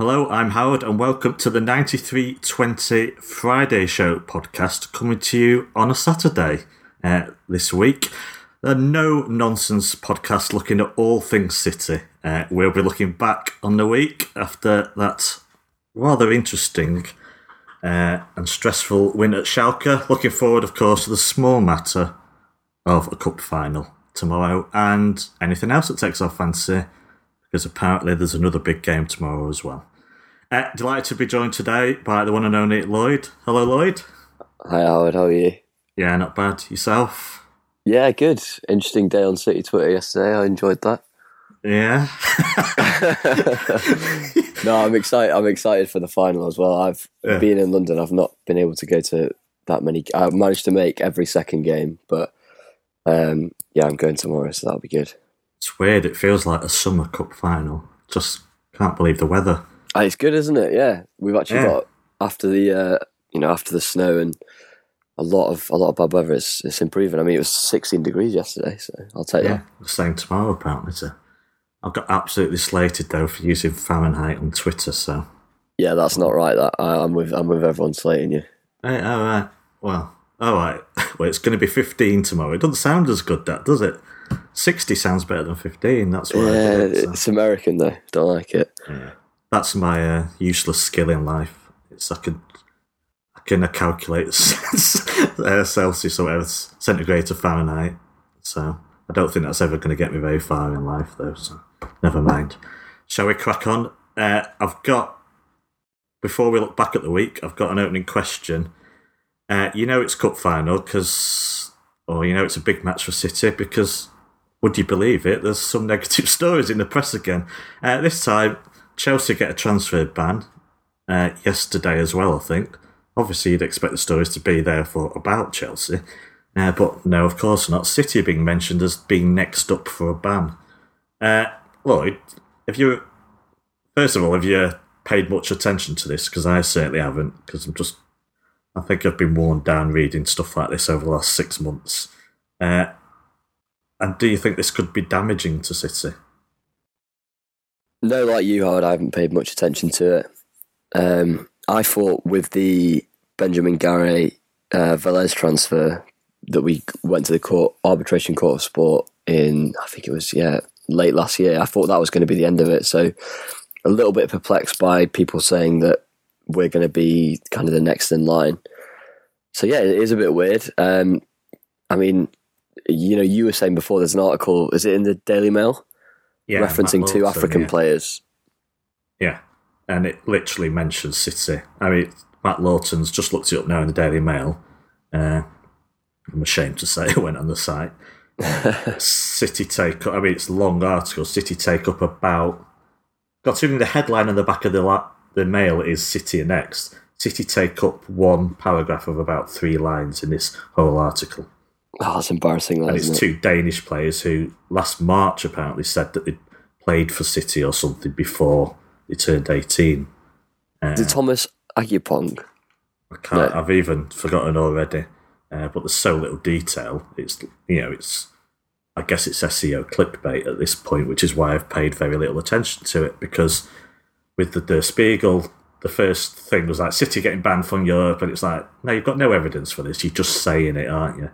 Hello, 0.00 0.26
I'm 0.30 0.52
Howard, 0.52 0.82
and 0.82 0.98
welcome 0.98 1.34
to 1.34 1.50
the 1.50 1.60
9320 1.60 3.10
Friday 3.20 3.84
Show 3.84 4.18
podcast 4.18 4.92
coming 4.92 5.18
to 5.18 5.38
you 5.38 5.68
on 5.76 5.90
a 5.90 5.94
Saturday 5.94 6.60
uh, 7.04 7.26
this 7.50 7.70
week. 7.70 8.08
A 8.62 8.74
no 8.74 9.24
nonsense 9.24 9.94
podcast 9.94 10.54
looking 10.54 10.80
at 10.80 10.94
all 10.96 11.20
things 11.20 11.54
City. 11.54 12.00
Uh, 12.24 12.46
we'll 12.50 12.70
be 12.70 12.80
looking 12.80 13.12
back 13.12 13.52
on 13.62 13.76
the 13.76 13.86
week 13.86 14.30
after 14.34 14.90
that 14.96 15.38
rather 15.94 16.32
interesting 16.32 17.04
uh, 17.82 18.20
and 18.36 18.48
stressful 18.48 19.12
win 19.12 19.34
at 19.34 19.44
Schalke. 19.44 20.08
Looking 20.08 20.30
forward, 20.30 20.64
of 20.64 20.74
course, 20.74 21.04
to 21.04 21.10
the 21.10 21.18
small 21.18 21.60
matter 21.60 22.14
of 22.86 23.12
a 23.12 23.16
cup 23.16 23.38
final 23.38 23.88
tomorrow 24.14 24.66
and 24.72 25.26
anything 25.42 25.70
else 25.70 25.88
that 25.88 25.98
takes 25.98 26.22
our 26.22 26.30
fancy 26.30 26.84
because 27.50 27.66
apparently 27.66 28.14
there's 28.14 28.34
another 28.34 28.58
big 28.58 28.82
game 28.82 29.06
tomorrow 29.06 29.48
as 29.48 29.62
well. 29.62 29.84
Uh, 30.50 30.68
delighted 30.74 31.04
to 31.04 31.14
be 31.14 31.26
joined 31.26 31.52
today 31.52 31.94
by 31.94 32.24
the 32.24 32.32
one 32.32 32.44
and 32.44 32.56
only 32.56 32.82
Lloyd. 32.82 33.28
Hello, 33.44 33.62
Lloyd. 33.64 34.02
Hi, 34.62 34.82
Howard. 34.82 35.14
How 35.14 35.24
are 35.24 35.32
you? 35.32 35.52
Yeah, 35.96 36.16
not 36.16 36.34
bad. 36.34 36.64
Yourself? 36.68 37.46
Yeah, 37.84 38.10
good. 38.10 38.42
Interesting 38.68 39.08
day 39.08 39.22
on 39.22 39.36
City 39.36 39.62
Twitter 39.62 39.90
yesterday. 39.90 40.34
I 40.34 40.44
enjoyed 40.46 40.80
that. 40.82 41.04
Yeah. 41.62 42.08
no, 44.64 44.84
I'm 44.84 44.94
excited. 44.96 45.32
I'm 45.34 45.46
excited 45.46 45.88
for 45.88 46.00
the 46.00 46.08
final 46.08 46.46
as 46.48 46.58
well. 46.58 46.74
I've 46.80 47.08
Yeah. 47.22 47.38
been 47.38 47.58
in 47.58 47.70
London. 47.70 48.00
I've 48.00 48.10
not 48.12 48.32
been 48.46 48.58
able 48.58 48.74
to 48.74 48.86
go 48.86 49.00
to 49.00 49.30
that 49.66 49.82
many. 49.84 50.04
I've 50.14 50.32
managed 50.32 50.64
to 50.64 50.72
make 50.72 51.00
every 51.00 51.26
second 51.26 51.62
game, 51.62 52.00
but 52.08 52.34
um, 53.06 53.52
yeah, 53.72 53.86
I'm 53.86 53.96
going 53.96 54.16
tomorrow, 54.16 54.50
so 54.50 54.66
that'll 54.66 54.80
be 54.80 54.88
good. 54.88 55.14
It's 55.58 55.78
weird. 55.78 56.04
It 56.04 56.16
feels 56.16 56.44
like 56.44 56.62
a 56.64 56.68
summer 56.68 57.06
cup 57.06 57.34
final. 57.34 57.84
Just 58.10 58.40
can't 58.74 58.96
believe 58.96 59.18
the 59.18 59.26
weather. 59.26 59.62
Ah, 59.94 60.02
it's 60.02 60.16
good, 60.16 60.34
isn't 60.34 60.56
it? 60.56 60.72
Yeah, 60.72 61.02
we've 61.18 61.36
actually 61.36 61.60
Yeah. 61.60 61.66
got 61.66 61.86
after 62.20 62.48
the 62.48 62.72
uh, 62.72 62.98
you 63.32 63.40
know 63.40 63.50
after 63.50 63.72
the 63.72 63.80
snow 63.80 64.18
and 64.18 64.36
a 65.18 65.22
lot 65.22 65.50
of 65.50 65.68
a 65.70 65.76
lot 65.76 65.88
of 65.90 65.96
bad 65.96 66.12
weather. 66.12 66.32
It's, 66.34 66.64
it's 66.64 66.80
improving. 66.80 67.20
I 67.20 67.22
mean, 67.22 67.34
it 67.36 67.38
was 67.38 67.48
16 67.50 68.02
degrees 68.02 68.34
yesterday, 68.34 68.76
so 68.78 68.92
I'll 69.14 69.24
take 69.24 69.44
Yeah, 69.44 69.58
that. 69.58 69.66
the 69.80 69.88
same 69.88 70.14
tomorrow 70.14 70.50
apparently. 70.52 70.92
So 70.92 71.10
I've 71.82 71.92
got 71.92 72.06
absolutely 72.08 72.56
slated 72.58 73.08
though 73.10 73.26
for 73.26 73.42
using 73.42 73.72
Fahrenheit 73.72 74.38
on 74.38 74.50
Twitter. 74.52 74.92
So 74.92 75.26
Yeah, 75.78 75.94
that's 75.94 76.16
not 76.18 76.34
right. 76.34 76.54
That 76.56 76.74
I, 76.78 77.02
I'm 77.02 77.12
with 77.12 77.32
I'm 77.32 77.48
with 77.48 77.64
everyone 77.64 77.94
slating 77.94 78.32
you. 78.32 78.42
hey, 78.82 79.00
all 79.02 79.22
right. 79.22 79.48
Well, 79.80 80.14
all 80.40 80.54
right. 80.54 80.80
Well, 81.18 81.28
it's 81.28 81.38
going 81.38 81.52
to 81.52 81.58
be 81.58 81.66
15 81.66 82.22
tomorrow. 82.22 82.52
It 82.54 82.62
doesn't 82.62 82.76
sound 82.76 83.10
as 83.10 83.20
good, 83.20 83.44
that 83.44 83.66
does 83.66 83.82
it? 83.82 83.94
60 84.54 84.94
sounds 84.94 85.26
better 85.26 85.42
than 85.42 85.54
15. 85.54 86.10
That's 86.10 86.32
why. 86.32 86.40
I 86.40 86.44
Yeah, 86.52 86.78
it, 86.78 86.96
so. 86.96 87.10
it's 87.10 87.28
American 87.28 87.76
though. 87.76 87.94
Don't 88.12 88.28
like 88.28 88.54
it. 88.54 88.72
That's 89.50 89.74
my 89.74 90.08
uh, 90.08 90.28
useless 90.38 90.82
skill 90.82 91.10
in 91.10 91.24
life. 91.24 91.70
It's 91.90 92.10
I 92.12 92.16
can 92.16 92.40
I 93.36 93.40
can 93.44 93.66
calculate 93.68 94.28
uh, 95.38 95.64
Celsius 95.64 96.18
or 96.18 96.24
whatever 96.24 96.44
centigrade 96.44 97.26
to 97.26 97.34
Fahrenheit. 97.34 97.94
So 98.42 98.78
I 99.08 99.12
don't 99.12 99.32
think 99.32 99.44
that's 99.44 99.60
ever 99.60 99.76
going 99.76 99.90
to 99.90 99.96
get 99.96 100.12
me 100.12 100.20
very 100.20 100.40
far 100.40 100.72
in 100.74 100.84
life, 100.84 101.14
though. 101.18 101.34
So 101.34 101.60
never 102.02 102.22
mind. 102.22 102.56
Shall 103.06 103.26
we 103.26 103.34
crack 103.34 103.66
on? 103.66 103.90
Uh, 104.16 104.44
I've 104.60 104.82
got 104.84 105.18
before 106.22 106.50
we 106.50 106.60
look 106.60 106.76
back 106.76 106.94
at 106.94 107.02
the 107.02 107.10
week. 107.10 107.40
I've 107.42 107.56
got 107.56 107.72
an 107.72 107.78
opening 107.78 108.04
question. 108.04 108.72
Uh, 109.48 109.70
you 109.74 109.84
know 109.84 110.00
it's 110.00 110.14
cup 110.14 110.36
final 110.36 110.78
because, 110.78 111.72
or 112.06 112.24
you 112.24 112.34
know 112.34 112.44
it's 112.44 112.56
a 112.56 112.60
big 112.60 112.84
match 112.84 113.04
for 113.04 113.10
City 113.10 113.50
because 113.50 114.08
would 114.62 114.78
you 114.78 114.84
believe 114.84 115.26
it? 115.26 115.42
There's 115.42 115.58
some 115.58 115.86
negative 115.88 116.28
stories 116.28 116.70
in 116.70 116.78
the 116.78 116.86
press 116.86 117.14
again. 117.14 117.46
Uh, 117.82 118.00
this 118.00 118.24
time, 118.24 118.58
Chelsea 119.00 119.32
get 119.32 119.50
a 119.50 119.54
transfer 119.54 120.04
ban 120.04 120.44
uh, 121.08 121.30
yesterday 121.42 121.98
as 121.98 122.14
well, 122.14 122.36
I 122.36 122.38
think. 122.38 122.78
Obviously, 123.16 123.52
you'd 123.52 123.62
expect 123.62 123.92
the 123.92 123.98
stories 123.98 124.28
to 124.30 124.40
be 124.40 124.60
there 124.60 124.84
for 124.84 125.10
about 125.16 125.54
Chelsea. 125.54 126.00
Uh, 126.54 126.70
but 126.72 127.06
no, 127.06 127.24
of 127.24 127.38
course 127.38 127.70
not. 127.70 127.86
City 127.86 128.20
being 128.20 128.44
mentioned 128.44 128.82
as 128.82 128.98
being 128.98 129.34
next 129.34 129.72
up 129.72 129.88
for 129.88 130.10
a 130.10 130.14
ban. 130.14 130.52
Uh, 131.18 131.46
Lloyd, 131.82 132.18
have 132.68 132.76
you, 132.76 133.02
first 133.94 134.16
of 134.16 134.22
all, 134.22 134.34
have 134.34 134.44
you 134.44 134.72
paid 135.04 135.30
much 135.30 135.50
attention 135.50 135.94
to 135.94 136.06
this? 136.06 136.28
Because 136.28 136.44
I 136.44 136.60
certainly 136.60 137.00
haven't, 137.00 137.46
because 137.46 137.66
I'm 137.66 137.72
just, 137.72 137.96
I 138.76 138.82
think 138.82 139.06
I've 139.06 139.16
been 139.16 139.34
worn 139.34 139.60
down 139.60 139.92
reading 139.92 140.26
stuff 140.26 140.58
like 140.58 140.68
this 140.68 140.90
over 140.90 141.06
the 141.06 141.12
last 141.12 141.32
six 141.32 141.58
months. 141.58 142.08
Uh, 142.60 142.92
and 143.98 144.18
do 144.18 144.28
you 144.28 144.36
think 144.36 144.58
this 144.58 144.70
could 144.70 144.92
be 144.92 145.00
damaging 145.00 145.62
to 145.62 145.72
City? 145.72 146.14
No, 148.02 148.24
like 148.24 148.46
you, 148.46 148.64
Howard, 148.64 148.84
I 148.84 148.92
haven't 148.92 149.14
paid 149.14 149.32
much 149.32 149.52
attention 149.52 149.90
to 149.90 150.18
it. 150.18 150.26
Um, 150.94 151.48
I 151.68 151.82
thought 151.82 152.24
with 152.24 152.50
the 152.50 153.04
Benjamin 153.36 153.76
Garre 153.76 154.30
uh, 154.72 154.96
Velez 154.96 155.34
transfer 155.34 156.04
that 156.48 156.62
we 156.62 156.82
went 157.02 157.26
to 157.26 157.32
the 157.32 157.38
court 157.38 157.74
arbitration 157.84 158.34
court 158.34 158.56
of 158.56 158.62
sport 158.62 159.10
in, 159.26 159.74
I 159.82 159.86
think 159.86 160.06
it 160.06 160.12
was 160.12 160.32
yeah 160.32 160.60
late 160.88 161.14
last 161.14 161.38
year. 161.38 161.60
I 161.60 161.66
thought 161.66 161.86
that 161.86 162.00
was 162.00 162.10
going 162.10 162.22
to 162.22 162.26
be 162.26 162.34
the 162.34 162.46
end 162.46 162.60
of 162.60 162.68
it. 162.68 162.86
So 162.86 163.12
a 163.84 163.88
little 163.88 164.12
bit 164.12 164.30
perplexed 164.30 164.78
by 164.78 165.06
people 165.06 165.40
saying 165.40 165.80
that 165.80 166.06
we're 166.46 166.68
going 166.68 166.82
to 166.82 166.88
be 166.88 167.40
kind 167.50 167.68
of 167.68 167.74
the 167.74 167.80
next 167.80 168.10
in 168.12 168.24
line. 168.24 168.58
So 169.52 169.66
yeah, 169.66 169.80
it 169.80 169.98
is 169.98 170.10
a 170.10 170.16
bit 170.16 170.34
weird. 170.34 170.64
Um, 170.78 171.22
I 171.88 171.96
mean, 171.96 172.28
you 172.88 173.16
know, 173.16 173.22
you 173.22 173.44
were 173.44 173.52
saying 173.52 173.74
before 173.74 173.98
there's 173.98 174.14
an 174.14 174.20
article. 174.20 174.70
Is 174.70 174.84
it 174.84 174.94
in 174.94 175.02
the 175.02 175.14
Daily 175.14 175.50
Mail 175.50 175.84
Yeah, 176.50 176.60
referencing 176.60 177.06
two 177.06 177.26
African 177.26 177.62
yeah. 177.62 177.68
players? 177.68 178.22
Yeah, 179.20 179.38
and 179.88 180.06
it 180.06 180.26
literally 180.26 180.68
mentions 180.68 181.16
City. 181.16 181.62
I 181.80 181.90
mean, 181.90 182.12
Matt 182.42 182.62
Lawton's 182.62 183.10
just 183.10 183.32
looked 183.32 183.52
it 183.52 183.58
up 183.58 183.68
now 183.68 183.82
in 183.82 183.86
the 183.86 183.92
Daily 183.92 184.20
Mail. 184.20 184.60
Uh, 185.12 185.42
I'm 186.32 186.42
ashamed 186.42 186.78
to 186.78 186.86
say 186.86 187.06
it 187.10 187.18
went 187.18 187.36
on 187.36 187.48
the 187.48 187.56
site. 187.56 187.92
City 188.98 189.64
take 189.64 190.06
up, 190.06 190.14
I 190.14 190.20
mean, 190.20 190.32
it's 190.32 190.48
a 190.48 190.52
long 190.52 190.82
article. 190.82 191.24
City 191.24 191.54
take 191.54 191.86
up 191.88 192.00
about, 192.00 192.66
considering 193.44 193.78
the 193.78 193.86
headline 193.86 194.28
on 194.28 194.36
the 194.36 194.44
back 194.44 194.64
of 194.64 194.72
the, 194.72 194.82
la- 194.82 195.10
the 195.34 195.44
mail 195.44 195.80
is 195.80 196.04
City 196.04 196.42
next, 196.42 196.96
City 197.18 197.44
take 197.44 197.84
up 197.84 198.08
one 198.08 198.54
paragraph 198.54 199.06
of 199.06 199.18
about 199.18 199.50
three 199.50 199.76
lines 199.76 200.22
in 200.22 200.30
this 200.30 200.56
whole 200.74 200.96
article. 200.96 201.46
Oh, 202.02 202.14
that's 202.14 202.30
embarrassing. 202.30 202.80
That, 202.80 202.88
And 202.88 202.96
it's 202.96 203.08
it? 203.08 203.14
two 203.16 203.36
Danish 203.36 203.84
players 203.84 204.22
who 204.22 204.54
last 204.70 205.00
March 205.00 205.44
apparently 205.44 205.84
said 205.84 206.12
that 206.14 206.24
they 206.24 206.38
played 206.82 207.12
for 207.12 207.24
City 207.24 207.62
or 207.62 207.72
something 207.72 208.12
before 208.12 208.76
they 209.08 209.14
turned 209.14 209.50
18. 209.50 210.06
Is 210.82 211.00
it 211.00 211.08
Thomas 211.10 211.46
Agyepong? 211.76 212.42
I 213.12 213.16
can't, 213.22 213.54
No. 213.54 213.60
I've 213.60 213.70
even 213.70 214.08
forgotten 214.08 214.56
already. 214.56 215.04
Uh, 215.52 215.68
but 215.68 215.80
there's 215.80 215.94
so 215.94 216.16
little 216.16 216.36
detail. 216.38 217.04
It's 217.16 217.42
you 217.68 217.80
know, 217.82 217.90
it's 217.92 218.28
I 218.96 219.02
guess 219.02 219.26
it's 219.26 219.42
SEO 219.42 219.84
clickbait 219.90 220.46
at 220.46 220.58
this 220.58 220.74
point, 220.74 221.08
which 221.08 221.24
is 221.24 221.34
why 221.34 221.54
I've 221.54 221.68
paid 221.68 221.94
very 221.94 222.16
little 222.16 222.38
attention 222.38 222.84
to 222.84 223.04
it 223.04 223.18
because 223.20 223.68
with 224.38 224.52
the 224.52 224.60
Der 224.60 224.80
Spiegel, 224.80 225.50
the 225.82 225.88
first 225.88 226.34
thing 226.36 226.66
was 226.66 226.78
like 226.78 226.92
City 226.92 227.20
getting 227.20 227.42
banned 227.42 227.66
from 227.66 227.84
Europe, 227.84 228.22
and 228.22 228.30
it's 228.30 228.42
like, 228.44 228.64
no, 228.84 228.92
you've 228.92 229.04
got 229.04 229.18
no 229.18 229.32
evidence 229.32 229.72
for 229.72 229.82
this. 229.82 230.04
You're 230.04 230.14
just 230.14 230.42
saying 230.42 230.76
it, 230.76 230.88
aren't 230.88 231.18
you? 231.18 231.30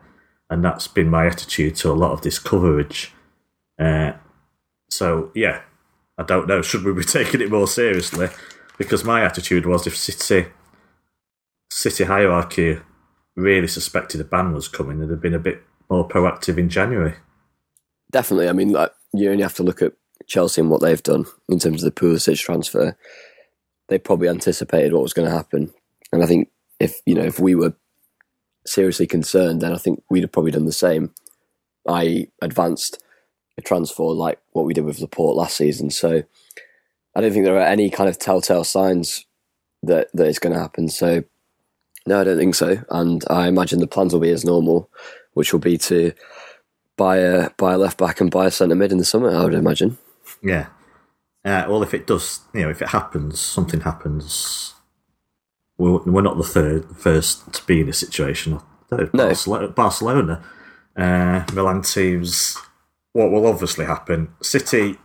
And 0.48 0.64
that's 0.64 0.86
been 0.86 1.10
my 1.10 1.26
attitude 1.26 1.76
to 1.76 1.90
a 1.90 1.94
lot 1.94 2.12
of 2.12 2.22
this 2.22 2.38
coverage. 2.38 3.12
Uh, 3.78 4.12
so 4.88 5.30
yeah, 5.34 5.62
I 6.18 6.22
don't 6.22 6.46
know. 6.46 6.62
Should 6.62 6.84
we 6.84 6.92
be 6.92 7.04
taking 7.04 7.40
it 7.40 7.50
more 7.50 7.68
seriously? 7.68 8.28
Because 8.78 9.04
my 9.04 9.24
attitude 9.24 9.66
was 9.66 9.86
if 9.86 9.96
City 9.96 10.48
City 11.70 12.04
hierarchy 12.04 12.78
really 13.34 13.68
suspected 13.68 14.20
a 14.20 14.24
ban 14.24 14.54
was 14.54 14.68
coming, 14.68 14.98
they'd 14.98 15.10
have 15.10 15.20
been 15.20 15.34
a 15.34 15.38
bit 15.38 15.62
more 15.90 16.08
proactive 16.08 16.58
in 16.58 16.68
January. 16.68 17.14
Definitely. 18.10 18.48
I 18.48 18.52
mean, 18.52 18.72
like, 18.72 18.92
you 19.12 19.30
only 19.30 19.42
have 19.42 19.54
to 19.54 19.62
look 19.62 19.82
at 19.82 19.92
Chelsea 20.26 20.60
and 20.60 20.70
what 20.70 20.80
they've 20.80 21.02
done 21.02 21.26
in 21.48 21.58
terms 21.58 21.82
of 21.82 21.94
the 21.94 22.00
Pulisic 22.00 22.38
transfer. 22.38 22.96
They 23.88 23.98
probably 23.98 24.28
anticipated 24.28 24.92
what 24.92 25.02
was 25.02 25.12
going 25.12 25.28
to 25.28 25.34
happen, 25.34 25.72
and 26.12 26.22
I 26.22 26.26
think 26.26 26.48
if 26.80 27.00
you 27.06 27.14
know 27.14 27.22
if 27.22 27.38
we 27.38 27.54
were 27.54 27.74
seriously 28.68 29.06
concerned, 29.06 29.60
then 29.60 29.72
I 29.72 29.78
think 29.78 30.02
we'd 30.10 30.22
have 30.22 30.32
probably 30.32 30.52
done 30.52 30.66
the 30.66 30.72
same. 30.72 31.12
I 31.88 32.28
advanced 32.42 33.02
a 33.58 33.62
transfer 33.62 34.02
like 34.04 34.38
what 34.52 34.64
we 34.64 34.74
did 34.74 34.84
with 34.84 35.00
Laporte 35.00 35.36
last 35.36 35.56
season. 35.56 35.90
So 35.90 36.22
I 37.14 37.20
don't 37.20 37.32
think 37.32 37.44
there 37.44 37.56
are 37.56 37.66
any 37.66 37.90
kind 37.90 38.08
of 38.08 38.18
telltale 38.18 38.64
signs 38.64 39.24
that 39.82 40.08
that 40.14 40.26
it's 40.26 40.38
going 40.38 40.52
to 40.52 40.60
happen. 40.60 40.88
So 40.88 41.24
no, 42.06 42.20
I 42.20 42.24
don't 42.24 42.38
think 42.38 42.54
so. 42.54 42.78
And 42.90 43.24
I 43.28 43.48
imagine 43.48 43.80
the 43.80 43.86
plans 43.86 44.12
will 44.12 44.20
be 44.20 44.30
as 44.30 44.44
normal, 44.44 44.90
which 45.32 45.52
will 45.52 45.60
be 45.60 45.78
to 45.78 46.12
buy 46.96 47.18
a 47.18 47.50
buy 47.50 47.74
a 47.74 47.78
left 47.78 47.98
back 47.98 48.20
and 48.20 48.30
buy 48.30 48.46
a 48.46 48.50
centre 48.50 48.74
mid 48.74 48.92
in 48.92 48.98
the 48.98 49.04
summer. 49.04 49.30
I 49.30 49.44
would 49.44 49.54
imagine. 49.54 49.98
Yeah. 50.42 50.66
Uh, 51.44 51.64
well, 51.68 51.82
if 51.82 51.94
it 51.94 52.06
does, 52.06 52.40
you 52.52 52.62
know, 52.62 52.70
if 52.70 52.82
it 52.82 52.88
happens, 52.88 53.38
something 53.40 53.80
happens. 53.80 54.74
We're, 55.78 56.02
we're 56.04 56.22
not 56.22 56.36
the 56.38 56.42
third 56.42 56.96
first 56.96 57.52
to 57.52 57.64
be 57.66 57.80
in 57.80 57.88
a 57.88 57.92
situation. 57.92 58.60
No. 58.90 59.06
Barcelona, 59.12 59.68
Barcelona 59.68 60.44
uh, 60.96 61.44
Milan 61.52 61.82
teams. 61.82 62.56
What 63.12 63.30
will 63.30 63.46
obviously 63.46 63.84
happen? 63.84 64.34
City. 64.42 64.96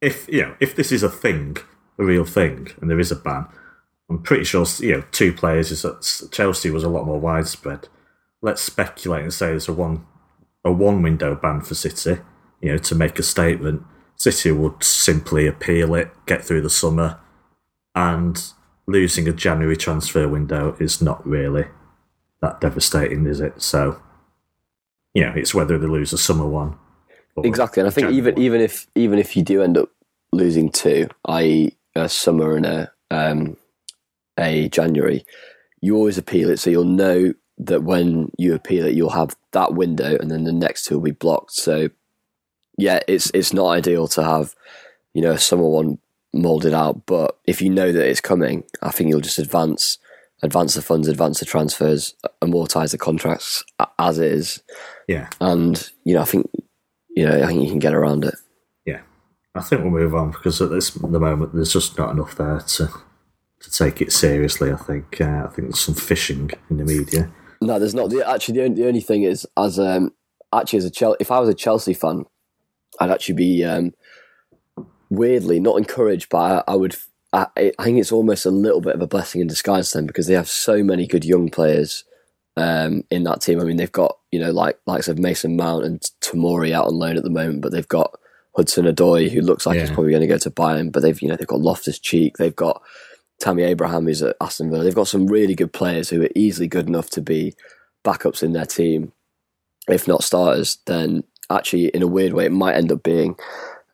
If 0.00 0.28
you 0.28 0.42
know, 0.42 0.56
if 0.60 0.74
this 0.74 0.90
is 0.90 1.02
a 1.02 1.08
thing, 1.08 1.56
a 1.98 2.04
real 2.04 2.24
thing 2.24 2.68
and 2.80 2.90
there 2.90 2.98
is 2.98 3.12
a 3.12 3.16
ban, 3.16 3.46
I'm 4.10 4.22
pretty 4.22 4.44
sure 4.44 4.66
you 4.80 4.92
know 4.92 5.04
two 5.12 5.32
players 5.32 5.70
is 5.70 5.82
that 5.82 6.28
Chelsea 6.32 6.70
was 6.70 6.84
a 6.84 6.88
lot 6.88 7.06
more 7.06 7.20
widespread. 7.20 7.88
Let's 8.40 8.62
speculate 8.62 9.22
and 9.22 9.32
say 9.32 9.48
there's 9.48 9.68
a 9.68 9.72
one 9.72 10.04
a 10.64 10.72
one 10.72 11.02
window 11.02 11.34
ban 11.34 11.60
for 11.60 11.74
City, 11.74 12.20
you 12.60 12.72
know, 12.72 12.78
to 12.78 12.94
make 12.94 13.18
a 13.18 13.22
statement. 13.22 13.82
City 14.16 14.52
would 14.52 14.82
simply 14.84 15.46
appeal 15.46 15.94
it, 15.94 16.10
get 16.26 16.44
through 16.44 16.60
the 16.60 16.70
summer, 16.70 17.18
and 17.94 18.52
losing 18.92 19.26
a 19.26 19.32
January 19.32 19.76
transfer 19.76 20.28
window 20.28 20.76
is 20.78 21.02
not 21.02 21.26
really 21.26 21.64
that 22.40 22.60
devastating, 22.60 23.26
is 23.26 23.40
it? 23.40 23.60
So, 23.62 24.00
you 25.14 25.24
know, 25.24 25.32
it's 25.34 25.54
whether 25.54 25.78
they 25.78 25.86
lose 25.86 26.12
a 26.12 26.18
summer 26.18 26.46
one. 26.46 26.76
Exactly, 27.42 27.80
and 27.80 27.88
I 27.88 27.90
think 27.90 28.10
even 28.10 28.38
even 28.38 28.60
if 28.60 28.86
even 28.94 29.18
if 29.18 29.36
you 29.36 29.42
do 29.42 29.62
end 29.62 29.78
up 29.78 29.88
losing 30.32 30.70
two, 30.70 31.08
i.e., 31.26 31.74
a 31.94 32.08
summer 32.08 32.56
and 32.56 32.66
a 32.66 32.92
um, 33.10 33.56
a 34.38 34.68
January, 34.68 35.24
you 35.80 35.96
always 35.96 36.18
appeal 36.18 36.50
it, 36.50 36.58
so 36.58 36.68
you'll 36.68 36.84
know 36.84 37.32
that 37.58 37.84
when 37.84 38.30
you 38.36 38.54
appeal 38.54 38.86
it, 38.86 38.94
you'll 38.94 39.10
have 39.10 39.34
that 39.52 39.72
window, 39.72 40.16
and 40.20 40.30
then 40.30 40.44
the 40.44 40.52
next 40.52 40.84
two 40.84 40.96
will 40.96 41.04
be 41.04 41.10
blocked. 41.12 41.52
So, 41.52 41.88
yeah, 42.76 43.00
it's 43.08 43.30
it's 43.32 43.54
not 43.54 43.68
ideal 43.68 44.08
to 44.08 44.22
have, 44.22 44.54
you 45.14 45.22
know, 45.22 45.32
a 45.32 45.38
summer 45.38 45.66
one 45.66 45.98
molded 46.32 46.74
out, 46.74 47.06
but 47.06 47.38
if 47.46 47.60
you 47.60 47.70
know 47.70 47.92
that 47.92 48.08
it's 48.08 48.20
coming, 48.20 48.64
I 48.82 48.90
think 48.90 49.10
you'll 49.10 49.20
just 49.20 49.38
advance 49.38 49.98
advance 50.42 50.74
the 50.74 50.82
funds, 50.82 51.06
advance 51.06 51.38
the 51.38 51.46
transfers, 51.46 52.14
amortize 52.42 52.90
the 52.90 52.98
contracts 52.98 53.64
as 53.98 54.18
is. 54.18 54.62
Yeah, 55.08 55.28
and 55.40 55.90
you 56.04 56.14
know, 56.14 56.22
I 56.22 56.24
think 56.24 56.50
you 57.10 57.26
know, 57.26 57.42
I 57.42 57.46
think 57.46 57.62
you 57.62 57.68
can 57.68 57.78
get 57.78 57.94
around 57.94 58.24
it. 58.24 58.34
Yeah, 58.86 59.02
I 59.54 59.60
think 59.60 59.82
we'll 59.82 59.90
move 59.90 60.14
on 60.14 60.30
because 60.30 60.60
at 60.60 60.70
this 60.70 60.90
the 60.90 61.20
moment 61.20 61.54
there's 61.54 61.72
just 61.72 61.98
not 61.98 62.10
enough 62.10 62.36
there 62.36 62.60
to 62.60 62.88
to 63.60 63.70
take 63.70 64.00
it 64.00 64.12
seriously. 64.12 64.72
I 64.72 64.76
think 64.76 65.20
uh, 65.20 65.44
I 65.44 65.48
think 65.48 65.68
there's 65.68 65.80
some 65.80 65.94
fishing 65.94 66.50
in 66.70 66.78
the 66.78 66.84
media. 66.84 67.30
No, 67.60 67.78
there's 67.78 67.94
not. 67.94 68.10
The, 68.10 68.28
actually, 68.28 68.58
the 68.58 68.64
only, 68.64 68.82
the 68.82 68.88
only 68.88 69.00
thing 69.00 69.22
is, 69.22 69.46
as 69.56 69.78
um, 69.78 70.12
actually 70.52 70.78
as 70.78 70.84
a 70.84 70.90
Chelsea, 70.90 71.18
if 71.20 71.30
I 71.30 71.38
was 71.38 71.48
a 71.48 71.54
Chelsea 71.54 71.94
fan, 71.94 72.24
I'd 72.98 73.10
actually 73.10 73.36
be 73.36 73.64
um, 73.64 73.92
weirdly 75.12 75.60
not 75.60 75.76
encouraged, 75.76 76.28
but 76.30 76.64
I, 76.68 76.72
I 76.72 76.76
would. 76.76 76.96
I, 77.34 77.46
I, 77.56 77.84
think 77.84 77.98
it's 77.98 78.12
almost 78.12 78.44
a 78.44 78.50
little 78.50 78.82
bit 78.82 78.94
of 78.94 79.00
a 79.00 79.06
blessing 79.06 79.40
in 79.40 79.46
disguise 79.46 79.90
to 79.90 79.98
them 79.98 80.06
because 80.06 80.26
they 80.26 80.34
have 80.34 80.48
so 80.48 80.82
many 80.82 81.06
good 81.06 81.24
young 81.24 81.48
players 81.48 82.04
um, 82.58 83.04
in 83.10 83.24
that 83.24 83.40
team. 83.40 83.58
I 83.58 83.64
mean, 83.64 83.76
they've 83.76 83.90
got 83.90 84.18
you 84.30 84.40
know 84.40 84.50
like 84.50 84.78
likes 84.86 85.08
of 85.08 85.18
Mason 85.18 85.56
Mount 85.56 85.84
and 85.84 86.00
Tomori 86.20 86.72
out 86.72 86.86
on 86.86 86.94
loan 86.94 87.16
at 87.16 87.22
the 87.22 87.30
moment, 87.30 87.62
but 87.62 87.72
they've 87.72 87.88
got 87.88 88.18
Hudson 88.56 88.86
Odoi 88.86 89.30
who 89.30 89.40
looks 89.40 89.66
like 89.66 89.76
yeah. 89.76 89.82
he's 89.82 89.90
probably 89.90 90.12
going 90.12 90.22
to 90.22 90.26
go 90.26 90.38
to 90.38 90.50
Bayern. 90.50 90.92
But 90.92 91.02
they've 91.02 91.20
you 91.22 91.28
know 91.28 91.36
they've 91.36 91.46
got 91.46 91.60
Loftus 91.60 91.98
Cheek, 91.98 92.36
they've 92.36 92.56
got 92.56 92.82
Tammy 93.40 93.62
Abraham 93.62 94.04
who's 94.04 94.22
at 94.22 94.36
Aston 94.40 94.70
Villa. 94.70 94.84
They've 94.84 94.94
got 94.94 95.08
some 95.08 95.26
really 95.26 95.54
good 95.54 95.72
players 95.72 96.10
who 96.10 96.22
are 96.22 96.30
easily 96.34 96.68
good 96.68 96.86
enough 96.86 97.10
to 97.10 97.22
be 97.22 97.54
backups 98.04 98.42
in 98.42 98.52
their 98.52 98.66
team, 98.66 99.12
if 99.88 100.06
not 100.06 100.22
starters. 100.22 100.78
Then 100.86 101.24
actually, 101.50 101.86
in 101.88 102.02
a 102.02 102.06
weird 102.06 102.34
way, 102.34 102.44
it 102.44 102.52
might 102.52 102.76
end 102.76 102.92
up 102.92 103.02
being 103.02 103.36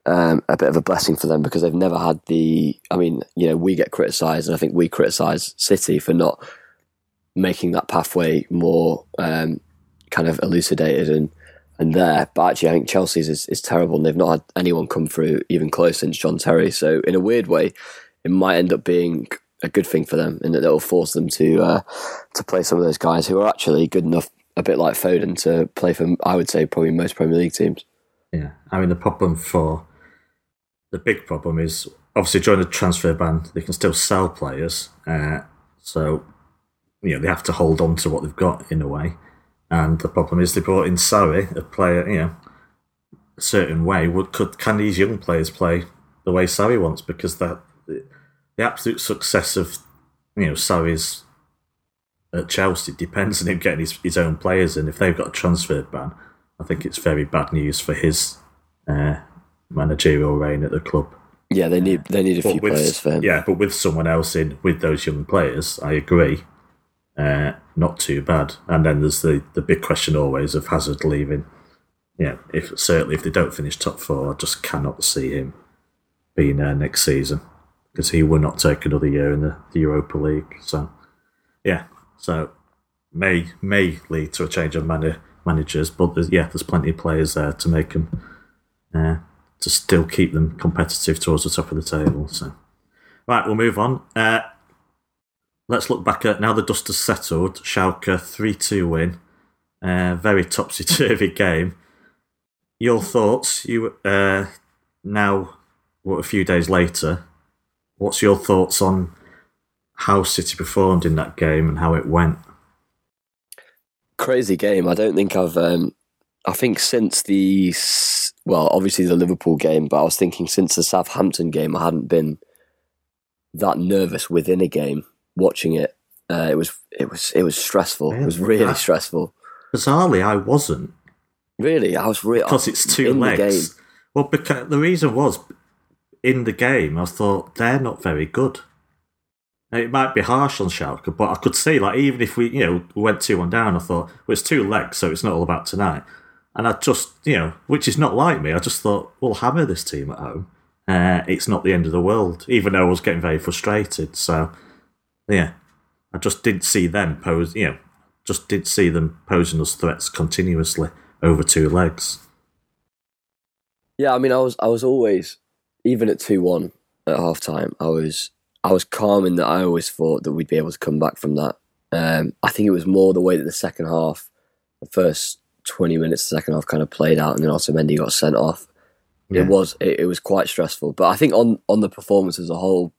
um, 0.09 0.43
a 0.49 0.57
bit 0.57 0.69
of 0.69 0.77
a 0.77 0.83
blessing 0.83 1.17
for 1.17 1.27
them 1.27 1.43
because 1.43 1.63
they've 1.63 1.75
never 1.75 1.99
had 1.99 2.21
the. 2.27 2.79
I 2.91 2.97
mean, 2.97 3.23
you 3.37 3.49
know, 3.49 3.57
we 3.57 3.75
get 3.75 3.91
criticised, 3.91 4.49
and 4.49 4.55
I 4.55 4.59
think 4.59 4.75
we 4.75 4.89
criticise 4.89 5.55
City 5.57 5.99
for 5.99 6.15
not 6.15 6.45
making 7.35 7.73
that 7.73 7.89
pathway 7.89 8.47
more 8.51 9.05
um, 9.19 9.61
kind 10.11 10.29
of 10.29 10.41
elucidated 10.43 11.09
and 11.09 11.31
and 11.79 11.95
there. 11.95 12.29
But 12.35 12.53
actually, 12.53 12.69
I 12.71 12.73
think 12.73 12.89
Chelsea's 12.89 13.29
is, 13.29 13.47
is 13.47 13.61
terrible, 13.61 13.97
and 13.97 14.07
they've 14.07 14.17
not 14.17 14.31
had 14.31 14.43
anyone 14.57 14.87
come 14.87 15.07
through 15.07 15.43
even 15.49 15.71
close 15.71 15.99
since 15.99 16.17
John 16.17 16.39
Terry. 16.39 16.71
So, 16.71 17.01
in 17.07 17.15
a 17.15 17.21
weird 17.21 17.47
way, 17.47 17.73
it 18.25 18.31
might 18.31 18.57
end 18.57 18.73
up 18.73 18.85
being 18.85 19.29
a 19.63 19.69
good 19.69 19.87
thing 19.87 20.05
for 20.05 20.17
them 20.17 20.39
in 20.43 20.53
that 20.53 20.63
it'll 20.63 20.81
force 20.81 21.13
them 21.13 21.29
to 21.29 21.63
uh, 21.63 21.81
to 22.35 22.45
play 22.45 22.63
some 22.63 22.79
of 22.79 22.85
those 22.85 22.99
guys 22.99 23.27
who 23.27 23.41
are 23.41 23.49
actually 23.49 23.87
good 23.87 24.05
enough, 24.05 24.31
a 24.57 24.63
bit 24.63 24.79
like 24.79 24.95
Foden, 24.95 25.37
to 25.43 25.67
play 25.75 25.93
for. 25.93 26.17
I 26.25 26.37
would 26.37 26.49
say 26.49 26.65
probably 26.65 26.93
most 26.93 27.15
Premier 27.15 27.37
League 27.37 27.53
teams. 27.53 27.85
Yeah, 28.33 28.51
I 28.71 28.81
mean 28.81 28.89
the 28.89 28.95
problem 28.95 29.37
for 29.37 29.87
the 30.91 30.99
big 30.99 31.27
problem 31.27 31.59
is 31.59 31.89
obviously 32.17 32.41
during 32.41 32.61
the 32.61 32.67
transfer 32.67 33.13
ban 33.13 33.45
they 33.55 33.61
can 33.61 33.73
still 33.73 33.95
sell 33.95 34.29
players, 34.29 34.91
uh, 35.07 35.41
so 35.79 36.25
you 37.03 37.15
know 37.15 37.21
they 37.21 37.29
have 37.29 37.43
to 37.45 37.53
hold 37.53 37.81
on 37.81 37.97
to 37.97 38.11
what 38.11 38.23
they've 38.23 38.37
got 38.37 38.71
in 38.71 38.83
a 38.83 38.89
way. 38.89 39.15
And 39.71 40.01
the 40.01 40.09
problem 40.09 40.41
is 40.41 40.55
they 40.55 40.61
brought 40.63 40.87
in 40.87 40.95
Sarri, 40.95 41.55
a 41.55 41.63
player, 41.63 42.09
you 42.09 42.19
know, 42.19 42.37
a 43.37 43.41
certain 43.41 43.85
way. 43.85 44.09
Would 44.09 44.33
could 44.33 44.59
can 44.59 44.79
these 44.79 44.99
young 44.99 45.19
players 45.19 45.51
play 45.51 45.85
the 46.25 46.33
way 46.33 46.47
Sarri 46.47 46.81
wants? 46.81 47.03
Because 47.03 47.39
that 47.39 47.61
the 47.87 48.65
absolute 48.65 49.01
success 49.01 49.57
of 49.57 49.79
you 50.37 50.47
know 50.47 50.53
Sarri's 50.53 51.25
at 52.33 52.49
Chelsea 52.49 52.93
depends 52.93 53.41
on 53.41 53.49
him 53.49 53.59
getting 53.59 53.81
his, 53.81 53.93
his 54.03 54.19
own 54.19 54.37
players 54.37 54.77
in. 54.77 54.89
If 54.89 54.99
they've 54.99 55.17
got 55.17 55.29
a 55.29 55.33
transfer 55.33 55.83
ban, 55.83 56.13
I 56.61 56.65
think 56.65 56.85
it's 56.85 56.99
very 56.99 57.25
bad 57.25 57.53
news 57.53 57.81
for 57.81 57.95
his 57.95 58.37
uh, 58.87 59.21
managerial 59.71 60.37
reign 60.37 60.65
at 60.65 60.71
the 60.71 60.81
club. 60.81 61.15
Yeah, 61.51 61.69
they 61.69 61.81
need 61.81 62.05
they 62.05 62.23
need 62.23 62.39
a 62.39 62.43
but 62.43 62.53
few 62.53 62.61
with, 62.61 62.73
players 62.75 62.99
for 62.99 63.13
him. 63.13 63.23
Yeah, 63.23 63.43
but 63.47 63.59
with 63.59 63.75
someone 63.75 64.07
else 64.07 64.37
in 64.37 64.59
with 64.63 64.81
those 64.81 65.07
young 65.07 65.25
players, 65.25 65.79
I 65.81 65.93
agree. 65.93 66.45
Uh, 67.17 67.53
not 67.75 67.99
too 67.99 68.23
bad. 68.23 68.55
And 68.69 68.87
then 68.87 69.01
there's 69.01 69.23
the, 69.23 69.43
the 69.55 69.63
big 69.63 69.83
question 69.83 70.15
always 70.15 70.55
of 70.55 70.69
Hazard 70.69 71.05
leaving. 71.05 71.47
Yeah, 72.19 72.37
if 72.53 72.79
certainly 72.79 73.15
if 73.15 73.23
they 73.23 73.31
don't 73.31 73.55
finish 73.55 73.77
top 73.77 73.99
four, 73.99 74.33
I 74.33 74.37
just 74.37 74.63
cannot 74.63 75.03
see 75.05 75.31
him 75.31 75.55
being 76.37 76.59
there 76.59 76.75
next 76.75 77.05
season 77.05 77.41
because 77.93 78.11
he 78.11 78.23
will 78.23 78.39
not 78.39 78.59
take 78.59 78.85
another 78.85 79.09
year 79.09 79.33
in 79.33 79.41
the, 79.41 79.57
the 79.73 79.81
Europa 79.81 80.19
League. 80.19 80.57
So, 80.61 80.91
yeah, 81.65 81.85
so 82.17 82.51
may 83.13 83.47
may 83.63 83.99
lead 84.09 84.33
to 84.35 84.45
a 84.45 84.49
change 84.49 84.77
of 84.77 84.87
man- 84.87 85.21
managers, 85.45 85.91
but 85.91 86.15
there's, 86.15 86.31
yeah, 86.31 86.45
there's 86.45 86.63
plenty 86.63 86.91
of 86.91 86.99
players 86.99 87.35
there 87.35 87.53
to 87.53 87.69
make 87.69 87.95
him 87.95 88.23
uh, 88.95 89.17
to 89.61 89.71
still 89.71 90.05
keep 90.05 90.33
them 90.33 90.57
competitive 90.59 91.21
towards 91.21 91.45
the 91.45 91.51
top 91.51 91.73
of 91.73 91.77
the 91.77 91.83
table. 91.83 92.29
So, 92.29 92.55
right, 93.27 93.47
we'll 93.47 93.55
move 93.55 93.79
on. 93.79 94.03
Uh, 94.15 94.41
let's 95.69 95.91
look 95.91 96.05
back 96.05 96.25
at 96.25 96.41
now 96.41 96.53
the 96.53 96.63
dust 96.63 96.87
has 96.87 96.99
settled. 96.99 97.57
Schalke 97.63 98.21
three 98.21 98.55
two 98.55 98.89
win, 98.89 99.21
uh, 99.83 100.15
very 100.15 100.45
topsy 100.45 100.85
turvy 100.85 101.31
game. 101.35 101.77
Your 102.81 103.03
thoughts? 103.03 103.65
You 103.67 103.97
uh, 104.05 104.47
now, 105.03 105.57
what 106.03 106.19
a 106.19 106.23
few 106.23 106.45
days 106.45 106.69
later, 106.69 107.25
What's 107.99 108.23
your 108.23 108.37
thoughts 108.37 108.81
on 108.81 109.13
how 109.95 110.23
City 110.23 110.57
performed 110.57 111.05
in 111.05 111.17
that 111.17 111.37
game 111.37 111.69
and 111.69 111.81
how 111.81 111.95
it 111.95 112.07
went? 112.07 112.39
Crazy 114.17 114.57
game. 114.57 114.89
I 114.89 114.95
don't 114.95 115.17
think 115.17 115.35
I've. 115.35 115.57
Um, 115.57 115.95
I 116.47 116.53
think 116.53 116.79
since 116.79 117.23
the 117.23 117.73
well, 118.49 118.71
obviously 118.73 119.05
the 119.05 119.15
Liverpool 119.15 119.57
game, 119.57 119.89
but 119.89 120.01
I 120.01 120.03
was 120.03 120.17
thinking 120.17 120.49
since 120.49 120.75
the 120.75 120.83
Southampton 120.83 121.51
game, 121.51 121.77
I 121.77 121.85
hadn't 121.85 122.09
been 122.09 122.39
that 123.53 123.77
nervous 123.77 124.31
within 124.31 124.63
a 124.63 124.69
game 124.69 125.05
watching 125.37 125.75
it. 125.75 125.95
Uh, 126.31 126.49
it 126.51 126.55
was 126.57 126.73
it 126.91 127.11
was 127.11 127.31
it 127.33 127.43
was 127.43 127.57
stressful. 127.57 128.15
Yeah, 128.15 128.23
it 128.23 128.25
was 128.25 128.39
really 128.39 128.65
I, 128.65 128.73
stressful. 128.73 129.35
Bizarrely, 129.75 130.23
I 130.25 130.37
wasn't. 130.37 130.95
Really, 131.59 131.95
I 131.95 132.07
was 132.07 132.25
really 132.25 132.43
because 132.43 132.67
it's 132.69 132.97
two 132.97 133.13
legs. 133.13 133.79
Well, 134.15 134.25
because 134.25 134.71
the 134.71 134.79
reason 134.79 135.15
was 135.15 135.41
in 136.23 136.45
the 136.45 136.53
game, 136.53 136.97
I 136.97 137.05
thought 137.05 137.57
they're 137.57 137.79
not 137.79 138.03
very 138.03 138.25
good. 138.25 138.61
it 139.73 139.91
might 139.91 140.15
be 140.15 140.23
harsh 140.23 140.59
on 140.59 140.69
Schalke, 140.69 141.15
but 141.15 141.29
I 141.29 141.35
could 141.35 141.55
see 141.55 141.79
like 141.79 141.99
even 141.99 142.23
if 142.23 142.39
we 142.39 142.49
you 142.49 142.67
know 142.67 142.85
went 142.95 143.21
two 143.21 143.37
one 143.37 143.51
down, 143.51 143.77
I 143.77 143.81
thought 143.81 144.07
well 144.27 144.33
it's 144.33 144.43
two 144.43 144.67
legs, 144.67 144.97
so 144.97 145.11
it's 145.11 145.23
not 145.23 145.35
all 145.35 145.43
about 145.43 145.67
tonight. 145.67 146.03
And 146.59 146.69
I 146.69 146.73
just 146.73 147.11
you 147.25 147.37
know, 147.37 147.55
which 147.69 147.89
is 147.89 147.97
not 147.97 148.15
like 148.15 148.43
me. 148.43 148.53
I 148.53 148.59
just 148.59 148.83
thought 148.83 149.15
we'll 149.21 149.35
hammer 149.35 149.65
this 149.65 149.85
team 149.85 150.11
at 150.11 150.19
home. 150.19 150.51
Uh, 150.87 151.23
it's 151.27 151.49
not 151.49 151.65
the 151.65 151.73
end 151.73 151.87
of 151.87 151.93
the 151.93 152.01
world, 152.01 152.45
even 152.49 152.73
though 152.75 152.87
I 152.87 152.91
was 152.91 153.01
getting 153.01 153.21
very 153.21 153.39
frustrated. 153.39 154.17
So 154.17 154.53
yeah, 155.29 155.53
I 156.13 156.19
just 156.19 156.43
didn't 156.43 156.65
see 156.65 156.87
them 156.87 157.21
pose. 157.23 157.55
You 157.55 157.69
know, 157.69 157.79
just 158.25 158.49
did 158.49 158.67
see 158.67 158.91
them 158.91 159.21
posing 159.27 159.61
us 159.61 159.75
threats 159.75 160.11
continuously 160.11 160.91
over 161.23 161.43
two 161.43 161.71
legs. 161.71 162.19
Yeah, 163.97 164.15
I 164.15 164.19
mean, 164.19 164.33
I 164.33 164.39
was 164.39 164.57
I 164.59 164.69
was 164.69 164.85
always 164.85 165.39
even 165.85 166.11
at 166.11 166.21
two 166.21 166.43
one 166.43 166.73
at 167.09 167.19
half 167.19 167.41
time, 167.41 167.75
I 167.81 167.89
was 167.89 168.31
I 168.65 168.73
was 168.73 168.85
calm 168.85 169.27
in 169.27 169.37
that 169.37 169.47
I 169.47 169.63
always 169.63 169.91
thought 169.91 170.25
that 170.25 170.33
we'd 170.33 170.49
be 170.49 170.57
able 170.57 170.73
to 170.73 170.79
come 170.79 170.99
back 170.99 171.17
from 171.17 171.37
that. 171.37 171.57
Um, 171.91 172.33
I 172.43 172.51
think 172.51 172.67
it 172.67 172.73
was 172.73 172.87
more 172.87 173.15
the 173.15 173.21
way 173.21 173.37
that 173.37 173.45
the 173.45 173.53
second 173.53 173.87
half, 173.87 174.29
the 174.81 174.89
first 174.89 175.39
twenty 175.69 175.97
minutes, 175.97 176.29
the 176.29 176.37
second 176.37 176.55
half 176.55 176.67
kind 176.67 176.83
of 176.83 176.91
played 176.91 177.19
out, 177.19 177.35
and 177.35 177.45
then 177.45 177.51
also 177.51 177.73
Mendy 177.73 177.97
got 177.97 178.13
sent 178.13 178.37
off. 178.37 178.67
Yeah. 179.31 179.43
It 179.43 179.49
was 179.49 179.77
it, 179.81 180.01
it 180.01 180.07
was 180.07 180.21
quite 180.21 180.49
stressful, 180.49 180.95
but 180.95 181.09
I 181.09 181.17
think 181.17 181.33
on 181.35 181.59
on 181.69 181.81
the 181.81 181.89
performance 181.89 182.39
as 182.39 182.51
a 182.51 182.57
whole, 182.57 182.93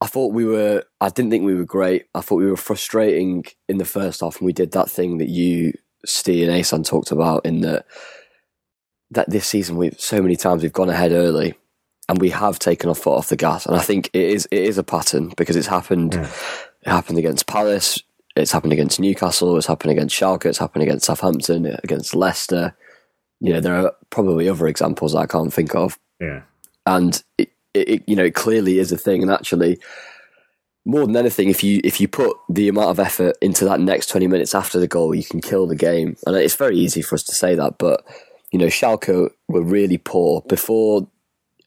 I 0.00 0.06
thought 0.06 0.32
we 0.32 0.44
were. 0.44 0.84
I 1.00 1.08
didn't 1.08 1.30
think 1.30 1.44
we 1.44 1.54
were 1.54 1.64
great. 1.64 2.06
I 2.14 2.20
thought 2.20 2.36
we 2.36 2.50
were 2.50 2.56
frustrating 2.56 3.44
in 3.68 3.78
the 3.78 3.84
first 3.84 4.20
half, 4.20 4.38
and 4.38 4.46
we 4.46 4.52
did 4.52 4.72
that 4.72 4.88
thing 4.88 5.18
that 5.18 5.28
you, 5.28 5.72
Steve, 6.06 6.48
and 6.48 6.56
Asan 6.56 6.84
talked 6.84 7.10
about 7.10 7.44
in 7.44 7.60
that 7.62 7.86
that 9.10 9.30
this 9.30 9.46
season 9.46 9.76
we've 9.76 9.98
so 10.00 10.22
many 10.22 10.36
times 10.36 10.62
we've 10.62 10.72
gone 10.72 10.90
ahead 10.90 11.12
early 11.12 11.54
and 12.08 12.20
we 12.20 12.30
have 12.30 12.58
taken 12.58 12.88
our 12.88 12.94
foot 12.94 13.16
off 13.16 13.28
the 13.28 13.36
gas. 13.36 13.66
And 13.66 13.76
I 13.76 13.80
think 13.80 14.10
it 14.12 14.22
is 14.22 14.48
it 14.50 14.62
is 14.62 14.78
a 14.78 14.82
pattern 14.82 15.32
because 15.36 15.56
it's 15.56 15.66
happened. 15.66 16.14
Yeah. 16.14 16.30
It 16.82 16.90
happened 16.90 17.18
against 17.18 17.46
Palace. 17.46 18.02
It's 18.38 18.52
happened 18.52 18.72
against 18.72 19.00
Newcastle. 19.00 19.56
It's 19.56 19.66
happened 19.66 19.92
against 19.92 20.14
Schalke. 20.18 20.46
It's 20.46 20.58
happened 20.58 20.82
against 20.82 21.06
Southampton. 21.06 21.76
Against 21.82 22.14
Leicester. 22.14 22.74
You 23.40 23.52
know, 23.52 23.60
there 23.60 23.74
are 23.74 23.92
probably 24.10 24.48
other 24.48 24.66
examples 24.66 25.14
I 25.14 25.26
can't 25.26 25.52
think 25.52 25.74
of. 25.74 25.98
Yeah. 26.20 26.42
And 26.86 27.22
it, 27.36 27.52
it, 27.74 28.02
you 28.08 28.16
know, 28.16 28.24
it 28.24 28.34
clearly 28.34 28.78
is 28.78 28.90
a 28.92 28.96
thing. 28.96 29.22
And 29.22 29.30
actually, 29.30 29.78
more 30.84 31.06
than 31.06 31.16
anything, 31.16 31.50
if 31.50 31.62
you 31.62 31.80
if 31.84 32.00
you 32.00 32.08
put 32.08 32.36
the 32.48 32.68
amount 32.68 32.88
of 32.88 32.98
effort 32.98 33.36
into 33.42 33.64
that 33.66 33.80
next 33.80 34.06
twenty 34.08 34.26
minutes 34.26 34.54
after 34.54 34.80
the 34.80 34.88
goal, 34.88 35.14
you 35.14 35.24
can 35.24 35.40
kill 35.40 35.66
the 35.66 35.76
game. 35.76 36.16
And 36.26 36.34
it's 36.36 36.56
very 36.56 36.78
easy 36.78 37.02
for 37.02 37.14
us 37.14 37.22
to 37.24 37.34
say 37.34 37.54
that, 37.54 37.76
but 37.78 38.04
you 38.50 38.58
know, 38.58 38.66
Schalke 38.66 39.30
were 39.48 39.62
really 39.62 39.98
poor 39.98 40.40
before. 40.48 41.06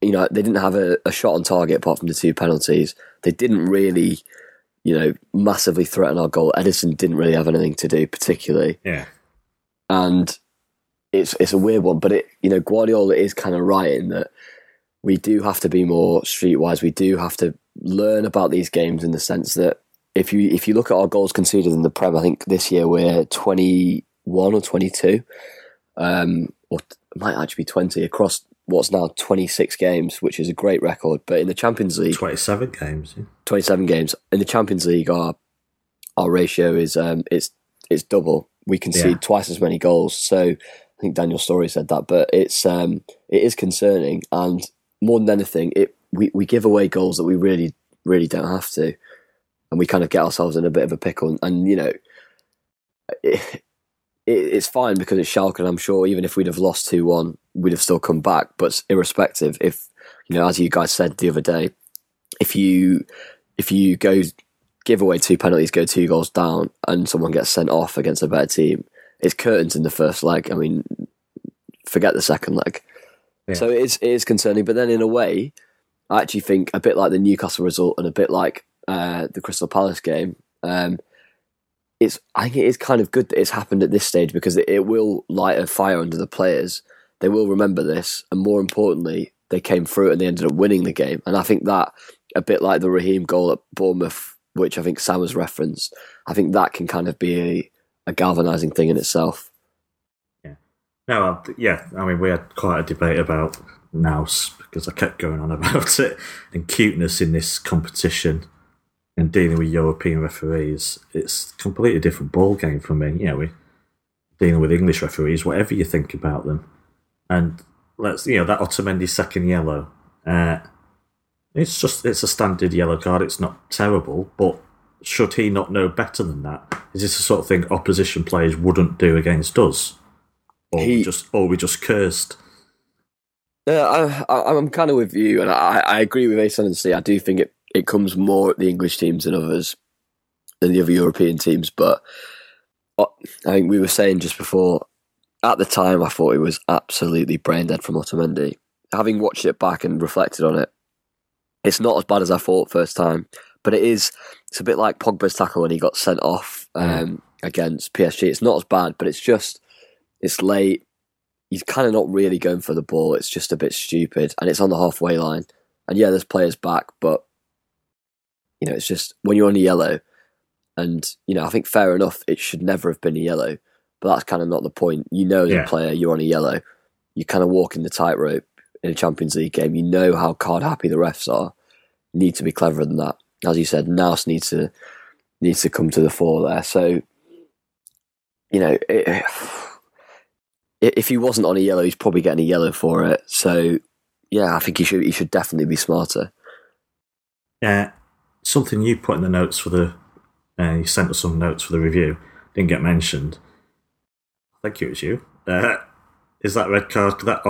You 0.02 0.12
know, 0.12 0.28
they 0.32 0.42
didn't 0.42 0.62
have 0.62 0.74
a, 0.74 0.98
a 1.06 1.12
shot 1.12 1.36
on 1.36 1.44
target 1.44 1.78
apart 1.78 2.00
from 2.00 2.08
the 2.08 2.16
two 2.16 2.34
penalties. 2.34 2.96
They 3.22 3.30
didn't 3.30 3.68
really, 3.68 4.18
you 4.84 4.98
know, 4.98 5.14
massively 5.34 5.86
threaten 5.86 6.18
our 6.18 6.28
goal. 6.28 6.52
Ederson 6.58 6.96
didn't 6.98 7.18
really 7.18 7.34
have 7.34 7.48
anything 7.48 7.76
to 7.76 7.88
do 7.88 8.08
particularly, 8.08 8.80
Yeah. 8.84 9.06
and 9.90 10.38
it's 11.12 11.36
it's 11.40 11.54
a 11.54 11.58
weird 11.58 11.84
one. 11.84 12.00
But 12.00 12.12
it, 12.14 12.26
you 12.42 12.50
know, 12.50 12.60
Guardiola 12.60 13.16
is 13.16 13.34
kind 13.34 13.54
of 13.56 13.62
right 13.62 13.92
in 13.94 14.10
that 14.10 14.32
we 15.04 15.18
do 15.18 15.42
have 15.42 15.60
to 15.62 15.70
be 15.70 15.84
more 15.84 16.22
streetwise. 16.22 16.82
We 16.82 16.92
do 16.92 17.18
have 17.18 17.36
to 17.38 17.54
learn 17.82 18.26
about 18.26 18.52
these 18.52 18.70
games 18.70 19.04
in 19.04 19.12
the 19.12 19.20
sense 19.20 19.54
that 19.56 19.82
if 20.16 20.32
you 20.34 20.50
if 20.50 20.68
you 20.68 20.74
look 20.74 20.92
at 20.92 20.98
our 20.98 21.08
goals 21.08 21.32
conceded 21.32 21.72
in 21.74 21.82
the 21.84 21.90
Prem, 21.90 22.16
I 22.16 22.22
think 22.22 22.46
this 22.46 22.72
year 22.72 22.88
we're 22.88 23.26
twenty 23.26 24.06
one 24.24 24.54
or 24.54 24.62
twenty 24.62 24.90
two, 24.90 25.24
um, 25.98 26.50
or 26.70 26.80
it 26.80 26.98
might 27.22 27.42
actually 27.42 27.62
be 27.64 27.72
twenty 27.72 28.04
across 28.04 28.44
what's 28.66 28.92
now 28.92 29.10
twenty 29.18 29.48
six 29.48 29.76
games, 29.76 30.22
which 30.22 30.40
is 30.40 30.50
a 30.50 30.54
great 30.54 30.82
record. 30.82 31.22
But 31.26 31.40
in 31.40 31.48
the 31.48 31.54
Champions 31.54 31.98
League, 32.00 32.16
27 32.16 32.72
games. 32.72 33.16
Yeah. 33.18 33.24
Twenty 33.52 33.64
seven 33.64 33.86
games 33.86 34.16
in 34.32 34.40
the 34.40 34.46
Champions 34.46 34.86
League, 34.86 35.10
our 35.10 35.36
our 36.16 36.32
ratio 36.32 36.74
is 36.74 36.96
um 36.96 37.26
it's 37.30 37.50
it's 37.90 38.02
double. 38.02 38.50
We 38.66 38.78
concede 38.78 39.06
Yeah. 39.06 39.18
twice 39.18 39.50
as 39.50 39.60
many 39.60 39.78
goals. 39.78 40.16
So 40.16 40.52
I 40.52 41.02
think 41.02 41.16
Daniel 41.16 41.38
Storey 41.38 41.68
said 41.68 41.90
that, 41.90 42.08
but 42.08 42.30
it's 42.32 42.66
um 42.66 43.04
it 43.28 43.44
is 43.44 43.54
concerning, 43.54 44.22
and 44.32 44.62
more 45.02 45.20
than 45.20 45.30
anything, 45.30 45.74
it 45.76 45.94
we, 46.14 46.32
we 46.34 46.46
give 46.46 46.64
away 46.64 46.88
goals 46.88 47.18
that 47.18 47.26
we 47.26 47.36
really 47.36 47.76
really 48.06 48.26
don't 48.26 48.48
have 48.48 48.70
to, 48.70 48.94
and 49.70 49.78
we 49.78 49.86
kind 49.86 50.06
of 50.06 50.10
get 50.10 50.24
ourselves 50.24 50.56
in 50.56 50.64
a 50.64 50.70
bit 50.70 50.86
of 50.86 50.94
a 50.94 50.98
pickle. 50.98 51.32
And, 51.32 51.40
and 51.44 51.68
you 51.68 51.76
know, 51.76 51.92
it, 53.22 53.42
it, 53.54 53.64
it's 54.28 54.68
fine 54.68 54.96
because 54.96 55.18
it's 55.18 55.30
Schalke, 55.30 55.60
and 55.60 55.68
I'm 55.68 55.76
sure 55.76 56.08
even 56.08 56.24
if 56.24 56.38
we'd 56.38 56.48
have 56.48 56.58
lost 56.58 56.88
two 56.88 57.04
one, 57.04 57.38
we'd 57.54 57.74
have 57.74 57.82
still 57.82 58.00
come 58.00 58.22
back. 58.22 58.52
But 58.56 58.82
irrespective, 58.88 59.58
if 59.60 59.90
you 60.30 60.38
know, 60.38 60.48
as 60.48 60.58
you 60.58 60.70
guys 60.70 60.94
said 60.94 61.18
the 61.18 61.28
other 61.28 61.42
day, 61.42 61.72
if 62.40 62.56
you 62.56 63.06
if 63.62 63.72
you 63.72 63.96
go 63.96 64.24
give 64.86 65.04
away 65.04 65.20
two 65.20 65.38
penalties, 65.38 65.70
go 65.70 65.86
two 65.86 66.08
goals 66.08 66.32
down, 66.32 66.72
and 66.88 67.08
someone 67.08 67.32
gets 67.32 67.52
sent 67.52 67.70
off 67.70 67.96
against 67.96 68.24
a 68.24 68.28
better 68.28 68.48
team, 68.48 68.84
it's 69.20 69.36
curtains 69.36 69.76
in 69.76 69.84
the 69.84 69.92
first 69.92 70.24
leg. 70.24 70.52
I 70.52 70.56
mean, 70.56 70.84
forget 71.86 72.16
the 72.16 72.24
second 72.24 72.56
leg. 72.56 72.82
Yeah. 73.48 73.54
So 73.54 73.70
it 73.70 73.78
is 73.78 73.98
it 74.02 74.10
is 74.10 74.26
concerning. 74.26 74.66
But 74.66 74.76
then 74.76 74.90
in 74.90 75.04
a 75.04 75.08
way, 75.08 75.54
I 76.10 76.24
actually 76.24 76.40
think 76.40 76.72
a 76.74 76.80
bit 76.80 76.98
like 76.98 77.12
the 77.12 77.20
Newcastle 77.20 77.64
result 77.64 77.96
and 78.00 78.08
a 78.08 78.12
bit 78.12 78.32
like 78.32 78.66
uh, 78.88 79.28
the 79.32 79.42
Crystal 79.42 79.68
Palace 79.68 80.00
game. 80.00 80.36
Um, 80.64 80.98
it's 82.00 82.20
I 82.34 82.46
think 82.46 82.58
it 82.58 82.66
is 82.66 82.78
kind 82.78 83.00
of 83.00 83.12
good 83.12 83.30
that 83.30 83.40
it's 83.40 83.52
happened 83.52 83.84
at 83.84 83.92
this 83.92 84.08
stage 84.08 84.34
because 84.34 84.58
it, 84.58 84.68
it 84.68 84.88
will 84.88 85.24
light 85.30 85.60
a 85.60 85.68
fire 85.68 86.00
under 86.00 86.18
the 86.18 86.26
players. 86.26 86.82
They 87.20 87.30
will 87.30 87.48
remember 87.48 87.84
this, 87.84 88.24
and 88.32 88.42
more 88.42 88.60
importantly, 88.60 89.34
they 89.52 89.62
came 89.62 89.86
through 89.86 90.12
and 90.12 90.20
they 90.20 90.26
ended 90.26 90.48
up 90.48 90.54
winning 90.54 90.84
the 90.84 90.94
game. 90.94 91.22
And 91.28 91.38
I 91.38 91.44
think 91.44 91.66
that 91.66 91.94
a 92.36 92.42
bit 92.42 92.62
like 92.62 92.82
the 92.82 92.90
Raheem 92.90 93.24
goal 93.24 93.52
at 93.52 93.60
Bournemouth, 93.74 94.36
which 94.54 94.78
I 94.78 94.82
think 94.82 95.00
Sam 95.00 95.22
has 95.22 95.36
referenced, 95.36 95.94
I 96.28 96.34
think 96.34 96.54
that 96.54 96.74
can 96.74 96.88
kind 96.88 97.08
of 97.08 97.18
be 97.20 97.40
a, 97.40 97.72
a 98.08 98.14
galvanizing 98.14 98.72
thing 98.72 98.90
in 98.90 98.98
itself. 98.98 99.52
Yeah. 100.44 100.56
No, 101.08 101.44
yeah. 101.58 101.88
I 101.98 102.06
mean, 102.06 102.20
we 102.20 102.30
had 102.30 102.56
quite 102.56 102.80
a 102.80 102.84
debate 102.84 103.20
about 103.20 103.58
Nous 103.94 104.52
because 104.58 104.88
I 104.88 104.94
kept 104.94 105.20
going 105.20 105.40
on 105.40 105.52
about 105.52 106.00
it 106.00 106.18
and 106.54 106.68
cuteness 106.68 107.22
in 107.22 107.32
this 107.32 107.60
competition 107.60 108.46
and 109.18 109.32
dealing 109.32 109.58
with 109.58 109.70
European 109.70 110.22
referees. 110.22 111.00
It's 111.14 111.52
a 111.52 111.58
completely 111.58 112.00
different 112.00 112.32
ball 112.32 112.56
game 112.56 112.80
for 112.80 112.96
me. 112.96 113.20
You 113.20 113.28
know, 113.28 113.38
we 113.38 113.50
dealing 114.40 114.60
with 114.60 114.72
English 114.72 115.02
referees, 115.02 115.46
whatever 115.46 115.74
you 115.74 115.86
think 115.86 116.14
about 116.14 116.46
them, 116.46 116.70
and 117.30 117.62
let's 117.98 118.26
you 118.26 118.38
know 118.38 118.46
that 118.46 118.60
Otamendi 118.60 119.08
second 119.08 119.48
yellow. 119.48 119.88
Uh, 120.26 120.60
it's 121.54 121.80
just 121.80 122.06
it's 122.06 122.24
a 122.24 122.28
standard 122.28 122.74
yellow 122.74 122.98
card. 122.98 123.22
It's 123.22 123.40
not 123.40 123.70
terrible, 123.70 124.32
but 124.38 124.60
should 125.02 125.34
he 125.34 125.50
not 125.50 125.72
know 125.72 125.88
better 125.90 126.24
than 126.24 126.44
that? 126.44 126.82
Is 126.94 127.02
this 127.02 127.18
the 127.18 127.24
sort 127.24 127.40
of 127.42 127.48
thing 127.48 127.66
opposition 127.72 128.24
players 128.24 128.56
wouldn't 128.56 128.98
do 128.98 129.18
against 129.18 129.58
us? 129.58 129.96
Or 130.72 130.80
we 130.80 130.98
He- 130.98 131.04
just 131.04 131.28
or 131.34 131.48
we 131.48 131.58
just 131.58 131.82
cursed. 131.82 132.38
Yeah, 133.68 133.86
I, 133.86 134.26
I, 134.34 134.58
I'm 134.58 134.70
kind 134.70 134.90
of 134.90 134.98
with 134.98 135.14
you, 135.14 135.40
and 135.42 135.52
I, 135.52 135.80
I 135.86 136.00
agree 136.00 136.28
with 136.28 136.40
Ace 136.40 136.58
and 136.58 136.76
C. 136.76 136.94
I 136.94 137.00
do 137.00 137.20
think 137.20 137.40
it, 137.40 137.54
it 137.76 137.86
comes 137.86 138.18
more 138.18 138.50
at 138.50 138.58
the 138.58 138.68
English 138.68 138.98
teams 138.98 139.26
than 139.26 139.36
others, 139.36 139.76
than 140.60 140.74
the 140.74 140.82
other 140.82 140.92
European 140.92 141.38
teams. 141.38 141.70
But 141.70 142.02
uh, 142.98 143.06
I 143.46 143.52
think 143.52 143.70
we 143.70 143.80
were 143.80 143.88
saying 143.88 144.20
just 144.20 144.38
before, 144.40 144.88
at 145.44 145.60
the 145.60 145.66
time, 145.66 146.02
I 146.02 146.10
thought 146.10 146.34
it 146.34 146.40
was 146.40 146.60
absolutely 146.68 147.38
brain 147.38 147.68
dead 147.68 147.84
from 147.84 147.96
Otamendi. 147.96 148.56
Having 148.94 149.20
watched 149.20 149.46
it 149.46 149.60
back 149.60 149.84
and 149.84 150.02
reflected 150.02 150.44
on 150.44 150.58
it, 150.58 150.72
it's 151.64 151.80
not 151.80 151.98
as 151.98 152.04
bad 152.06 152.22
as 152.22 152.32
I 152.32 152.38
thought 152.38 152.72
first 152.72 152.96
time, 152.98 153.28
but 153.64 153.74
it 153.74 153.84
is. 153.84 154.12
It's 154.50 154.60
a 154.60 154.64
bit 154.64 154.78
like 154.78 155.00
Pogba's 155.00 155.34
tackle 155.36 155.62
when 155.62 155.72
he 155.72 155.78
got 155.80 155.96
sent 155.96 156.20
off 156.22 156.68
um, 156.76 157.22
against 157.44 157.94
PSG. 157.94 158.24
It's 158.24 158.42
not 158.42 158.58
as 158.58 158.64
bad, 158.64 158.96
but 158.98 159.08
it's 159.08 159.20
just 159.20 159.60
it's 160.20 160.42
late 160.42 160.84
he's 161.50 161.64
kind 161.64 161.86
of 161.86 161.94
not 161.94 162.10
really 162.10 162.40
going 162.40 162.62
for 162.62 162.74
the 162.74 162.82
ball. 162.82 163.14
It's 163.14 163.30
just 163.30 163.52
a 163.52 163.58
bit 163.58 163.74
stupid, 163.74 164.34
and 164.40 164.50
it's 164.50 164.62
on 164.62 164.70
the 164.70 164.78
halfway 164.78 165.18
line. 165.18 165.44
And 165.88 165.98
yeah, 165.98 166.10
there's 166.10 166.24
players 166.24 166.56
back, 166.56 166.86
but 167.00 167.24
you 168.60 168.70
know, 168.70 168.76
it's 168.76 168.88
just 168.88 169.14
when 169.24 169.38
you're 169.38 169.48
on 169.50 169.56
a 169.56 169.60
yellow, 169.60 170.00
and 170.78 171.06
you 171.28 171.36
know, 171.36 171.46
I 171.46 171.50
think 171.50 171.68
fair 171.68 171.96
enough, 171.96 172.24
it 172.28 172.40
should 172.40 172.62
never 172.62 172.90
have 172.90 173.02
been 173.02 173.18
a 173.18 173.20
yellow, 173.20 173.58
but 174.02 174.10
that's 174.14 174.24
kind 174.24 174.42
of 174.42 174.48
not 174.48 174.64
the 174.64 174.70
point. 174.70 175.08
You 175.12 175.26
know, 175.26 175.44
as 175.46 175.50
Yeah. 175.52 175.64
a 175.64 175.68
player, 175.68 175.92
you're 175.94 176.14
on 176.14 176.20
a 176.20 176.24
yellow. 176.24 176.62
You 177.16 177.26
kind 177.26 177.44
of 177.44 177.50
walk 177.50 177.76
in 177.76 177.84
the 177.84 177.90
tightrope 177.90 178.46
in 178.84 178.92
a 178.92 178.96
Champions 178.96 179.36
League 179.36 179.54
game. 179.54 179.76
You 179.76 179.84
know 179.84 180.16
how 180.16 180.34
card 180.34 180.64
happy 180.64 180.88
the 180.88 180.96
refs 180.96 181.32
are. 181.32 181.54
You 182.14 182.20
need 182.20 182.36
to 182.36 182.44
be 182.44 182.52
cleverer 182.52 182.86
than 182.86 182.98
that. 182.98 183.18
As 183.46 183.58
you 183.58 183.66
said, 183.66 183.88
Nous 183.88 184.28
needs 184.28 184.50
to 184.50 184.72
needs 185.40 185.62
to 185.62 185.70
come 185.70 185.90
to 185.90 186.02
the 186.02 186.10
fore 186.10 186.48
there. 186.48 186.64
So, 186.64 187.02
you 188.52 188.60
know, 188.60 188.78
if 190.82 191.08
he 191.08 191.18
wasn't 191.18 191.48
on 191.48 191.58
a 191.58 191.62
yellow, 191.62 191.84
he's 191.84 191.96
probably 191.96 192.22
getting 192.22 192.46
a 192.46 192.48
yellow 192.48 192.72
for 192.72 193.04
it. 193.06 193.24
So, 193.26 193.80
yeah, 194.30 194.56
I 194.56 194.60
think 194.60 194.78
he 194.78 194.84
should 194.84 195.04
he 195.04 195.12
should 195.12 195.32
definitely 195.32 195.66
be 195.66 195.76
smarter. 195.76 196.32
Uh, 197.62 197.88
something 198.44 198.82
you 198.82 198.98
put 198.98 199.18
in 199.18 199.22
the 199.22 199.30
notes 199.30 199.60
for 199.60 199.70
the 199.70 199.94
uh, 200.60 200.74
you 200.74 200.86
sent 200.86 201.10
us 201.10 201.20
some 201.20 201.40
notes 201.40 201.64
for 201.64 201.72
the 201.74 201.80
review 201.80 202.18
didn't 202.54 202.70
get 202.70 202.82
mentioned. 202.82 203.40
I 204.56 204.68
think 204.68 204.82
it 204.82 204.90
was 204.90 205.02
you. 205.02 205.26
Uh, 205.48 205.78
is 206.42 206.54
that 206.54 206.70
red 206.70 206.90
card? 206.90 207.22
That 207.22 207.42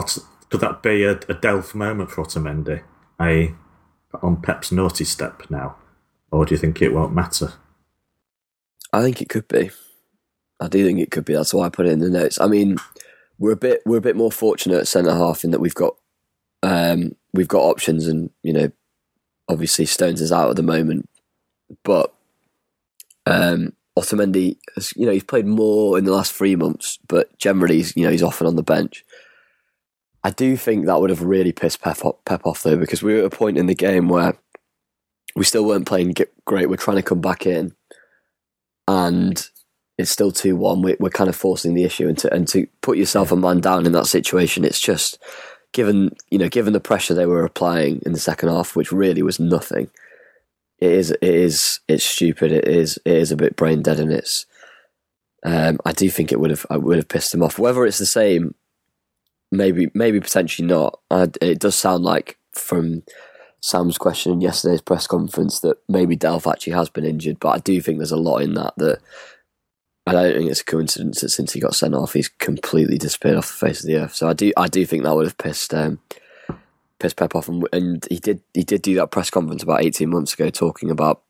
could 0.51 0.62
that 0.62 0.84
be 0.84 1.03
a, 1.03 1.13
a 1.13 1.36
Delph 1.36 1.74
moment 1.74 2.12
for 2.12 2.24
Otamendi? 2.24 2.84
A 3.20 3.53
on 4.22 4.41
Pep's 4.41 4.72
naughty 4.72 5.05
step 5.05 5.43
now, 5.50 5.77
or 6.31 6.46
do 6.46 6.53
you 6.53 6.60
think 6.60 6.81
it 6.81 6.93
won't 6.93 7.15
matter? 7.15 7.53
I 8.91 9.01
think 9.01 9.22
it 9.22 9.29
could 9.29 9.48
be. 9.48 9.72
I 10.60 10.67
do 10.67 10.86
think 10.86 11.00
it 11.00 11.10
could 11.10 11.25
be. 11.25 11.34
That's 11.34 11.53
why 11.53 11.65
I 11.65 11.70
put 11.70 11.88
it 11.88 11.93
in 11.93 12.00
the 12.00 12.10
notes. 12.10 12.39
I 12.39 12.48
mean, 12.48 12.77
we're 13.39 13.53
a 13.53 13.58
bit 13.58 13.81
we're 13.86 13.98
a 13.98 14.01
bit 14.01 14.17
more 14.17 14.31
fortunate 14.31 14.79
at 14.79 14.88
centre 14.88 15.13
half 15.13 15.43
in 15.43 15.51
that 15.51 15.62
we've 15.62 15.74
got 15.74 15.96
um, 16.62 17.15
we've 17.34 17.48
got 17.48 17.62
options, 17.62 18.08
and 18.08 18.29
you 18.43 18.53
know, 18.53 18.72
obviously 19.48 19.86
Stones 19.86 20.22
is 20.22 20.31
out 20.31 20.50
at 20.50 20.58
the 20.58 20.63
moment, 20.63 21.10
but 21.84 22.13
um, 23.25 23.74
Otamendi, 23.98 24.58
has, 24.75 24.93
you 24.96 25.05
know, 25.05 25.12
he's 25.12 25.24
played 25.24 25.46
more 25.46 25.98
in 25.98 26.05
the 26.05 26.13
last 26.13 26.34
three 26.34 26.55
months, 26.55 27.00
but 27.08 27.38
generally, 27.38 27.77
he's, 27.77 27.96
you 27.96 28.03
know, 28.03 28.12
he's 28.12 28.24
often 28.24 28.48
on 28.48 28.55
the 28.55 28.63
bench. 28.63 29.03
I 30.23 30.29
do 30.29 30.55
think 30.55 30.85
that 30.85 30.99
would 30.99 31.09
have 31.09 31.23
really 31.23 31.51
pissed 31.51 31.81
Pep 31.81 32.05
off, 32.05 32.23
Pep 32.25 32.45
off 32.45 32.63
though, 32.63 32.77
because 32.77 33.01
we 33.01 33.13
were 33.13 33.21
at 33.21 33.33
a 33.33 33.35
point 33.35 33.57
in 33.57 33.65
the 33.65 33.75
game 33.75 34.07
where 34.07 34.35
we 35.35 35.45
still 35.45 35.65
weren't 35.65 35.87
playing 35.87 36.13
great. 36.45 36.69
We're 36.69 36.75
trying 36.75 36.97
to 36.97 37.03
come 37.03 37.21
back 37.21 37.45
in, 37.45 37.73
and 38.87 39.47
it's 39.97 40.11
still 40.11 40.31
two 40.31 40.55
one. 40.55 40.81
We're, 40.81 40.97
we're 40.99 41.09
kind 41.09 41.29
of 41.29 41.35
forcing 41.35 41.73
the 41.73 41.83
issue, 41.83 42.07
and 42.07 42.17
to 42.19 42.33
and 42.33 42.47
to 42.49 42.67
put 42.81 42.97
yourself 42.97 43.31
a 43.31 43.35
man 43.35 43.61
down 43.61 43.85
in 43.85 43.93
that 43.93 44.07
situation, 44.07 44.63
it's 44.63 44.79
just 44.79 45.17
given 45.73 46.11
you 46.29 46.37
know 46.37 46.49
given 46.49 46.73
the 46.73 46.79
pressure 46.79 47.13
they 47.13 47.25
were 47.25 47.45
applying 47.45 48.01
in 48.05 48.11
the 48.11 48.19
second 48.19 48.49
half, 48.49 48.75
which 48.75 48.91
really 48.91 49.23
was 49.23 49.39
nothing. 49.39 49.89
It 50.79 50.91
is 50.91 51.11
it 51.11 51.23
is 51.23 51.79
it's 51.87 52.03
stupid. 52.03 52.51
It 52.51 52.67
is 52.67 52.99
it 53.05 53.13
is 53.13 53.31
a 53.31 53.37
bit 53.37 53.55
brain 53.55 53.81
dead, 53.81 53.99
and 53.99 54.11
it's. 54.11 54.45
Um, 55.43 55.79
I 55.85 55.91
do 55.91 56.07
think 56.11 56.31
it 56.31 56.39
would 56.39 56.51
have 56.51 56.67
I 56.69 56.77
would 56.77 56.97
have 56.97 57.07
pissed 57.07 57.33
him 57.33 57.41
off. 57.41 57.57
Whether 57.57 57.85
it's 57.85 57.97
the 57.97 58.05
same, 58.05 58.53
maybe 59.51 59.91
maybe 59.93 60.20
potentially 60.20 60.67
not. 60.67 61.00
I, 61.10 61.29
it 61.41 61.60
does 61.60 61.75
sound 61.75 62.03
like 62.03 62.38
from 62.53 63.03
Sam's 63.62 63.98
question 63.98 64.31
in 64.31 64.41
yesterday's 64.41 64.81
press 64.81 65.08
conference 65.08 65.60
that 65.60 65.77
maybe 65.88 66.17
Delph 66.17 66.51
actually 66.51 66.74
has 66.74 66.89
been 66.89 67.05
injured, 67.05 67.39
but 67.39 67.50
I 67.50 67.60
do 67.60 67.81
think 67.81 67.98
there's 67.98 68.12
a 68.12 68.17
lot 68.17 68.39
in 68.39 68.53
that 68.55 68.74
that 68.77 69.00
I 70.08 70.13
don't 70.13 70.36
think 70.36 70.50
it's 70.50 70.62
a 70.62 70.65
coincidence 70.65 71.22
that 71.22 71.29
since 71.29 71.53
he 71.53 71.60
got 71.60 71.75
sent 71.75 71.93
off, 71.93 72.13
he's 72.13 72.27
completely 72.27 72.98
disappeared 72.98 73.38
off 73.38 73.48
the 73.48 73.67
face 73.67 73.81
of 73.81 73.88
the 73.88 73.98
earth. 73.98 74.15
So 74.15 74.27
I 74.27 74.34
do, 74.34 74.51
I 74.58 74.67
do 74.67 74.84
think 74.84 75.03
that 75.03 75.15
would 75.15 75.27
have 75.27 75.38
pissed, 75.38 75.75
um, 75.75 76.00
pissed 77.00 77.17
Pep 77.17 77.36
off, 77.36 77.48
and, 77.48 77.67
and 77.72 78.08
he 78.10 78.17
did, 78.17 78.41
he 78.55 78.63
did 78.63 78.81
do 78.81 78.96
that 78.96 79.12
press 79.12 79.29
conference 79.29 79.62
about 79.62 79.84
eighteen 79.84 80.10
months 80.10 80.34
ago, 80.34 80.50
talking 80.50 80.89
about 80.89 81.22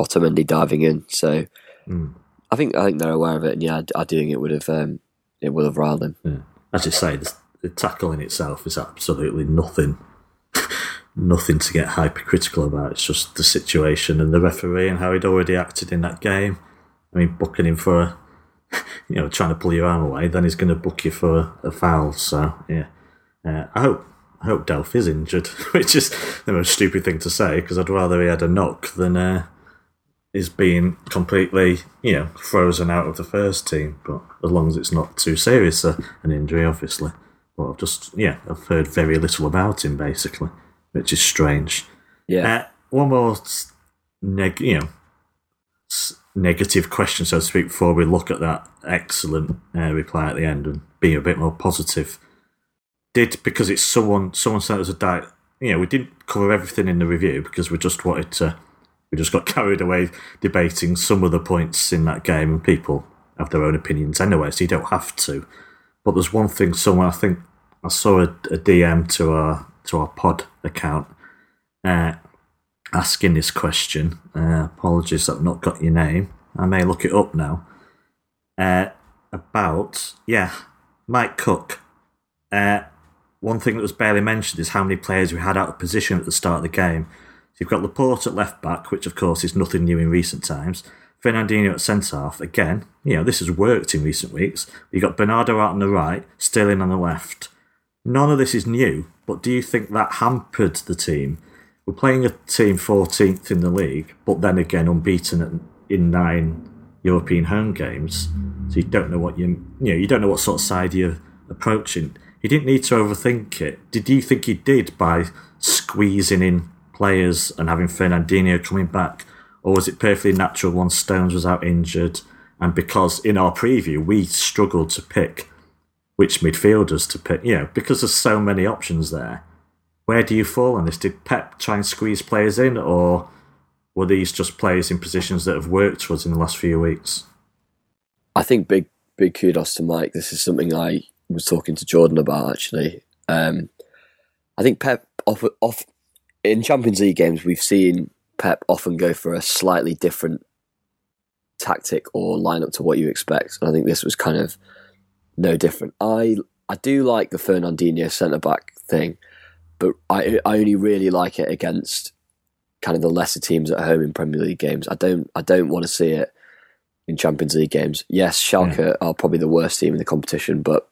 Otamendi 0.00 0.46
diving 0.46 0.82
in. 0.82 1.04
So 1.08 1.46
Mm. 1.88 2.14
I 2.48 2.54
think, 2.54 2.76
I 2.76 2.84
think 2.84 3.00
they're 3.00 3.10
aware 3.10 3.36
of 3.36 3.42
it, 3.42 3.54
and 3.54 3.62
yeah, 3.62 3.78
I, 3.96 4.02
I 4.02 4.04
do 4.04 4.16
think 4.16 4.30
it 4.30 4.40
would 4.40 4.52
have, 4.52 4.68
um, 4.68 5.00
it 5.40 5.48
would 5.48 5.64
have 5.64 5.76
riled 5.76 6.02
him. 6.02 6.14
Yeah. 6.22 6.36
As 6.72 6.86
you 6.86 6.92
say, 6.92 7.16
the, 7.16 7.32
the 7.62 7.68
tackle 7.68 8.12
in 8.12 8.20
itself 8.20 8.66
is 8.66 8.76
absolutely 8.76 9.44
nothing, 9.44 9.96
nothing 11.16 11.58
to 11.60 11.72
get 11.72 11.88
hypercritical 11.88 12.64
about. 12.64 12.92
It's 12.92 13.06
just 13.06 13.36
the 13.36 13.44
situation 13.44 14.20
and 14.20 14.34
the 14.34 14.40
referee 14.40 14.88
and 14.88 14.98
how 14.98 15.12
he'd 15.12 15.24
already 15.24 15.56
acted 15.56 15.92
in 15.92 16.00
that 16.02 16.20
game. 16.20 16.58
I 17.14 17.18
mean, 17.18 17.36
booking 17.38 17.66
him 17.66 17.76
for, 17.76 18.00
a, 18.00 18.18
you 19.08 19.16
know, 19.16 19.28
trying 19.28 19.50
to 19.50 19.54
pull 19.54 19.72
your 19.72 19.86
arm 19.86 20.02
away, 20.02 20.28
then 20.28 20.44
he's 20.44 20.56
going 20.56 20.68
to 20.68 20.74
book 20.74 21.04
you 21.04 21.10
for 21.10 21.38
a, 21.38 21.68
a 21.68 21.70
foul. 21.70 22.12
So 22.12 22.54
yeah, 22.68 22.86
uh, 23.46 23.66
I 23.74 23.80
hope 23.80 24.06
I 24.40 24.46
hope 24.46 24.66
Delph 24.66 24.94
is 24.94 25.06
injured, 25.06 25.46
which 25.72 25.94
is 25.94 26.10
the 26.44 26.52
most 26.52 26.72
stupid 26.72 27.04
thing 27.04 27.20
to 27.20 27.30
say 27.30 27.60
because 27.60 27.78
I'd 27.78 27.88
rather 27.88 28.20
he 28.20 28.28
had 28.28 28.42
a 28.42 28.48
knock 28.48 28.92
than 28.94 29.16
uh, 29.16 29.46
is 30.34 30.48
being 30.48 30.96
completely, 31.10 31.78
you 32.02 32.12
know, 32.12 32.26
frozen 32.36 32.90
out 32.90 33.06
of 33.06 33.16
the 33.16 33.24
first 33.24 33.68
team. 33.68 34.00
But 34.04 34.22
as 34.42 34.50
long 34.50 34.68
as 34.68 34.76
it's 34.76 34.92
not 34.92 35.16
too 35.16 35.36
serious 35.36 35.84
uh, 35.84 36.00
an 36.22 36.32
injury, 36.32 36.64
obviously. 36.64 37.12
But 37.62 37.70
I've 37.70 37.78
just, 37.78 38.16
yeah, 38.16 38.38
I've 38.48 38.66
heard 38.66 38.88
very 38.88 39.18
little 39.18 39.46
about 39.46 39.84
him 39.84 39.96
basically, 39.96 40.50
which 40.92 41.12
is 41.12 41.20
strange. 41.22 41.84
Yeah, 42.28 42.54
Uh, 42.56 42.64
one 42.90 43.08
more, 43.08 43.36
neg- 44.20 44.60
you 44.60 44.80
know, 44.80 44.88
negative 46.34 46.90
question, 46.90 47.26
so 47.26 47.38
to 47.38 47.44
speak, 47.44 47.66
before 47.68 47.94
we 47.94 48.04
look 48.04 48.30
at 48.30 48.40
that 48.40 48.68
excellent 48.86 49.58
uh, 49.76 49.92
reply 49.92 50.30
at 50.30 50.36
the 50.36 50.44
end 50.44 50.66
and 50.66 50.80
being 51.00 51.16
a 51.16 51.20
bit 51.20 51.38
more 51.38 51.52
positive. 51.52 52.18
Did 53.14 53.36
because 53.42 53.68
it's 53.68 53.82
someone 53.82 54.32
someone 54.32 54.62
sent 54.62 54.80
us 54.80 54.88
a 54.88 54.94
di 54.94 55.22
You 55.60 55.72
know, 55.72 55.78
we 55.78 55.86
didn't 55.86 56.26
cover 56.26 56.50
everything 56.50 56.88
in 56.88 56.98
the 56.98 57.06
review 57.06 57.42
because 57.42 57.70
we 57.70 57.76
just 57.76 58.04
wanted 58.06 58.30
to. 58.32 58.56
We 59.10 59.18
just 59.18 59.32
got 59.32 59.44
carried 59.54 59.82
away 59.82 60.08
debating 60.40 60.96
some 60.96 61.22
of 61.22 61.30
the 61.30 61.38
points 61.38 61.92
in 61.92 62.06
that 62.06 62.24
game, 62.24 62.50
and 62.54 62.64
people 62.64 63.04
have 63.38 63.50
their 63.50 63.64
own 63.64 63.74
opinions 63.74 64.18
anyway, 64.20 64.50
so 64.50 64.64
you 64.64 64.68
don't 64.68 64.88
have 64.88 65.14
to. 65.16 65.46
But 66.04 66.12
there's 66.14 66.32
one 66.32 66.48
thing. 66.48 66.72
Someone 66.72 67.06
I 67.06 67.10
think 67.10 67.38
I 67.84 67.88
saw 67.88 68.20
a, 68.20 68.24
a 68.24 68.58
DM 68.58 69.10
to 69.14 69.32
our 69.32 69.66
to 69.84 69.98
our 69.98 70.08
pod 70.08 70.44
account. 70.62 71.08
Uh, 71.84 72.14
asking 72.92 73.34
this 73.34 73.50
question. 73.50 74.18
Uh, 74.34 74.64
apologies, 74.64 75.28
I've 75.28 75.42
not 75.42 75.60
got 75.60 75.82
your 75.82 75.92
name. 75.92 76.32
I 76.56 76.66
may 76.66 76.84
look 76.84 77.04
it 77.04 77.12
up 77.12 77.34
now. 77.34 77.66
Uh, 78.58 78.86
about 79.32 80.14
yeah, 80.26 80.52
Mike 81.06 81.36
Cook. 81.36 81.80
Uh, 82.50 82.82
one 83.40 83.58
thing 83.58 83.76
that 83.76 83.82
was 83.82 83.92
barely 83.92 84.20
mentioned 84.20 84.60
is 84.60 84.68
how 84.68 84.84
many 84.84 84.96
players 84.96 85.32
we 85.32 85.40
had 85.40 85.56
out 85.56 85.70
of 85.70 85.78
position 85.78 86.18
at 86.18 86.26
the 86.26 86.32
start 86.32 86.58
of 86.58 86.62
the 86.62 86.68
game. 86.68 87.08
So 87.54 87.58
you've 87.60 87.70
got 87.70 87.82
Laporte 87.82 88.26
at 88.26 88.34
left 88.34 88.62
back, 88.62 88.90
which 88.90 89.06
of 89.06 89.14
course 89.14 89.42
is 89.42 89.56
nothing 89.56 89.84
new 89.84 89.98
in 89.98 90.10
recent 90.10 90.44
times. 90.44 90.84
Fernandinho 91.22 91.72
at 91.72 91.80
centre 91.80 92.16
half. 92.16 92.40
Again, 92.40 92.84
you 93.04 93.16
know 93.16 93.24
this 93.24 93.38
has 93.38 93.50
worked 93.50 93.94
in 93.94 94.04
recent 94.04 94.32
weeks. 94.32 94.70
You've 94.90 95.02
got 95.02 95.16
Bernardo 95.16 95.58
out 95.60 95.70
on 95.70 95.78
the 95.78 95.88
right, 95.88 96.24
Sterling 96.38 96.82
on 96.82 96.90
the 96.90 96.96
left. 96.96 97.48
None 98.04 98.32
of 98.32 98.38
this 98.38 98.54
is 98.54 98.66
new, 98.66 99.06
but 99.26 99.42
do 99.42 99.52
you 99.52 99.62
think 99.62 99.90
that 99.90 100.14
hampered 100.14 100.74
the 100.74 100.94
team? 100.94 101.38
We're 101.86 101.94
playing 101.94 102.24
a 102.24 102.30
team 102.30 102.76
14th 102.76 103.50
in 103.50 103.60
the 103.60 103.70
league, 103.70 104.14
but 104.24 104.40
then 104.40 104.58
again 104.58 104.88
unbeaten 104.88 105.40
at, 105.40 105.52
in 105.88 106.10
nine 106.10 106.68
European 107.04 107.44
home 107.44 107.72
games. 107.74 108.28
So 108.68 108.76
you 108.76 108.82
don't 108.82 109.10
know 109.10 109.18
what 109.18 109.38
you 109.38 109.46
you 109.80 109.92
know 109.92 109.98
you 109.98 110.08
don't 110.08 110.20
know 110.20 110.28
what 110.28 110.40
sort 110.40 110.60
of 110.60 110.66
side 110.66 110.94
you're 110.94 111.20
approaching. 111.48 112.16
He 112.40 112.48
didn't 112.48 112.66
need 112.66 112.82
to 112.84 112.96
overthink 112.96 113.60
it. 113.60 113.78
Did 113.92 114.08
you 114.08 114.20
think 114.20 114.46
he 114.46 114.54
did 114.54 114.98
by 114.98 115.26
squeezing 115.60 116.42
in 116.42 116.68
players 116.92 117.52
and 117.56 117.68
having 117.68 117.86
Fernandinho 117.86 118.64
coming 118.64 118.86
back, 118.86 119.26
or 119.62 119.74
was 119.74 119.86
it 119.86 120.00
perfectly 120.00 120.32
natural 120.32 120.72
once 120.72 120.96
Stones 120.96 121.34
was 121.34 121.46
out 121.46 121.64
injured? 121.64 122.20
And 122.60 122.74
because 122.74 123.24
in 123.24 123.36
our 123.36 123.52
preview 123.52 124.04
we 124.04 124.24
struggled 124.24 124.90
to 124.90 125.02
pick 125.02 125.51
which 126.22 126.38
midfielders 126.38 127.10
to 127.10 127.18
pick, 127.18 127.44
you 127.44 127.52
know, 127.52 127.68
because 127.74 128.00
there's 128.00 128.14
so 128.14 128.38
many 128.38 128.64
options 128.64 129.10
there. 129.10 129.42
Where 130.04 130.22
do 130.22 130.36
you 130.36 130.44
fall 130.44 130.76
on 130.76 130.84
this? 130.84 130.96
Did 130.96 131.24
Pep 131.24 131.58
try 131.58 131.74
and 131.74 131.84
squeeze 131.84 132.22
players 132.22 132.60
in, 132.60 132.78
or 132.78 133.28
were 133.96 134.06
these 134.06 134.30
just 134.30 134.56
players 134.56 134.88
in 134.88 135.00
positions 135.00 135.46
that 135.46 135.56
have 135.56 135.66
worked 135.66 136.04
for 136.04 136.14
us 136.14 136.24
in 136.24 136.30
the 136.30 136.38
last 136.38 136.56
few 136.56 136.78
weeks? 136.78 137.24
I 138.36 138.44
think 138.44 138.68
big 138.68 138.86
big 139.16 139.34
kudos 139.34 139.74
to 139.74 139.82
Mike. 139.82 140.12
This 140.12 140.32
is 140.32 140.40
something 140.40 140.72
I 140.72 141.00
was 141.28 141.44
talking 141.44 141.74
to 141.74 141.84
Jordan 141.84 142.18
about 142.18 142.50
actually. 142.50 143.02
Um, 143.26 143.68
I 144.56 144.62
think 144.62 144.78
Pep 144.78 145.04
off, 145.26 145.42
off 145.60 145.84
in 146.44 146.62
Champions 146.62 147.00
League 147.00 147.16
games 147.16 147.44
we've 147.44 147.60
seen 147.60 148.10
Pep 148.38 148.62
often 148.68 148.96
go 148.96 149.12
for 149.12 149.34
a 149.34 149.42
slightly 149.42 149.94
different 149.94 150.46
tactic 151.58 152.06
or 152.14 152.38
lineup 152.38 152.70
to 152.74 152.84
what 152.84 152.98
you 152.98 153.08
expect, 153.08 153.58
and 153.60 153.68
I 153.68 153.72
think 153.72 153.86
this 153.86 154.04
was 154.04 154.14
kind 154.14 154.36
of 154.36 154.56
no 155.36 155.56
different. 155.56 155.94
I 156.00 156.36
I 156.68 156.76
do 156.76 157.04
like 157.04 157.30
the 157.30 157.38
Fernandinho 157.38 158.10
centre 158.10 158.38
back 158.38 158.72
thing, 158.88 159.18
but 159.78 159.94
I 160.08 160.40
I 160.44 160.58
only 160.58 160.76
really 160.76 161.10
like 161.10 161.38
it 161.38 161.50
against 161.50 162.12
kind 162.80 162.96
of 162.96 163.02
the 163.02 163.10
lesser 163.10 163.40
teams 163.40 163.70
at 163.70 163.80
home 163.80 164.02
in 164.02 164.12
Premier 164.12 164.40
League 164.40 164.58
games. 164.58 164.88
I 164.88 164.94
don't 164.94 165.30
I 165.34 165.42
don't 165.42 165.68
want 165.68 165.82
to 165.84 165.88
see 165.88 166.10
it 166.10 166.32
in 167.08 167.16
Champions 167.16 167.54
League 167.54 167.70
games. 167.70 168.04
Yes, 168.08 168.40
Schalke 168.40 168.96
are 169.00 169.14
probably 169.14 169.38
the 169.38 169.48
worst 169.48 169.80
team 169.80 169.94
in 169.94 169.98
the 169.98 170.04
competition, 170.04 170.62
but 170.62 170.88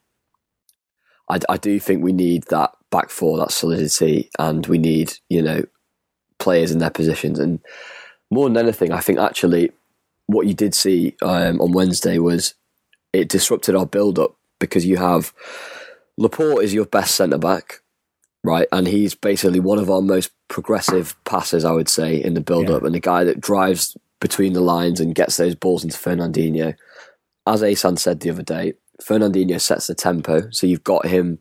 I, 1.29 1.39
I 1.49 1.57
do 1.57 1.79
think 1.79 2.03
we 2.03 2.13
need 2.13 2.45
that 2.45 2.73
back 2.91 3.11
four, 3.11 3.39
that 3.39 3.53
solidity, 3.53 4.31
and 4.39 4.67
we 4.67 4.79
need 4.79 5.15
you 5.29 5.43
know 5.43 5.65
players 6.39 6.73
in 6.73 6.79
their 6.79 6.91
positions. 6.91 7.39
And 7.39 7.61
more 8.31 8.49
than 8.49 8.57
anything, 8.57 8.93
I 8.93 9.01
think 9.01 9.19
actually 9.19 9.73
what 10.27 10.47
you 10.47 10.55
did 10.55 10.75
see 10.75 11.17
um, 11.23 11.61
on 11.61 11.73
Wednesday 11.73 12.19
was 12.19 12.55
it 13.13 13.29
disrupted 13.29 13.75
our 13.75 13.87
build 13.87 14.19
up 14.19 14.37
because 14.59 14.87
you 14.87 14.97
have 14.97 15.33
Laporte 16.19 16.63
is 16.65 16.75
your 16.75 16.85
best 16.85 17.15
centre 17.15 17.39
back, 17.39 17.81
right? 18.45 18.69
And 18.73 18.87
he's 18.87 19.15
basically 19.15 19.61
one 19.61 19.79
of 19.79 19.91
our 19.91 20.03
most 20.03 20.31
progressive 20.49 21.17
passes, 21.25 21.65
I 21.65 21.73
would 21.73 21.89
say, 21.89 22.23
in 22.23 22.35
the 22.35 22.41
build 22.41 22.71
up, 22.71 22.83
Yeah. 22.83 22.87
and 22.87 22.95
the 22.95 23.01
guy 23.01 23.25
that 23.25 23.41
drives 23.41 23.97
between 24.21 24.53
the 24.53 24.61
lines 24.61 25.01
and 25.01 25.15
gets 25.15 25.37
those 25.39 25.55
balls 25.55 25.83
into 25.83 25.97
Fernandinho. 25.97 26.75
As 27.47 27.63
Asan 27.63 27.97
said 27.97 28.21
the 28.21 28.31
other 28.31 28.43
day, 28.43 28.75
Fernandinho 29.03 29.59
sets 29.61 29.87
the 29.87 29.95
tempo, 29.95 30.51
so 30.51 30.67
you've 30.67 30.85
got 30.85 31.07
him 31.07 31.39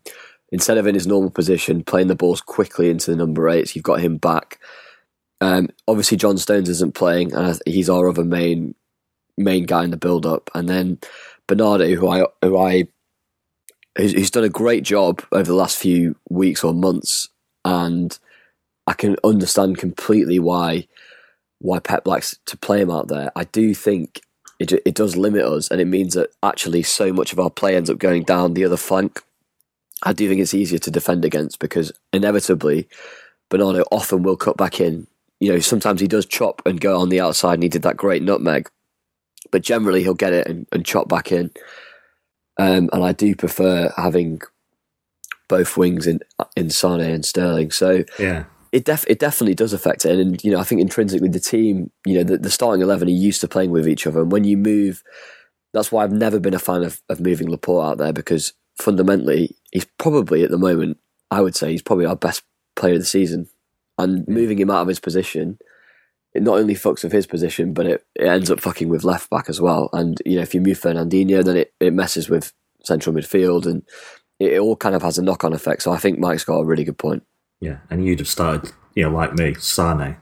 instead 0.50 0.78
of 0.78 0.86
in 0.86 0.94
his 0.94 1.06
normal 1.06 1.30
position 1.30 1.84
playing 1.84 2.06
the 2.08 2.14
balls 2.16 2.40
quickly 2.40 2.88
into 2.90 3.10
the 3.10 3.16
number 3.16 3.48
eights. 3.50 3.76
You've 3.76 3.84
got 3.84 4.00
him 4.00 4.16
back. 4.16 4.58
Um, 5.42 5.68
obviously, 5.86 6.16
John 6.16 6.38
Stones 6.38 6.68
isn't 6.70 6.94
playing, 6.94 7.34
and 7.34 7.60
he's 7.66 7.90
our 7.90 8.08
other 8.08 8.24
main 8.24 8.74
main 9.36 9.64
guy 9.64 9.84
in 9.84 9.90
the 9.90 9.96
build 9.96 10.24
up, 10.26 10.50
and 10.54 10.68
then 10.68 10.98
Bernardo, 11.50 11.92
who 11.96 12.08
I 12.08 12.24
who 12.42 12.56
I 12.56 12.86
who's, 13.98 14.30
done 14.30 14.44
a 14.44 14.48
great 14.48 14.84
job 14.84 15.20
over 15.32 15.42
the 15.42 15.54
last 15.54 15.76
few 15.76 16.14
weeks 16.28 16.62
or 16.62 16.72
months, 16.72 17.28
and 17.64 18.16
I 18.86 18.92
can 18.92 19.16
understand 19.24 19.76
completely 19.76 20.38
why 20.38 20.86
why 21.58 21.80
Pep 21.80 22.06
likes 22.06 22.38
to 22.46 22.56
play 22.56 22.80
him 22.80 22.88
out 22.88 23.08
there. 23.08 23.32
I 23.34 23.44
do 23.44 23.74
think 23.74 24.20
it 24.60 24.70
it 24.70 24.94
does 24.94 25.16
limit 25.16 25.42
us, 25.42 25.68
and 25.72 25.80
it 25.80 25.86
means 25.86 26.14
that 26.14 26.30
actually 26.40 26.84
so 26.84 27.12
much 27.12 27.32
of 27.32 27.40
our 27.40 27.50
play 27.50 27.74
ends 27.74 27.90
up 27.90 27.98
going 27.98 28.22
down 28.22 28.54
the 28.54 28.64
other 28.64 28.76
flank. 28.76 29.20
I 30.04 30.12
do 30.12 30.28
think 30.28 30.40
it's 30.40 30.54
easier 30.54 30.78
to 30.78 30.90
defend 30.92 31.24
against 31.24 31.58
because 31.58 31.90
inevitably 32.12 32.88
Bernardo 33.48 33.82
often 33.90 34.22
will 34.22 34.36
cut 34.36 34.56
back 34.56 34.80
in. 34.80 35.08
You 35.40 35.50
know, 35.50 35.58
sometimes 35.58 36.00
he 36.00 36.06
does 36.06 36.26
chop 36.26 36.62
and 36.64 36.80
go 36.80 36.96
on 37.00 37.08
the 37.08 37.20
outside, 37.20 37.54
and 37.54 37.64
he 37.64 37.68
did 37.68 37.82
that 37.82 37.96
great 37.96 38.22
nutmeg. 38.22 38.70
But 39.50 39.62
generally, 39.62 40.02
he'll 40.02 40.14
get 40.14 40.32
it 40.32 40.46
and, 40.46 40.66
and 40.72 40.84
chop 40.84 41.08
back 41.08 41.32
in. 41.32 41.50
Um, 42.58 42.90
and 42.92 43.04
I 43.04 43.12
do 43.12 43.34
prefer 43.34 43.92
having 43.96 44.40
both 45.48 45.76
wings 45.76 46.06
in 46.06 46.20
in 46.56 46.70
Sane 46.70 47.00
and 47.00 47.24
Sterling. 47.24 47.70
So 47.70 48.04
Yeah, 48.18 48.44
it 48.72 48.84
def- 48.84 49.08
it 49.08 49.18
definitely 49.18 49.54
does 49.54 49.72
affect 49.72 50.04
it. 50.04 50.18
And 50.18 50.42
you 50.44 50.50
know, 50.50 50.58
I 50.58 50.64
think 50.64 50.80
intrinsically 50.80 51.28
the 51.28 51.40
team, 51.40 51.90
you 52.06 52.14
know, 52.14 52.24
the, 52.24 52.38
the 52.38 52.50
starting 52.50 52.82
eleven 52.82 53.08
are 53.08 53.12
used 53.12 53.40
to 53.42 53.48
playing 53.48 53.70
with 53.70 53.88
each 53.88 54.06
other. 54.06 54.20
And 54.20 54.32
when 54.32 54.44
you 54.44 54.56
move, 54.56 55.02
that's 55.72 55.90
why 55.90 56.04
I've 56.04 56.12
never 56.12 56.38
been 56.38 56.54
a 56.54 56.58
fan 56.58 56.82
of, 56.82 57.00
of 57.08 57.20
moving 57.20 57.50
Laporte 57.50 57.86
out 57.86 57.98
there 57.98 58.12
because 58.12 58.52
fundamentally 58.78 59.56
he's 59.72 59.86
probably 59.98 60.42
at 60.42 60.50
the 60.50 60.58
moment, 60.58 60.98
I 61.30 61.40
would 61.40 61.56
say 61.56 61.70
he's 61.70 61.82
probably 61.82 62.06
our 62.06 62.16
best 62.16 62.42
player 62.76 62.94
of 62.94 63.00
the 63.00 63.06
season. 63.06 63.48
And 63.98 64.26
moving 64.26 64.58
him 64.58 64.70
out 64.70 64.80
of 64.82 64.88
his 64.88 65.00
position, 65.00 65.58
it 66.34 66.42
not 66.42 66.58
only 66.58 66.74
fucks 66.74 67.02
with 67.02 67.12
his 67.12 67.26
position, 67.26 67.72
but 67.72 67.86
it, 67.86 68.04
it 68.14 68.26
ends 68.26 68.50
up 68.50 68.60
fucking 68.60 68.88
with 68.88 69.04
left 69.04 69.30
back 69.30 69.48
as 69.48 69.60
well. 69.60 69.90
And 69.92 70.18
you 70.24 70.36
know, 70.36 70.42
if 70.42 70.54
you 70.54 70.60
move 70.60 70.80
Fernandinho, 70.80 71.44
then 71.44 71.56
it, 71.56 71.74
it 71.80 71.92
messes 71.92 72.28
with 72.28 72.52
central 72.84 73.14
midfield 73.14 73.66
and 73.66 73.82
it, 74.38 74.52
it 74.52 74.60
all 74.60 74.76
kind 74.76 74.94
of 74.94 75.02
has 75.02 75.18
a 75.18 75.22
knock 75.22 75.44
on 75.44 75.52
effect. 75.52 75.82
So 75.82 75.92
I 75.92 75.98
think 75.98 76.18
Mike's 76.18 76.44
got 76.44 76.58
a 76.58 76.64
really 76.64 76.84
good 76.84 76.98
point. 76.98 77.24
Yeah, 77.60 77.78
and 77.90 78.04
you'd 78.04 78.20
have 78.20 78.28
started, 78.28 78.72
you 78.94 79.02
know, 79.02 79.10
like 79.10 79.34
me, 79.34 79.54
Sane. 79.54 80.16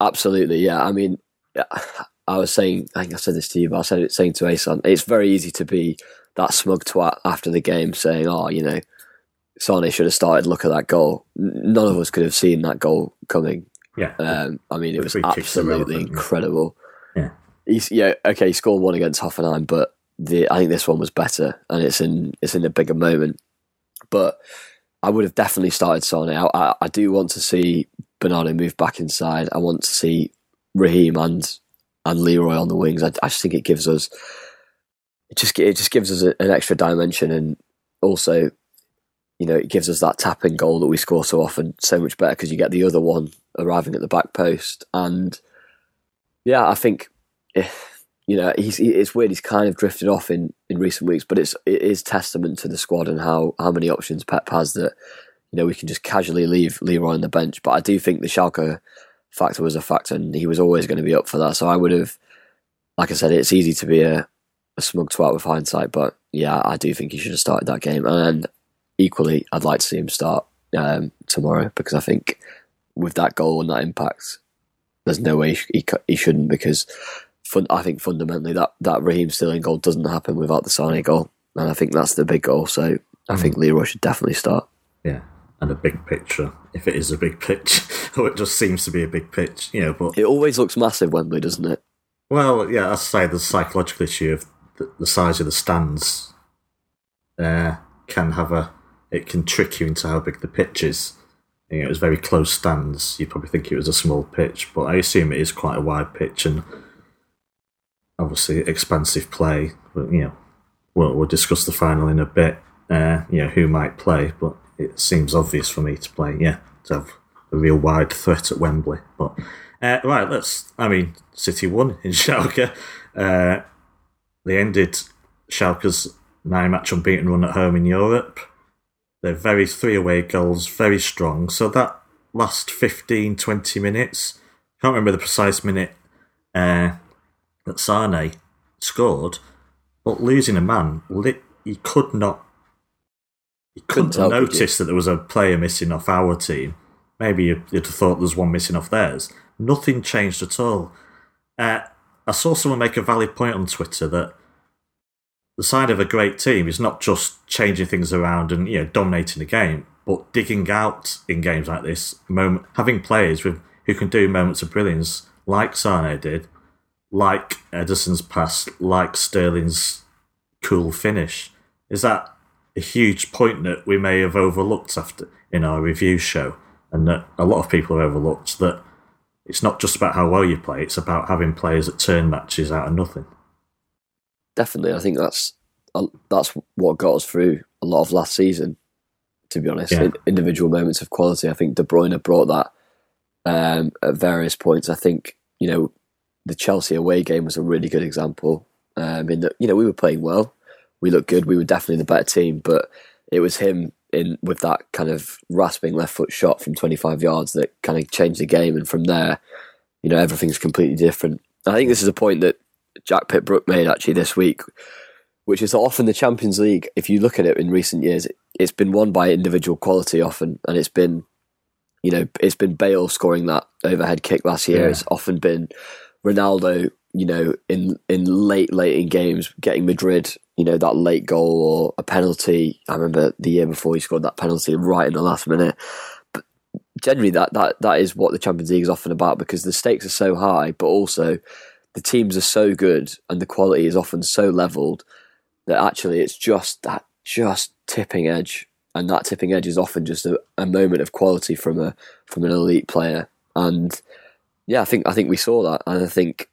Absolutely, 0.00 0.58
yeah. 0.58 0.84
I 0.84 0.92
mean, 0.92 1.18
I 2.26 2.38
was 2.38 2.52
saying, 2.52 2.88
I 2.94 3.02
think 3.02 3.14
I 3.14 3.18
said 3.18 3.34
this 3.34 3.48
to 3.48 3.60
you, 3.60 3.68
but 3.68 3.78
I 3.78 3.82
said 3.82 3.98
it 4.00 4.12
saying 4.12 4.34
to 4.34 4.46
Ason, 4.46 4.80
it's 4.84 5.02
very 5.02 5.28
easy 5.28 5.50
to 5.52 5.64
be 5.64 5.98
that 6.36 6.54
smug 6.54 6.84
twat 6.84 7.18
after 7.24 7.50
the 7.50 7.60
game 7.60 7.92
saying, 7.92 8.26
oh, 8.26 8.48
you 8.48 8.62
know, 8.62 8.80
Sane 9.58 9.90
should 9.90 10.06
have 10.06 10.14
started. 10.14 10.46
Look 10.46 10.64
at 10.64 10.70
that 10.70 10.86
goal. 10.86 11.26
None 11.36 11.86
of 11.86 11.98
us 11.98 12.10
could 12.10 12.22
have 12.22 12.34
seen 12.34 12.62
that 12.62 12.78
goal 12.78 13.14
coming. 13.28 13.66
Yeah. 13.96 14.14
Um, 14.18 14.60
I 14.70 14.78
mean, 14.78 14.94
it 14.94 15.02
was 15.02 15.12
free 15.12 15.22
kicks 15.22 15.56
are 15.56 15.60
absolutely 15.60 16.00
incredible. 16.00 16.76
Yeah. 17.14 17.30
He's, 17.66 17.90
yeah, 17.90 18.14
okay, 18.24 18.48
he 18.48 18.52
scored 18.52 18.82
one 18.82 18.94
against 18.94 19.20
Hoffenheim, 19.20 19.66
but 19.66 19.96
the 20.18 20.50
I 20.50 20.58
think 20.58 20.70
this 20.70 20.86
one 20.86 20.98
was 20.98 21.10
better, 21.10 21.60
and 21.70 21.82
it's 21.82 22.00
in 22.00 22.34
it's 22.42 22.54
in 22.54 22.64
a 22.64 22.70
bigger 22.70 22.94
moment. 22.94 23.40
But 24.10 24.38
I 25.02 25.10
would 25.10 25.24
have 25.24 25.34
definitely 25.34 25.70
started 25.70 26.04
Sane. 26.04 26.30
I, 26.30 26.48
I, 26.54 26.74
I 26.82 26.88
do 26.88 27.10
want 27.12 27.30
to 27.32 27.40
see 27.40 27.88
Bernardo 28.20 28.52
move 28.52 28.76
back 28.76 29.00
inside. 29.00 29.48
I 29.52 29.58
want 29.58 29.82
to 29.82 29.90
see 29.90 30.30
Raheem 30.74 31.16
and 31.16 31.58
and 32.04 32.20
Leroy 32.20 32.56
on 32.56 32.68
the 32.68 32.76
wings. 32.76 33.02
I, 33.02 33.12
I 33.22 33.28
just 33.28 33.42
think 33.42 33.54
it 33.54 33.64
gives 33.64 33.88
us 33.88 34.08
it 35.30 35.36
just 35.36 35.58
it 35.58 35.76
just 35.76 35.90
gives 35.90 36.12
us 36.12 36.22
a, 36.22 36.40
an 36.42 36.50
extra 36.50 36.76
dimension, 36.76 37.30
and 37.30 37.56
also 38.02 38.50
you 39.38 39.46
know 39.46 39.56
it 39.56 39.68
gives 39.68 39.88
us 39.88 40.00
that 40.00 40.18
tapping 40.18 40.56
goal 40.56 40.80
that 40.80 40.86
we 40.86 40.96
score 40.96 41.24
so 41.24 41.42
often 41.42 41.74
so 41.80 41.98
much 41.98 42.16
better 42.16 42.32
because 42.32 42.50
you 42.52 42.58
get 42.58 42.70
the 42.70 42.84
other 42.84 43.00
one 43.00 43.30
arriving 43.58 43.94
at 43.94 44.00
the 44.00 44.08
back 44.08 44.32
post, 44.32 44.84
and 44.94 45.40
yeah, 46.44 46.66
I 46.68 46.74
think. 46.74 47.08
eh, 47.54 47.68
You 48.26 48.38
know, 48.38 48.54
he's 48.56 48.78
he, 48.78 48.88
it's 48.88 49.14
weird. 49.14 49.30
He's 49.30 49.42
kind 49.42 49.68
of 49.68 49.76
drifted 49.76 50.08
off 50.08 50.30
in, 50.30 50.54
in 50.70 50.78
recent 50.78 51.08
weeks, 51.10 51.24
but 51.24 51.38
it's 51.38 51.54
it 51.66 51.82
is 51.82 52.02
testament 52.02 52.58
to 52.60 52.68
the 52.68 52.78
squad 52.78 53.06
and 53.06 53.20
how, 53.20 53.54
how 53.58 53.70
many 53.70 53.90
options 53.90 54.24
Pep 54.24 54.48
has 54.48 54.72
that 54.72 54.94
you 55.52 55.58
know 55.58 55.66
we 55.66 55.74
can 55.74 55.88
just 55.88 56.02
casually 56.02 56.46
leave 56.46 56.78
Leroy 56.80 57.12
on 57.12 57.20
the 57.20 57.28
bench. 57.28 57.62
But 57.62 57.72
I 57.72 57.80
do 57.80 57.98
think 57.98 58.22
the 58.22 58.26
Schalke 58.28 58.80
factor 59.30 59.62
was 59.62 59.76
a 59.76 59.82
factor, 59.82 60.14
and 60.14 60.34
he 60.34 60.46
was 60.46 60.58
always 60.58 60.86
going 60.86 60.96
to 60.96 61.04
be 61.04 61.14
up 61.14 61.28
for 61.28 61.36
that. 61.36 61.56
So 61.56 61.68
I 61.68 61.76
would 61.76 61.92
have, 61.92 62.16
like 62.96 63.10
I 63.10 63.14
said, 63.14 63.30
it's 63.30 63.52
easy 63.52 63.74
to 63.74 63.86
be 63.86 64.00
a, 64.00 64.26
a 64.78 64.80
smug 64.82 65.10
twat 65.10 65.34
with 65.34 65.44
hindsight, 65.44 65.92
but 65.92 66.16
yeah, 66.32 66.62
I 66.64 66.78
do 66.78 66.94
think 66.94 67.12
he 67.12 67.18
should 67.18 67.32
have 67.32 67.40
started 67.40 67.66
that 67.66 67.82
game. 67.82 68.06
And 68.06 68.46
equally, 68.98 69.46
I'd 69.52 69.64
like 69.64 69.80
to 69.80 69.86
see 69.86 69.98
him 69.98 70.08
start 70.08 70.46
um, 70.76 71.12
tomorrow 71.26 71.70
because 71.74 71.94
I 71.94 72.00
think 72.00 72.38
with 72.94 73.14
that 73.14 73.34
goal 73.34 73.60
and 73.60 73.70
that 73.70 73.82
impact, 73.82 74.38
there's 75.04 75.20
no 75.20 75.36
way 75.36 75.54
he, 75.54 75.60
he, 75.72 75.84
he 76.08 76.16
shouldn't 76.16 76.48
because 76.48 76.86
fun, 77.44 77.66
I 77.70 77.82
think 77.82 78.00
fundamentally 78.00 78.52
that, 78.54 78.74
that 78.80 79.02
Raheem 79.02 79.30
Sterling 79.30 79.62
goal 79.62 79.78
doesn't 79.78 80.04
happen 80.04 80.36
without 80.36 80.64
the 80.64 80.70
Sane 80.70 81.02
goal. 81.02 81.30
And 81.56 81.70
I 81.70 81.74
think 81.74 81.92
that's 81.92 82.14
the 82.14 82.24
big 82.24 82.42
goal. 82.42 82.66
So 82.66 82.98
I 83.28 83.36
think 83.36 83.56
Leroy 83.56 83.84
should 83.84 84.00
definitely 84.00 84.34
start. 84.34 84.68
Yeah. 85.04 85.20
And 85.60 85.70
a 85.70 85.74
big 85.74 86.04
picture, 86.06 86.52
if 86.74 86.88
it 86.88 86.96
is 86.96 87.10
a 87.10 87.16
big 87.16 87.40
pitch, 87.40 87.80
or 88.16 88.28
it 88.28 88.36
just 88.36 88.58
seems 88.58 88.84
to 88.84 88.90
be 88.90 89.02
a 89.02 89.08
big 89.08 89.30
pitch, 89.30 89.70
you 89.72 89.80
know. 89.80 89.94
But 89.94 90.18
It 90.18 90.24
always 90.24 90.58
looks 90.58 90.76
massive, 90.76 91.12
Wembley, 91.12 91.40
doesn't 91.40 91.64
it? 91.64 91.82
well, 92.30 92.68
yeah, 92.70 92.90
I 92.90 92.96
say 92.96 93.26
the 93.26 93.38
psychological 93.38 94.04
issue 94.04 94.32
of 94.32 94.46
the, 94.76 94.90
the 94.98 95.06
size 95.06 95.40
of 95.40 95.46
the 95.46 95.52
stands 95.52 96.32
uh, 97.38 97.76
can 98.08 98.32
have 98.32 98.52
a. 98.52 98.72
It 99.10 99.26
can 99.26 99.44
trick 99.44 99.80
you 99.80 99.86
into 99.86 100.08
how 100.08 100.20
big 100.20 100.40
the 100.40 100.48
pitch 100.48 100.82
is. 100.82 101.14
You 101.70 101.80
know, 101.80 101.86
it 101.86 101.88
was 101.88 101.98
very 101.98 102.16
close 102.16 102.52
stands. 102.52 103.18
You'd 103.18 103.30
probably 103.30 103.48
think 103.48 103.70
it 103.70 103.76
was 103.76 103.88
a 103.88 103.92
small 103.92 104.24
pitch, 104.24 104.72
but 104.74 104.82
I 104.82 104.96
assume 104.96 105.32
it 105.32 105.40
is 105.40 105.52
quite 105.52 105.78
a 105.78 105.82
wide 105.82 106.14
pitch 106.14 106.46
and 106.46 106.62
obviously 108.18 108.58
expansive 108.60 109.30
play. 109.30 109.72
But 109.94 110.12
you 110.12 110.24
know, 110.24 110.32
we'll, 110.94 111.14
we'll 111.14 111.28
discuss 111.28 111.64
the 111.64 111.72
final 111.72 112.08
in 112.08 112.18
a 112.18 112.26
bit. 112.26 112.58
Uh, 112.90 113.24
you 113.30 113.38
know, 113.38 113.48
who 113.48 113.66
might 113.66 113.96
play, 113.96 114.32
but 114.38 114.54
it 114.76 115.00
seems 115.00 115.34
obvious 115.34 115.70
for 115.70 115.80
me 115.80 115.96
to 115.96 116.10
play. 116.12 116.36
Yeah, 116.38 116.58
to 116.84 116.94
have 116.94 117.12
a 117.50 117.56
real 117.56 117.76
wide 117.76 118.12
threat 118.12 118.52
at 118.52 118.58
Wembley. 118.58 118.98
But 119.18 119.38
uh, 119.80 120.00
right, 120.04 120.28
let's. 120.28 120.72
I 120.78 120.88
mean, 120.88 121.14
City 121.32 121.66
won 121.66 121.98
in 122.02 122.10
Schalke. 122.12 122.74
Uh, 123.16 123.62
they 124.44 124.58
ended 124.58 124.98
Schalke's 125.50 126.08
nine-match 126.44 126.92
unbeaten 126.92 127.28
run 127.28 127.44
at 127.44 127.52
home 127.52 127.76
in 127.76 127.86
Europe. 127.86 128.38
They're 129.24 129.32
very 129.32 129.66
three 129.66 129.94
away 129.94 130.20
goals, 130.20 130.66
very 130.66 131.00
strong. 131.00 131.48
So 131.48 131.70
that 131.70 131.98
last 132.34 132.70
15, 132.70 133.36
20 133.36 133.80
minutes, 133.80 134.38
I 134.38 134.82
can't 134.82 134.92
remember 134.92 135.12
the 135.12 135.16
precise 135.16 135.64
minute 135.64 135.92
uh, 136.54 136.96
that 137.64 137.80
Sane 137.80 138.32
scored, 138.80 139.38
but 140.04 140.22
losing 140.22 140.58
a 140.58 140.60
man, 140.60 141.04
lit, 141.08 141.42
you 141.64 141.78
could 141.82 142.12
not, 142.12 142.44
you 143.74 143.80
couldn't 143.86 144.16
have 144.16 144.30
noticed 144.30 144.76
that 144.76 144.84
there 144.84 144.94
was 144.94 145.06
a 145.06 145.16
player 145.16 145.56
missing 145.56 145.90
off 145.90 146.06
our 146.06 146.36
team. 146.36 146.74
Maybe 147.18 147.44
you'd, 147.44 147.62
you'd 147.70 147.86
have 147.86 147.94
thought 147.94 148.16
there 148.16 148.20
was 148.20 148.36
one 148.36 148.52
missing 148.52 148.76
off 148.76 148.90
theirs. 148.90 149.32
Nothing 149.58 150.02
changed 150.02 150.42
at 150.42 150.60
all. 150.60 150.92
Uh, 151.58 151.80
I 152.26 152.32
saw 152.32 152.52
someone 152.52 152.78
make 152.78 152.98
a 152.98 153.02
valid 153.02 153.34
point 153.34 153.54
on 153.54 153.64
Twitter 153.64 154.06
that 154.06 154.34
the 155.56 155.62
sign 155.62 155.90
of 155.90 156.00
a 156.00 156.04
great 156.04 156.38
team 156.38 156.68
is 156.68 156.80
not 156.80 157.00
just 157.00 157.46
changing 157.46 157.86
things 157.86 158.12
around 158.12 158.50
and 158.50 158.68
you 158.68 158.78
know 158.78 158.86
dominating 158.86 159.40
the 159.40 159.46
game, 159.46 159.86
but 160.06 160.32
digging 160.32 160.70
out 160.70 161.18
in 161.28 161.40
games 161.40 161.68
like 161.68 161.82
this, 161.82 162.16
moment, 162.28 162.66
having 162.74 163.00
players 163.00 163.44
with 163.44 163.60
who 163.86 163.94
can 163.94 164.08
do 164.08 164.28
moments 164.28 164.62
of 164.62 164.70
brilliance, 164.70 165.26
like 165.46 165.76
Sane 165.76 166.18
did, 166.18 166.48
like 167.10 167.58
Ederson's 167.72 168.22
pass, 168.22 168.68
like 168.80 169.16
Sterling's 169.16 170.02
cool 170.62 170.90
finish. 170.90 171.52
Is 171.90 172.02
that 172.02 172.34
a 172.76 172.80
huge 172.80 173.30
point 173.30 173.62
that 173.64 173.86
we 173.86 173.98
may 173.98 174.20
have 174.20 174.34
overlooked 174.34 174.96
after 174.96 175.28
in 175.52 175.64
our 175.64 175.80
review 175.80 176.18
show, 176.18 176.56
and 176.90 177.06
that 177.06 177.26
a 177.38 177.44
lot 177.44 177.60
of 177.60 177.70
people 177.70 177.98
have 177.98 178.10
overlooked 178.10 178.58
that 178.58 178.82
it's 179.46 179.62
not 179.62 179.78
just 179.78 179.94
about 179.94 180.14
how 180.14 180.28
well 180.28 180.44
you 180.44 180.56
play; 180.56 180.82
it's 180.82 180.98
about 180.98 181.28
having 181.28 181.52
players 181.52 181.86
that 181.86 181.98
turn 181.98 182.30
matches 182.30 182.72
out 182.72 182.88
of 182.88 182.94
nothing. 182.94 183.26
Definitely, 184.56 184.94
I 184.94 185.00
think 185.00 185.18
that's 185.18 185.52
that's 186.28 186.54
what 186.74 186.98
got 186.98 187.14
us 187.14 187.24
through 187.24 187.60
a 187.82 187.86
lot 187.86 188.02
of 188.02 188.12
last 188.12 188.34
season. 188.34 188.76
To 189.50 189.60
be 189.60 189.68
honest, 189.68 189.92
Yeah. 189.92 190.04
In- 190.04 190.14
individual 190.26 190.70
moments 190.70 191.00
of 191.00 191.10
quality. 191.10 191.48
I 191.48 191.52
think 191.52 191.76
De 191.76 191.84
Bruyne 191.84 192.20
brought 192.22 192.46
that 192.46 192.72
um, 193.44 193.92
at 194.02 194.16
various 194.16 194.56
points. 194.56 194.88
I 194.88 194.94
think 194.94 195.36
you 195.60 195.68
know 195.68 195.92
the 196.46 196.54
Chelsea 196.54 196.94
away 196.94 197.22
game 197.22 197.44
was 197.44 197.56
a 197.56 197.62
really 197.62 197.88
good 197.88 198.02
example. 198.02 198.66
Um, 198.96 199.28
in 199.30 199.40
that 199.40 199.54
you 199.58 199.66
know 199.68 199.76
we 199.76 199.84
were 199.84 199.92
playing 199.92 200.22
well, 200.22 200.54
we 201.00 201.10
looked 201.10 201.28
good, 201.28 201.46
we 201.46 201.56
were 201.56 201.64
definitely 201.64 201.96
the 201.96 202.04
better 202.04 202.24
team, 202.24 202.58
but 202.58 202.90
it 203.30 203.40
was 203.40 203.56
him 203.56 203.92
in 204.12 204.38
with 204.42 204.60
that 204.60 204.90
kind 204.92 205.10
of 205.10 205.38
rasping 205.50 205.94
left 205.94 206.14
foot 206.14 206.32
shot 206.32 206.60
from 206.60 206.74
25 206.74 207.22
yards 207.22 207.52
that 207.54 207.74
kind 207.82 207.98
of 207.98 208.10
changed 208.10 208.40
the 208.40 208.46
game, 208.46 208.76
and 208.76 208.88
from 208.88 209.04
there, 209.04 209.38
you 210.02 210.10
know 210.10 210.18
everything's 210.18 210.58
completely 210.58 210.96
different. 210.96 211.40
I 211.66 211.72
think 211.74 211.88
this 211.88 212.02
is 212.02 212.08
a 212.08 212.12
point 212.12 212.40
that 212.40 212.58
Jack 213.04 213.28
Pitt-Brooke 213.28 213.68
made 213.68 213.86
actually 213.86 214.14
this 214.14 214.36
week, 214.36 214.62
which 215.44 215.62
is 215.62 215.74
often 215.74 216.06
the 216.06 216.14
Champions 216.14 216.58
League, 216.58 216.88
if 216.96 217.10
you 217.10 217.20
look 217.20 217.38
at 217.38 217.46
it 217.46 217.58
in 217.58 217.70
recent 217.70 218.02
years, 218.02 218.26
it, 218.26 218.36
it's 218.58 218.72
been 218.72 218.92
won 218.92 219.12
by 219.12 219.30
individual 219.30 219.76
quality 219.76 220.20
often, 220.20 220.58
and 220.66 220.76
it's 220.76 220.88
been, 220.88 221.24
you 222.02 222.10
know, 222.10 222.26
it's 222.40 222.54
been 222.54 222.74
Bale 222.74 223.08
scoring 223.08 223.46
that 223.46 223.66
overhead 223.82 224.22
kick 224.22 224.44
last 224.44 224.68
year. 224.68 224.82
Yeah. 224.82 224.88
It's 224.88 225.04
often 225.08 225.38
been 225.38 225.68
Ronaldo, 226.24 226.90
you 227.12 227.26
know, 227.26 227.54
in 227.68 227.96
in 228.08 228.24
late 228.24 228.72
late 228.72 228.98
in 228.98 229.08
games 229.08 229.54
getting 229.60 229.86
Madrid, 229.86 230.34
you 230.56 230.64
know, 230.64 230.78
that 230.78 230.96
late 230.96 231.26
goal 231.26 231.62
or 231.62 231.94
a 231.98 232.02
penalty. 232.02 232.80
I 232.88 232.94
remember 232.94 233.34
the 233.38 233.50
year 233.50 233.66
before 233.66 233.94
he 233.94 234.00
scored 234.00 234.22
that 234.22 234.36
penalty 234.36 234.74
right 234.76 235.06
in 235.06 235.12
the 235.12 235.22
last 235.22 235.46
minute. 235.46 235.76
But 236.32 236.44
generally, 237.02 237.30
that 237.30 237.52
that 237.52 237.76
that 237.80 238.00
is 238.00 238.16
what 238.16 238.32
the 238.32 238.38
Champions 238.38 238.70
League 238.70 238.82
is 238.82 238.88
often 238.88 239.12
about 239.12 239.38
because 239.38 239.62
the 239.62 239.72
stakes 239.72 240.06
are 240.06 240.10
so 240.10 240.34
high, 240.34 240.72
but 240.72 240.86
also 240.86 241.38
the 241.94 242.02
teams 242.02 242.36
are 242.36 242.42
so 242.42 242.74
good 242.74 243.12
and 243.30 243.40
the 243.40 243.46
quality 243.46 243.86
is 243.86 243.96
often 243.96 244.22
so 244.22 244.50
leveled 244.50 245.04
that 245.66 245.82
actually 245.82 246.20
it's 246.20 246.36
just 246.36 246.82
that 246.82 247.04
just 247.24 247.72
tipping 247.86 248.28
edge. 248.28 248.68
And 248.96 249.10
that 249.10 249.24
tipping 249.24 249.52
edge 249.52 249.66
is 249.66 249.78
often 249.78 250.04
just 250.04 250.26
a, 250.26 250.40
a 250.56 250.66
moment 250.66 251.00
of 251.00 251.12
quality 251.12 251.54
from 251.54 251.80
a 251.80 251.96
from 252.26 252.44
an 252.44 252.50
elite 252.50 252.86
player. 252.86 253.28
And 253.56 254.00
yeah 254.66 254.82
I 254.82 254.84
think 254.84 255.08
I 255.08 255.12
think 255.12 255.30
we 255.30 255.36
saw 255.36 255.62
that. 255.62 255.82
And 255.86 256.04
I 256.04 256.08
think 256.08 256.48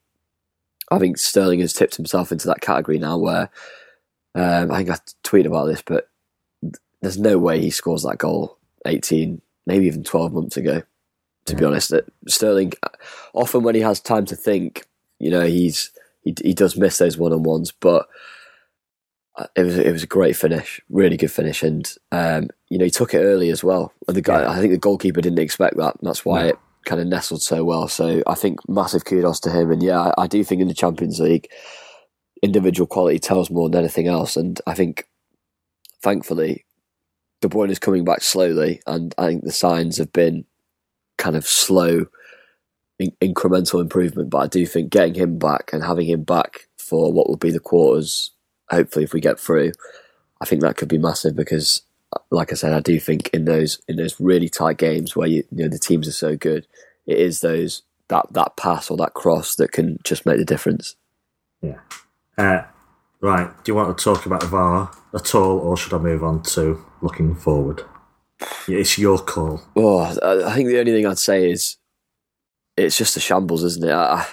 I 0.91 0.99
think 0.99 1.17
Sterling 1.17 1.59
has 1.59 1.73
tipped 1.73 1.95
himself 1.95 2.31
into 2.31 2.47
that 2.47 2.61
category 2.61 2.99
now 2.99 3.17
where 3.17 3.49
um, 4.33 4.71
I 4.71 4.77
think 4.77 4.89
I 4.89 4.97
tweeted 5.23 5.47
about 5.47 5.65
this 5.65 5.81
but 5.81 6.09
there's 7.01 7.17
no 7.17 7.37
way 7.37 7.59
he 7.59 7.71
scores 7.71 8.03
that 8.03 8.19
goal 8.19 8.57
18 8.85 9.41
maybe 9.65 9.87
even 9.87 10.03
12 10.03 10.33
months 10.33 10.57
ago 10.57 10.83
to 11.45 11.55
be 11.55 11.65
honest. 11.65 11.89
That 11.89 12.05
Sterling 12.27 12.73
often 13.33 13.63
when 13.63 13.75
he 13.75 13.81
has 13.81 13.99
time 13.99 14.25
to 14.25 14.35
think 14.35 14.85
you 15.21 15.29
know 15.31 15.45
he's 15.45 15.91
he, 16.23 16.35
he 16.43 16.53
does 16.53 16.75
miss 16.77 16.97
those 16.97 17.17
one 17.17 17.33
on 17.33 17.43
ones, 17.43 17.71
but 17.71 18.07
uh, 19.37 19.47
it 19.55 19.63
was 19.63 19.77
it 19.77 19.91
was 19.91 20.03
a 20.03 20.07
great 20.07 20.35
finish, 20.35 20.81
really 20.89 21.17
good 21.17 21.31
finish, 21.31 21.63
and 21.63 21.93
um, 22.11 22.49
you 22.69 22.77
know 22.77 22.85
he 22.85 22.91
took 22.91 23.13
it 23.13 23.19
early 23.19 23.49
as 23.49 23.63
well. 23.63 23.93
And 24.07 24.17
the 24.17 24.21
guy, 24.21 24.51
I 24.51 24.59
think 24.59 24.71
the 24.71 24.77
goalkeeper 24.77 25.21
didn't 25.21 25.39
expect 25.39 25.77
that. 25.77 25.95
and 25.99 26.07
That's 26.07 26.25
why 26.25 26.43
No. 26.43 26.47
it 26.49 26.59
kind 26.85 26.99
of 27.01 27.07
nestled 27.07 27.41
so 27.41 27.63
well. 27.63 27.87
So 27.87 28.23
I 28.27 28.35
think 28.35 28.59
massive 28.67 29.05
kudos 29.05 29.39
to 29.41 29.51
him. 29.51 29.71
And 29.71 29.81
yeah, 29.83 29.99
I, 30.17 30.23
I 30.23 30.27
do 30.27 30.43
think 30.43 30.61
in 30.61 30.67
the 30.67 30.73
Champions 30.73 31.19
League, 31.19 31.47
individual 32.41 32.87
quality 32.87 33.19
tells 33.19 33.49
more 33.51 33.69
than 33.69 33.79
anything 33.79 34.07
else. 34.07 34.35
And 34.35 34.59
I 34.65 34.73
think, 34.73 35.07
thankfully, 36.01 36.65
De 37.41 37.47
Bruyne 37.47 37.69
is 37.71 37.79
coming 37.79 38.03
back 38.03 38.21
slowly, 38.21 38.81
and 38.87 39.13
I 39.17 39.27
think 39.27 39.43
the 39.43 39.51
signs 39.51 39.97
have 39.97 40.11
been 40.11 40.45
kind 41.17 41.35
of 41.35 41.45
slow, 41.47 42.05
in- 43.01 43.33
incremental 43.33 43.81
improvement. 43.81 44.29
But 44.29 44.37
I 44.39 44.47
do 44.47 44.65
think 44.65 44.89
getting 44.89 45.15
him 45.15 45.37
back 45.37 45.71
and 45.73 45.83
having 45.83 46.07
him 46.07 46.23
back 46.23 46.67
for 46.77 47.11
what 47.11 47.27
will 47.27 47.37
be 47.37 47.51
the 47.51 47.59
quarters, 47.59 48.31
hopefully, 48.69 49.05
if 49.05 49.13
we 49.13 49.21
get 49.21 49.39
through, 49.39 49.71
I 50.39 50.45
think 50.45 50.61
that 50.61 50.77
could 50.77 50.89
be 50.89 50.97
massive 50.97 51.35
because, 51.35 51.83
like 52.29 52.51
I 52.51 52.55
said, 52.55 52.73
I 52.73 52.79
do 52.79 52.99
think 52.99 53.29
in 53.33 53.45
those 53.45 53.79
in 53.87 53.97
those 53.97 54.19
really 54.19 54.49
tight 54.49 54.77
games 54.77 55.15
where 55.15 55.27
you, 55.27 55.43
you 55.51 55.63
know 55.63 55.69
the 55.69 55.79
teams 55.79 56.07
are 56.07 56.13
so 56.13 56.35
good, 56.35 56.67
it 57.05 57.17
is 57.17 57.41
those 57.41 57.83
that 58.09 58.27
that 58.31 58.57
pass 58.57 58.91
or 58.91 58.97
that 58.97 59.13
cross 59.13 59.55
that 59.55 59.71
can 59.71 59.97
just 60.03 60.25
make 60.25 60.37
the 60.37 60.45
difference. 60.45 60.95
Yeah. 61.61 61.79
Uh, 62.37 62.63
right. 63.21 63.51
Do 63.63 63.71
you 63.71 63.75
want 63.75 63.97
to 63.97 64.03
talk 64.03 64.25
about 64.25 64.41
the 64.41 64.47
VAR 64.47 64.91
at 65.13 65.35
all, 65.35 65.59
or 65.59 65.77
should 65.77 65.93
I 65.93 65.97
move 65.97 66.23
on 66.23 66.43
to 66.43 66.83
looking 67.01 67.35
forward? 67.35 67.83
It's 68.67 68.97
your 68.97 69.19
call. 69.19 69.61
Oh, 69.75 69.99
I 69.99 70.51
I 70.51 70.55
think 70.55 70.69
the 70.69 70.79
only 70.79 70.91
thing 70.91 71.05
I'd 71.05 71.19
say 71.19 71.51
is 71.51 71.77
it's 72.81 72.97
just 72.97 73.17
a 73.17 73.19
shambles, 73.19 73.63
isn't 73.63 73.83
it? 73.83 73.91
I, 73.91 74.25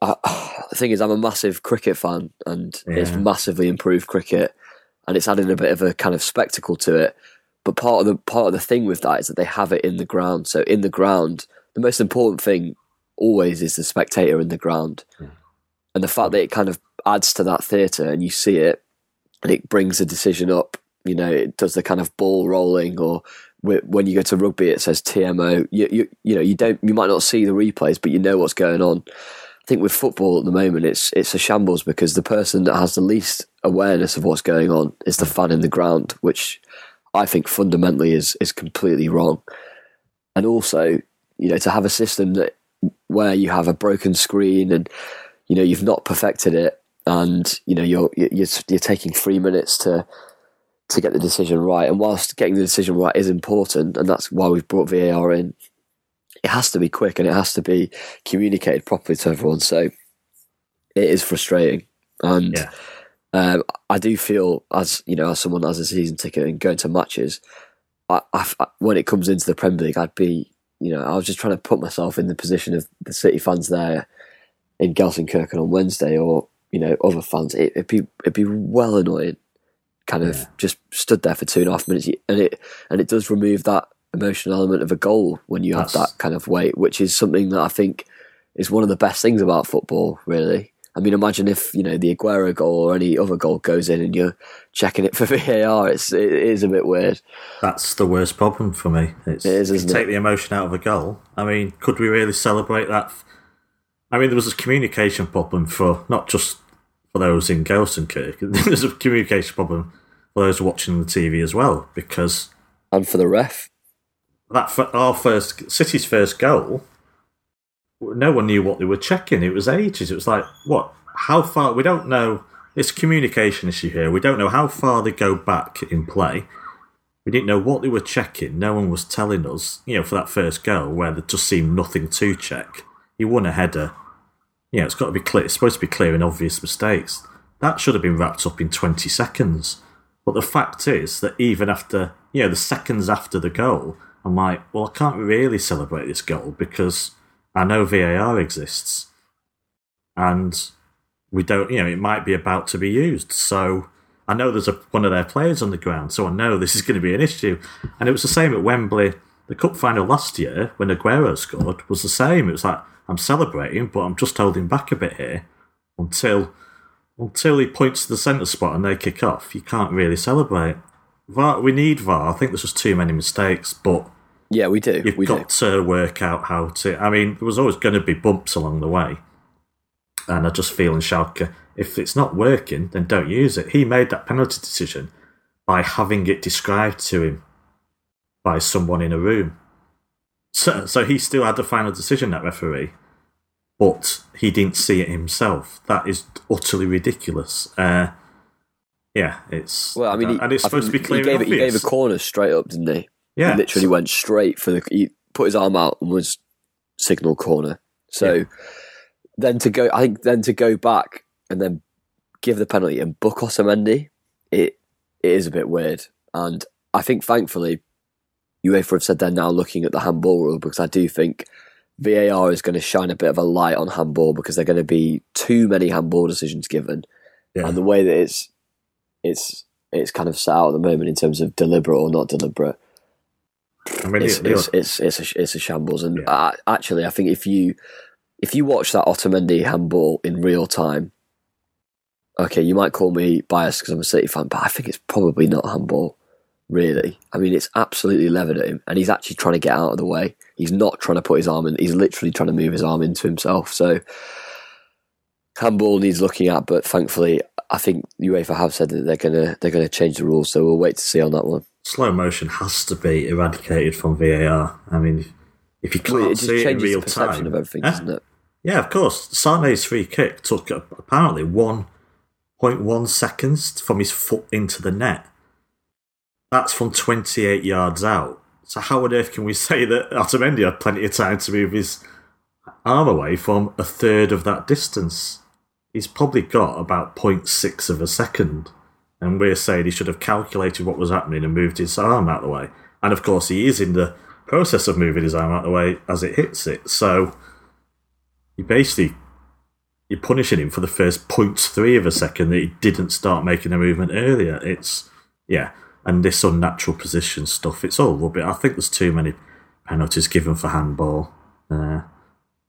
I, 0.00 0.14
I, 0.24 0.64
the 0.70 0.76
thing 0.76 0.90
is, 0.90 1.00
I'm 1.00 1.10
a 1.10 1.16
massive 1.16 1.62
cricket 1.62 1.96
fan, 1.96 2.30
and 2.46 2.82
it's 2.86 3.12
massively 3.12 3.68
improved 3.68 4.06
cricket, 4.06 4.54
and 5.06 5.16
it's 5.16 5.28
adding 5.28 5.50
a 5.50 5.56
bit 5.56 5.72
of 5.72 5.82
a 5.82 5.94
kind 5.94 6.14
of 6.14 6.22
spectacle 6.22 6.76
to 6.76 6.96
it. 6.96 7.16
But 7.64 7.76
part 7.76 8.00
of 8.00 8.06
the 8.06 8.16
part 8.16 8.46
of 8.46 8.52
the 8.52 8.60
thing 8.60 8.86
with 8.86 9.02
that 9.02 9.20
is 9.20 9.28
that 9.28 9.36
they 9.36 9.44
have 9.44 9.72
it 9.72 9.84
in 9.84 9.96
the 9.96 10.04
ground. 10.04 10.48
So 10.48 10.62
in 10.62 10.80
the 10.80 10.88
ground, 10.88 11.46
the 11.74 11.80
most 11.80 12.00
important 12.00 12.40
thing 12.40 12.74
always 13.16 13.62
is 13.62 13.76
the 13.76 13.84
spectator 13.84 14.40
in 14.40 14.48
the 14.48 14.58
ground, 14.58 15.04
and 15.94 16.02
the 16.02 16.08
fact 16.08 16.32
that 16.32 16.42
it 16.42 16.50
kind 16.50 16.68
of 16.68 16.80
adds 17.06 17.32
to 17.34 17.44
that 17.44 17.62
theatre, 17.62 18.10
and 18.10 18.22
you 18.22 18.30
see 18.30 18.58
it, 18.58 18.82
and 19.42 19.52
it 19.52 19.68
brings 19.68 19.98
the 19.98 20.06
decision 20.06 20.50
up. 20.50 20.76
You 21.04 21.14
know, 21.14 21.30
it 21.30 21.56
does 21.56 21.74
the 21.74 21.82
kind 21.82 22.00
of 22.00 22.16
ball 22.16 22.48
rolling, 22.48 22.98
or 22.98 23.22
when 23.62 24.06
you 24.06 24.14
go 24.14 24.22
to 24.22 24.36
rugby, 24.36 24.70
it 24.70 24.80
says 24.80 25.00
TMO. 25.00 25.66
You, 25.70 25.88
you, 25.90 26.08
you 26.24 26.34
know, 26.34 26.40
you 26.40 26.54
don't, 26.54 26.80
you 26.82 26.94
might 26.94 27.06
not 27.06 27.22
see 27.22 27.44
the 27.44 27.52
replays, 27.52 28.00
but 28.00 28.10
you 28.10 28.18
know 28.18 28.36
what's 28.36 28.54
going 28.54 28.82
on. 28.82 29.04
I 29.06 29.66
think 29.66 29.80
with 29.80 29.92
football 29.92 30.40
at 30.40 30.44
the 30.44 30.50
moment, 30.50 30.84
it's 30.84 31.12
it's 31.12 31.34
a 31.34 31.38
shambles 31.38 31.84
because 31.84 32.14
the 32.14 32.22
person 32.22 32.64
that 32.64 32.74
has 32.74 32.96
the 32.96 33.00
least 33.00 33.46
awareness 33.62 34.16
of 34.16 34.24
what's 34.24 34.42
going 34.42 34.72
on 34.72 34.92
is 35.06 35.18
the 35.18 35.26
fan 35.26 35.52
in 35.52 35.60
the 35.60 35.68
ground, 35.68 36.14
which 36.20 36.60
I 37.14 37.26
think 37.26 37.46
fundamentally 37.46 38.12
is 38.12 38.36
is 38.40 38.50
completely 38.50 39.08
wrong. 39.08 39.40
And 40.34 40.46
also, 40.46 41.00
you 41.38 41.48
know, 41.48 41.58
to 41.58 41.70
have 41.70 41.84
a 41.84 41.90
system 41.90 42.34
that 42.34 42.56
where 43.06 43.34
you 43.34 43.50
have 43.50 43.68
a 43.68 43.74
broken 43.74 44.14
screen 44.14 44.72
and 44.72 44.88
you 45.46 45.54
know 45.54 45.62
you've 45.62 45.84
not 45.84 46.04
perfected 46.04 46.54
it, 46.54 46.82
and 47.06 47.60
you 47.66 47.76
know 47.76 47.84
you're 47.84 48.10
you're 48.16 48.48
you're 48.68 48.80
taking 48.80 49.12
three 49.12 49.38
minutes 49.38 49.78
to 49.78 50.04
to 50.92 51.00
get 51.00 51.12
the 51.12 51.18
decision 51.18 51.58
right. 51.58 51.88
And 51.88 51.98
whilst 51.98 52.36
getting 52.36 52.54
the 52.54 52.60
decision 52.62 52.94
right 52.96 53.14
is 53.16 53.28
important, 53.28 53.96
and 53.96 54.08
that's 54.08 54.30
why 54.32 54.48
we've 54.48 54.66
brought 54.68 54.88
VAR 54.90 55.32
in, 55.32 55.54
it 56.42 56.48
has 56.50 56.70
to 56.72 56.78
be 56.78 56.88
quick 56.88 57.18
and 57.18 57.28
it 57.28 57.34
has 57.34 57.52
to 57.54 57.62
be 57.62 57.90
communicated 58.24 58.84
properly 58.84 59.16
to 59.16 59.30
everyone. 59.30 59.60
So 59.60 59.90
it 60.94 61.04
is 61.04 61.22
frustrating, 61.22 61.86
and 62.22 62.54
Yeah. 62.54 62.70
um, 63.32 63.62
I 63.88 63.98
do 63.98 64.16
feel 64.16 64.64
as 64.72 65.02
you 65.06 65.16
know, 65.16 65.30
as 65.30 65.40
someone 65.40 65.62
that 65.62 65.68
has 65.68 65.78
a 65.78 65.86
season 65.86 66.16
ticket 66.16 66.46
and 66.46 66.58
going 66.60 66.76
to 66.78 66.88
matches, 66.88 67.40
I, 68.08 68.20
I, 68.32 68.66
when 68.78 68.96
it 68.96 69.06
comes 69.06 69.28
into 69.28 69.46
the 69.46 69.54
Premier 69.54 69.86
League, 69.86 69.96
I'd 69.98 70.14
be, 70.14 70.50
you 70.80 70.92
know, 70.92 71.02
I 71.02 71.14
was 71.16 71.24
just 71.24 71.38
trying 71.38 71.54
to 71.54 71.58
put 71.58 71.80
myself 71.80 72.18
in 72.18 72.26
the 72.26 72.34
position 72.34 72.74
of 72.74 72.86
the 73.00 73.12
City 73.12 73.38
fans 73.38 73.68
there 73.68 74.06
in 74.78 74.94
Gelsenkirchen 74.94 75.54
on 75.54 75.70
Wednesday, 75.70 76.18
or 76.18 76.48
you 76.72 76.78
know, 76.80 76.96
other 77.04 77.22
fans. 77.22 77.54
It, 77.54 77.72
it'd 77.76 77.86
be 77.86 78.06
it'd 78.24 78.34
be 78.34 78.44
well 78.44 78.96
annoying, 78.96 79.36
kind 80.06 80.24
of 80.24 80.36
Yeah. 80.36 80.44
just 80.58 80.78
stood 80.90 81.22
there 81.22 81.34
for 81.34 81.44
two 81.44 81.60
and 81.60 81.68
a 81.68 81.72
half 81.72 81.88
minutes, 81.88 82.08
and 82.28 82.40
it 82.40 82.60
and 82.90 83.00
it 83.00 83.08
does 83.08 83.30
remove 83.30 83.64
that 83.64 83.88
emotional 84.14 84.54
element 84.56 84.82
of 84.82 84.92
a 84.92 84.96
goal 84.96 85.40
when 85.46 85.64
you 85.64 85.74
have 85.76 85.92
that 85.92 86.10
kind 86.18 86.34
of 86.34 86.46
weight, 86.48 86.76
which 86.76 87.00
is 87.00 87.16
something 87.16 87.48
that 87.50 87.60
I 87.60 87.68
think 87.68 88.06
is 88.54 88.70
one 88.70 88.82
of 88.82 88.88
the 88.90 88.96
best 88.96 89.22
things 89.22 89.40
about 89.40 89.66
football, 89.66 90.18
really. 90.26 90.68
I 90.94 91.00
mean, 91.00 91.14
imagine 91.14 91.48
if 91.48 91.72
you 91.74 91.82
know 91.82 91.96
the 91.96 92.14
Aguero 92.14 92.54
goal 92.54 92.74
or 92.90 92.94
any 92.94 93.16
other 93.16 93.36
goal 93.36 93.58
goes 93.60 93.88
in, 93.88 94.02
and 94.02 94.14
you're 94.14 94.36
checking 94.72 95.06
it 95.06 95.16
for 95.16 95.24
VAR. 95.36 95.88
It's 95.88 96.12
it 96.12 96.30
is 96.32 96.62
a 96.62 96.68
bit 96.68 96.84
weird. 96.86 97.20
That's 97.62 97.94
the 97.94 98.06
worst 98.06 98.36
problem 98.36 98.74
for 98.74 98.90
me. 98.90 99.14
It's, 99.26 99.46
It 99.46 99.54
is, 99.54 99.70
isn't 99.70 99.88
take 99.88 100.04
it? 100.04 100.10
the 100.10 100.16
emotion 100.16 100.54
out 100.54 100.66
of 100.66 100.72
a 100.74 100.78
goal. 100.78 101.18
I 101.36 101.44
mean, 101.46 101.72
could 101.80 101.98
we 101.98 102.08
really 102.08 102.34
celebrate 102.34 102.88
that? 102.88 103.10
I 104.10 104.18
mean, 104.18 104.28
there 104.28 104.36
was 104.36 104.52
a 104.52 104.54
communication 104.54 105.26
problem 105.26 105.64
for 105.64 106.04
not 106.10 106.28
just 106.28 106.58
for 107.12 107.18
those 107.18 107.50
in 107.50 107.64
Gelsenkirchen. 107.64 108.64
There's 108.64 108.84
a 108.84 108.90
communication 108.90 109.54
problem 109.54 109.92
for 110.34 110.44
those 110.44 110.60
watching 110.60 110.98
the 110.98 111.06
TV 111.06 111.42
as 111.42 111.54
well 111.54 111.88
because 111.94 112.50
And 112.90 113.06
for 113.06 113.18
the 113.18 113.28
ref, 113.28 113.68
that 114.50 114.70
for 114.70 114.94
our 114.94 115.14
first 115.14 115.70
City's 115.70 116.04
first 116.04 116.38
goal, 116.38 116.82
no 118.00 118.32
one 118.32 118.46
knew 118.46 118.62
what 118.62 118.78
they 118.78 118.84
were 118.84 118.96
checking. 118.96 119.42
It 119.42 119.54
was 119.54 119.68
ages. 119.68 120.10
It 120.10 120.14
was 120.14 120.26
like 120.26 120.44
what? 120.66 120.92
How 121.14 121.42
far? 121.42 121.72
We 121.72 121.82
don't 121.82 122.08
know. 122.08 122.44
It's 122.74 122.90
a 122.90 122.94
communication 122.94 123.68
issue 123.68 123.90
here. 123.90 124.10
We 124.10 124.20
don't 124.20 124.38
know 124.38 124.48
how 124.48 124.66
far 124.66 125.02
they 125.02 125.12
go 125.12 125.34
back 125.34 125.82
in 125.90 126.06
play. 126.06 126.46
We 127.24 127.30
didn't 127.30 127.46
know 127.46 127.58
what 127.58 127.82
they 127.82 127.88
were 127.88 128.00
checking. 128.00 128.58
No 128.58 128.74
one 128.74 128.90
was 128.90 129.04
telling 129.04 129.46
us. 129.46 129.80
You 129.84 129.98
know, 129.98 130.02
for 130.02 130.14
that 130.16 130.30
first 130.30 130.64
goal 130.64 130.88
where 130.88 131.12
there 131.12 131.22
just 131.22 131.46
seemed 131.46 131.76
nothing 131.76 132.08
to 132.08 132.34
check. 132.34 132.84
He 133.18 133.24
won 133.24 133.46
a 133.46 133.52
header. 133.52 133.92
Know, 134.80 134.86
it's 134.86 134.94
got 134.94 135.06
to 135.06 135.12
be 135.12 135.20
clear. 135.20 135.44
It's 135.44 135.54
supposed 135.54 135.74
to 135.74 135.80
be 135.80 135.86
clear 135.86 136.14
and 136.14 136.24
obvious 136.24 136.62
mistakes. 136.62 137.26
That 137.60 137.78
should 137.78 137.94
have 137.94 138.02
been 138.02 138.16
wrapped 138.16 138.46
up 138.46 138.60
in 138.60 138.70
twenty 138.70 139.08
seconds. 139.08 139.80
But 140.24 140.34
the 140.34 140.42
fact 140.42 140.86
is 140.86 141.20
that 141.20 141.34
even 141.38 141.68
after, 141.68 142.12
you 142.32 142.42
know, 142.42 142.48
the 142.48 142.56
seconds 142.56 143.08
after 143.08 143.38
the 143.38 143.50
goal, 143.50 143.96
I'm 144.24 144.36
like, 144.36 144.62
well, 144.72 144.86
I 144.86 144.96
can't 144.96 145.16
really 145.16 145.58
celebrate 145.58 146.06
this 146.06 146.22
goal 146.22 146.54
because 146.56 147.12
I 147.54 147.64
know 147.64 147.84
VAR 147.84 148.38
exists. 148.38 149.08
And 150.16 150.70
we 151.30 151.42
don't, 151.42 151.70
you 151.70 151.82
know, 151.82 151.88
it 151.88 151.98
might 151.98 152.24
be 152.24 152.34
about 152.34 152.68
to 152.68 152.78
be 152.78 152.90
used. 152.90 153.32
So 153.32 153.88
I 154.28 154.34
know 154.34 154.50
there's 154.50 154.68
a, 154.68 154.72
one 154.92 155.04
of 155.04 155.10
their 155.10 155.24
players 155.24 155.62
on 155.62 155.70
the 155.70 155.76
ground, 155.76 156.12
so 156.12 156.26
I 156.26 156.30
know 156.30 156.56
this 156.58 156.76
is 156.76 156.82
going 156.82 156.94
to 156.94 157.00
be 157.00 157.14
an 157.14 157.20
issue. 157.20 157.60
And 157.98 158.08
it 158.08 158.12
was 158.12 158.22
the 158.22 158.28
same 158.28 158.54
at 158.54 158.62
Wembley. 158.62 159.14
The 159.48 159.54
cup 159.56 159.76
final 159.76 160.06
last 160.06 160.38
year, 160.38 160.72
when 160.76 160.88
Aguero 160.88 161.36
scored, 161.36 161.88
was 161.88 162.02
the 162.02 162.08
same. 162.08 162.48
It 162.48 162.52
was 162.52 162.64
like, 162.64 162.80
I'm 163.12 163.18
celebrating, 163.18 163.88
but 163.88 164.00
I'm 164.00 164.16
just 164.16 164.38
holding 164.38 164.68
back 164.68 164.90
a 164.90 164.96
bit 164.96 165.18
here 165.18 165.44
until 165.98 166.50
until 167.18 167.58
he 167.58 167.66
points 167.66 168.04
to 168.04 168.08
the 168.08 168.16
centre 168.16 168.46
spot 168.46 168.74
and 168.74 168.82
they 168.82 168.96
kick 168.96 169.22
off. 169.22 169.54
You 169.54 169.60
can't 169.60 169.92
really 169.92 170.16
celebrate. 170.16 170.76
VAR, 171.28 171.60
we 171.60 171.72
need 171.72 172.00
VAR. 172.00 172.30
I 172.30 172.32
think 172.32 172.52
there's 172.52 172.62
just 172.62 172.78
too 172.78 172.96
many 172.96 173.12
mistakes, 173.12 173.74
but 173.74 174.10
yeah, 174.48 174.68
we 174.68 174.80
do. 174.80 175.02
you've 175.04 175.18
we 175.18 175.26
got 175.26 175.50
do. 175.50 175.72
to 175.72 175.82
work 175.82 176.22
out 176.22 176.44
how 176.44 176.68
to. 176.68 176.96
I 176.96 177.10
mean, 177.10 177.36
there 177.38 177.44
was 177.44 177.58
always 177.58 177.76
going 177.76 177.94
to 177.94 178.00
be 178.00 178.14
bumps 178.14 178.54
along 178.54 178.80
the 178.80 178.88
way, 178.88 179.18
and 180.26 180.46
I 180.46 180.50
just 180.50 180.72
feel 180.72 180.94
in 180.94 181.00
Schalke, 181.00 181.52
if 181.76 181.98
it's 181.98 182.16
not 182.16 182.34
working, 182.34 182.88
then 182.88 183.04
don't 183.04 183.28
use 183.28 183.58
it. 183.58 183.72
He 183.72 183.84
made 183.84 184.08
that 184.08 184.24
penalty 184.24 184.58
decision 184.58 185.12
by 185.66 185.82
having 185.82 186.26
it 186.28 186.40
described 186.40 186.98
to 187.08 187.22
him 187.22 187.44
by 188.42 188.58
someone 188.58 189.02
in 189.02 189.12
a 189.12 189.18
room. 189.18 189.58
So, 190.54 190.86
so 190.86 191.04
he 191.04 191.18
still 191.18 191.44
had 191.44 191.56
the 191.56 191.64
final 191.64 191.92
decision, 191.92 192.30
that 192.30 192.42
referee, 192.42 192.92
but 193.82 194.22
he 194.38 194.52
didn't 194.52 194.76
see 194.76 195.00
it 195.00 195.08
himself. 195.08 195.80
That 195.88 196.06
is 196.06 196.26
utterly 196.48 196.86
ridiculous. 196.86 197.76
Uh, 197.76 198.12
yeah, 199.12 199.40
it's 199.50 199.96
Well, 199.96 200.12
I 200.12 200.16
mean, 200.16 200.28
he, 200.28 200.38
and 200.38 200.52
it's 200.52 200.64
I 200.64 200.68
supposed 200.68 200.86
to 200.86 200.92
be 200.92 201.00
clear 201.00 201.18
He 201.18 201.24
gave, 201.24 201.40
it, 201.40 201.48
he 201.48 201.56
gave 201.56 201.74
a 201.74 201.80
corner 201.80 202.18
straight 202.18 202.52
up, 202.52 202.68
didn't 202.68 202.94
he? 202.94 203.08
Yeah, 203.34 203.50
he 203.50 203.56
literally 203.56 203.88
went 203.88 204.08
straight 204.08 204.60
for 204.60 204.70
the. 204.70 204.82
He 204.88 205.10
put 205.34 205.46
his 205.46 205.56
arm 205.56 205.74
out 205.74 205.98
and 206.00 206.10
was 206.10 206.38
signal 206.96 207.34
corner. 207.34 207.80
So 208.08 208.34
Yeah. 208.34 208.44
then 209.36 209.58
to 209.58 209.70
go, 209.70 209.90
I 209.92 210.02
think 210.02 210.22
then 210.22 210.42
to 210.42 210.52
go 210.52 210.76
back 210.76 211.24
and 211.50 211.60
then 211.60 211.82
give 212.40 212.58
the 212.58 212.66
penalty 212.66 213.00
and 213.00 213.18
book 213.18 213.38
Otamendi, 213.38 214.10
it 214.52 214.78
it 215.24 215.30
is 215.32 215.48
a 215.48 215.50
bit 215.50 215.68
weird. 215.68 216.06
And 216.32 216.64
I 216.94 217.02
think 217.02 217.24
thankfully, 217.24 217.80
UEFA 218.64 218.90
have 218.92 219.02
said 219.02 219.18
they're 219.18 219.32
now 219.32 219.50
looking 219.50 219.84
at 219.84 219.90
the 219.90 220.00
handball 220.00 220.44
rule 220.44 220.60
because 220.60 220.78
I 220.78 220.86
do 220.86 221.08
think 221.08 221.46
VAR 221.98 222.50
is 222.50 222.62
going 222.62 222.74
to 222.74 222.80
shine 222.80 223.10
a 223.10 223.16
bit 223.16 223.28
of 223.30 223.38
a 223.38 223.42
light 223.42 223.76
on 223.76 223.88
handball 223.88 224.34
because 224.34 224.56
there 224.56 224.62
are 224.62 224.66
going 224.66 224.76
to 224.76 224.84
be 224.84 225.22
too 225.34 225.68
many 225.68 225.88
handball 225.88 226.26
decisions 226.26 226.66
given 226.68 227.04
Yeah. 227.54 227.66
and 227.68 227.76
the 227.76 227.82
way 227.82 228.02
that 228.04 228.16
it's 228.16 228.48
it's 229.22 229.64
it's 229.92 230.10
kind 230.10 230.28
of 230.28 230.38
set 230.38 230.54
out 230.54 230.68
at 230.68 230.72
the 230.72 230.78
moment 230.88 231.08
in 231.08 231.14
terms 231.14 231.40
of 231.40 231.54
deliberate 231.54 231.98
or 231.98 232.10
not 232.10 232.28
deliberate 232.28 232.76
I 234.04 234.08
mean, 234.08 234.22
it's 234.22 234.38
it's, 234.38 234.68
it's 234.72 235.00
it's 235.00 235.20
a, 235.34 235.40
it's 235.42 235.54
a 235.54 235.58
shambles 235.58 236.02
and 236.02 236.18
Yeah. 236.18 236.24
uh, 236.30 236.52
actually 236.66 237.04
I 237.04 237.10
think 237.10 237.28
if 237.30 237.46
you 237.46 237.74
if 238.38 238.54
you 238.54 238.64
watch 238.64 238.92
that 238.92 239.04
Otamendi 239.06 239.64
handball 239.64 240.20
in 240.24 240.40
real 240.40 240.66
time 240.66 241.12
okay 242.38 242.62
you 242.62 242.74
might 242.74 242.92
call 242.92 243.12
me 243.12 243.42
biased 243.42 243.80
because 243.80 243.92
I'm 243.92 244.00
a 244.00 244.04
City 244.04 244.26
fan 244.26 244.48
but 244.48 244.62
I 244.62 244.68
think 244.68 244.88
it's 244.88 245.00
probably 245.06 245.46
not 245.46 245.66
handball 245.66 246.16
really 246.68 247.18
I 247.32 247.38
mean 247.38 247.52
it's 247.52 247.68
absolutely 247.76 248.28
levered 248.28 248.58
at 248.58 248.68
him 248.68 248.82
and 248.86 248.96
he's 248.96 249.10
actually 249.10 249.36
trying 249.36 249.54
to 249.54 249.58
get 249.58 249.76
out 249.76 249.92
of 249.92 249.96
the 249.98 250.06
way 250.06 250.34
he's 250.56 250.72
not 250.72 251.00
trying 251.00 251.16
to 251.16 251.22
put 251.22 251.36
his 251.36 251.48
arm 251.48 251.66
in 251.66 251.76
he's 251.78 251.94
literally 251.94 252.32
trying 252.32 252.46
to 252.46 252.52
move 252.52 252.72
his 252.72 252.82
arm 252.82 253.02
into 253.02 253.26
himself 253.26 253.72
so 253.72 254.00
handball 255.58 255.98
needs 255.98 256.22
looking 256.22 256.48
at 256.48 256.66
but 256.66 256.84
thankfully 256.84 257.40
I 257.70 257.78
think 257.78 258.04
UEFA 258.20 258.56
have 258.56 258.72
said 258.72 258.88
that 258.90 259.02
they're 259.02 259.16
gonna 259.16 259.56
they're 259.60 259.70
gonna 259.70 259.88
change 259.88 260.16
the 260.16 260.24
rules 260.24 260.50
so 260.50 260.64
we'll 260.64 260.78
wait 260.78 260.96
to 260.96 261.04
see 261.04 261.20
on 261.20 261.32
that 261.32 261.46
one 261.46 261.64
slow 261.84 262.12
motion 262.12 262.48
has 262.48 262.84
to 262.86 262.94
be 262.96 263.28
eradicated 263.28 263.94
from 263.94 264.16
VAR. 264.16 264.80
I 264.90 264.98
mean, 264.98 265.32
if 265.82 265.94
you 265.94 266.00
can't 266.00 266.20
Well, 266.20 266.30
it 266.30 266.38
see 266.38 266.62
it 266.62 266.66
in 266.66 266.78
real 266.78 267.02
time, 267.02 267.46
of 267.46 267.54
everything, 267.54 267.82
doesn't 267.82 268.08
it? 268.08 268.22
Yeah, 268.62 268.78
of 268.78 268.90
course. 268.90 269.28
Sane's 269.36 269.84
free 269.84 270.06
kick 270.06 270.42
took 270.42 270.70
apparently 270.70 271.42
1.1 271.42 273.08
seconds 273.08 273.80
from 273.80 273.98
his 273.98 274.12
foot 274.12 274.46
into 274.52 274.80
the 274.80 274.92
net. 274.92 275.26
That's 276.52 276.74
from 276.74 276.92
28 276.92 277.64
yards 277.64 278.04
out. 278.04 278.38
So 278.62 278.80
how 278.80 279.02
on 279.06 279.14
earth 279.14 279.32
can 279.32 279.44
we 279.44 279.54
say 279.68 279.86
that 279.86 280.10
Otamendi 280.10 280.64
had 280.64 280.80
plenty 280.80 281.04
of 281.06 281.12
time 281.12 281.38
to 281.38 281.50
move 281.50 281.72
his 281.72 282.04
arm 282.84 283.08
away 283.08 283.36
from 283.36 283.74
a 283.78 283.84
third 283.84 284.32
of 284.32 284.44
that 284.44 284.66
distance? 284.66 285.38
He's 285.94 286.06
probably 286.06 286.42
got 286.42 286.78
about 286.78 287.16
0.6 287.16 287.88
of 287.88 288.02
a 288.02 288.06
second. 288.06 288.70
And 289.18 289.40
we're 289.40 289.54
saying 289.54 289.86
he 289.86 289.90
should 289.90 290.08
have 290.08 290.20
calculated 290.20 290.84
what 290.84 290.98
was 290.98 291.08
happening 291.08 291.42
and 291.42 291.54
moved 291.54 291.78
his 291.78 291.96
arm 291.96 292.28
out 292.28 292.38
of 292.38 292.42
the 292.42 292.48
way. 292.50 292.68
And 293.02 293.14
of 293.14 293.22
course, 293.22 293.48
he 293.48 293.66
is 293.66 293.80
in 293.80 293.94
the 293.94 294.14
process 294.46 294.88
of 294.88 294.98
moving 294.98 295.22
his 295.22 295.34
arm 295.34 295.52
out 295.52 295.58
of 295.58 295.64
the 295.64 295.70
way 295.70 295.98
as 296.06 296.22
it 296.22 296.34
hits 296.34 296.66
it. 296.66 296.86
So 296.88 297.34
you 298.58 298.64
basically 298.64 299.16
you're 300.10 300.20
punishing 300.20 300.58
him 300.58 300.68
for 300.68 300.82
the 300.82 300.86
first 300.86 301.28
0.3 301.28 301.96
of 301.96 302.04
a 302.04 302.10
second 302.10 302.50
that 302.50 302.58
he 302.58 302.72
didn't 302.82 303.10
start 303.10 303.46
making 303.46 303.72
a 303.72 303.78
movement 303.78 304.10
earlier. 304.12 304.56
It's 304.62 305.08
yeah, 305.48 305.70
and 306.04 306.24
this 306.24 306.44
unnatural 306.44 306.96
position 306.96 307.46
stuff. 307.46 307.84
It's 307.84 308.00
all 308.00 308.14
rubbish. 308.16 308.44
I 308.44 308.52
think 308.52 308.74
there's 308.74 308.90
too 308.90 309.12
many 309.12 309.34
penalties 309.86 310.28
given 310.28 310.54
for 310.54 310.68
handball. 310.68 311.32
Uh, 311.70 312.02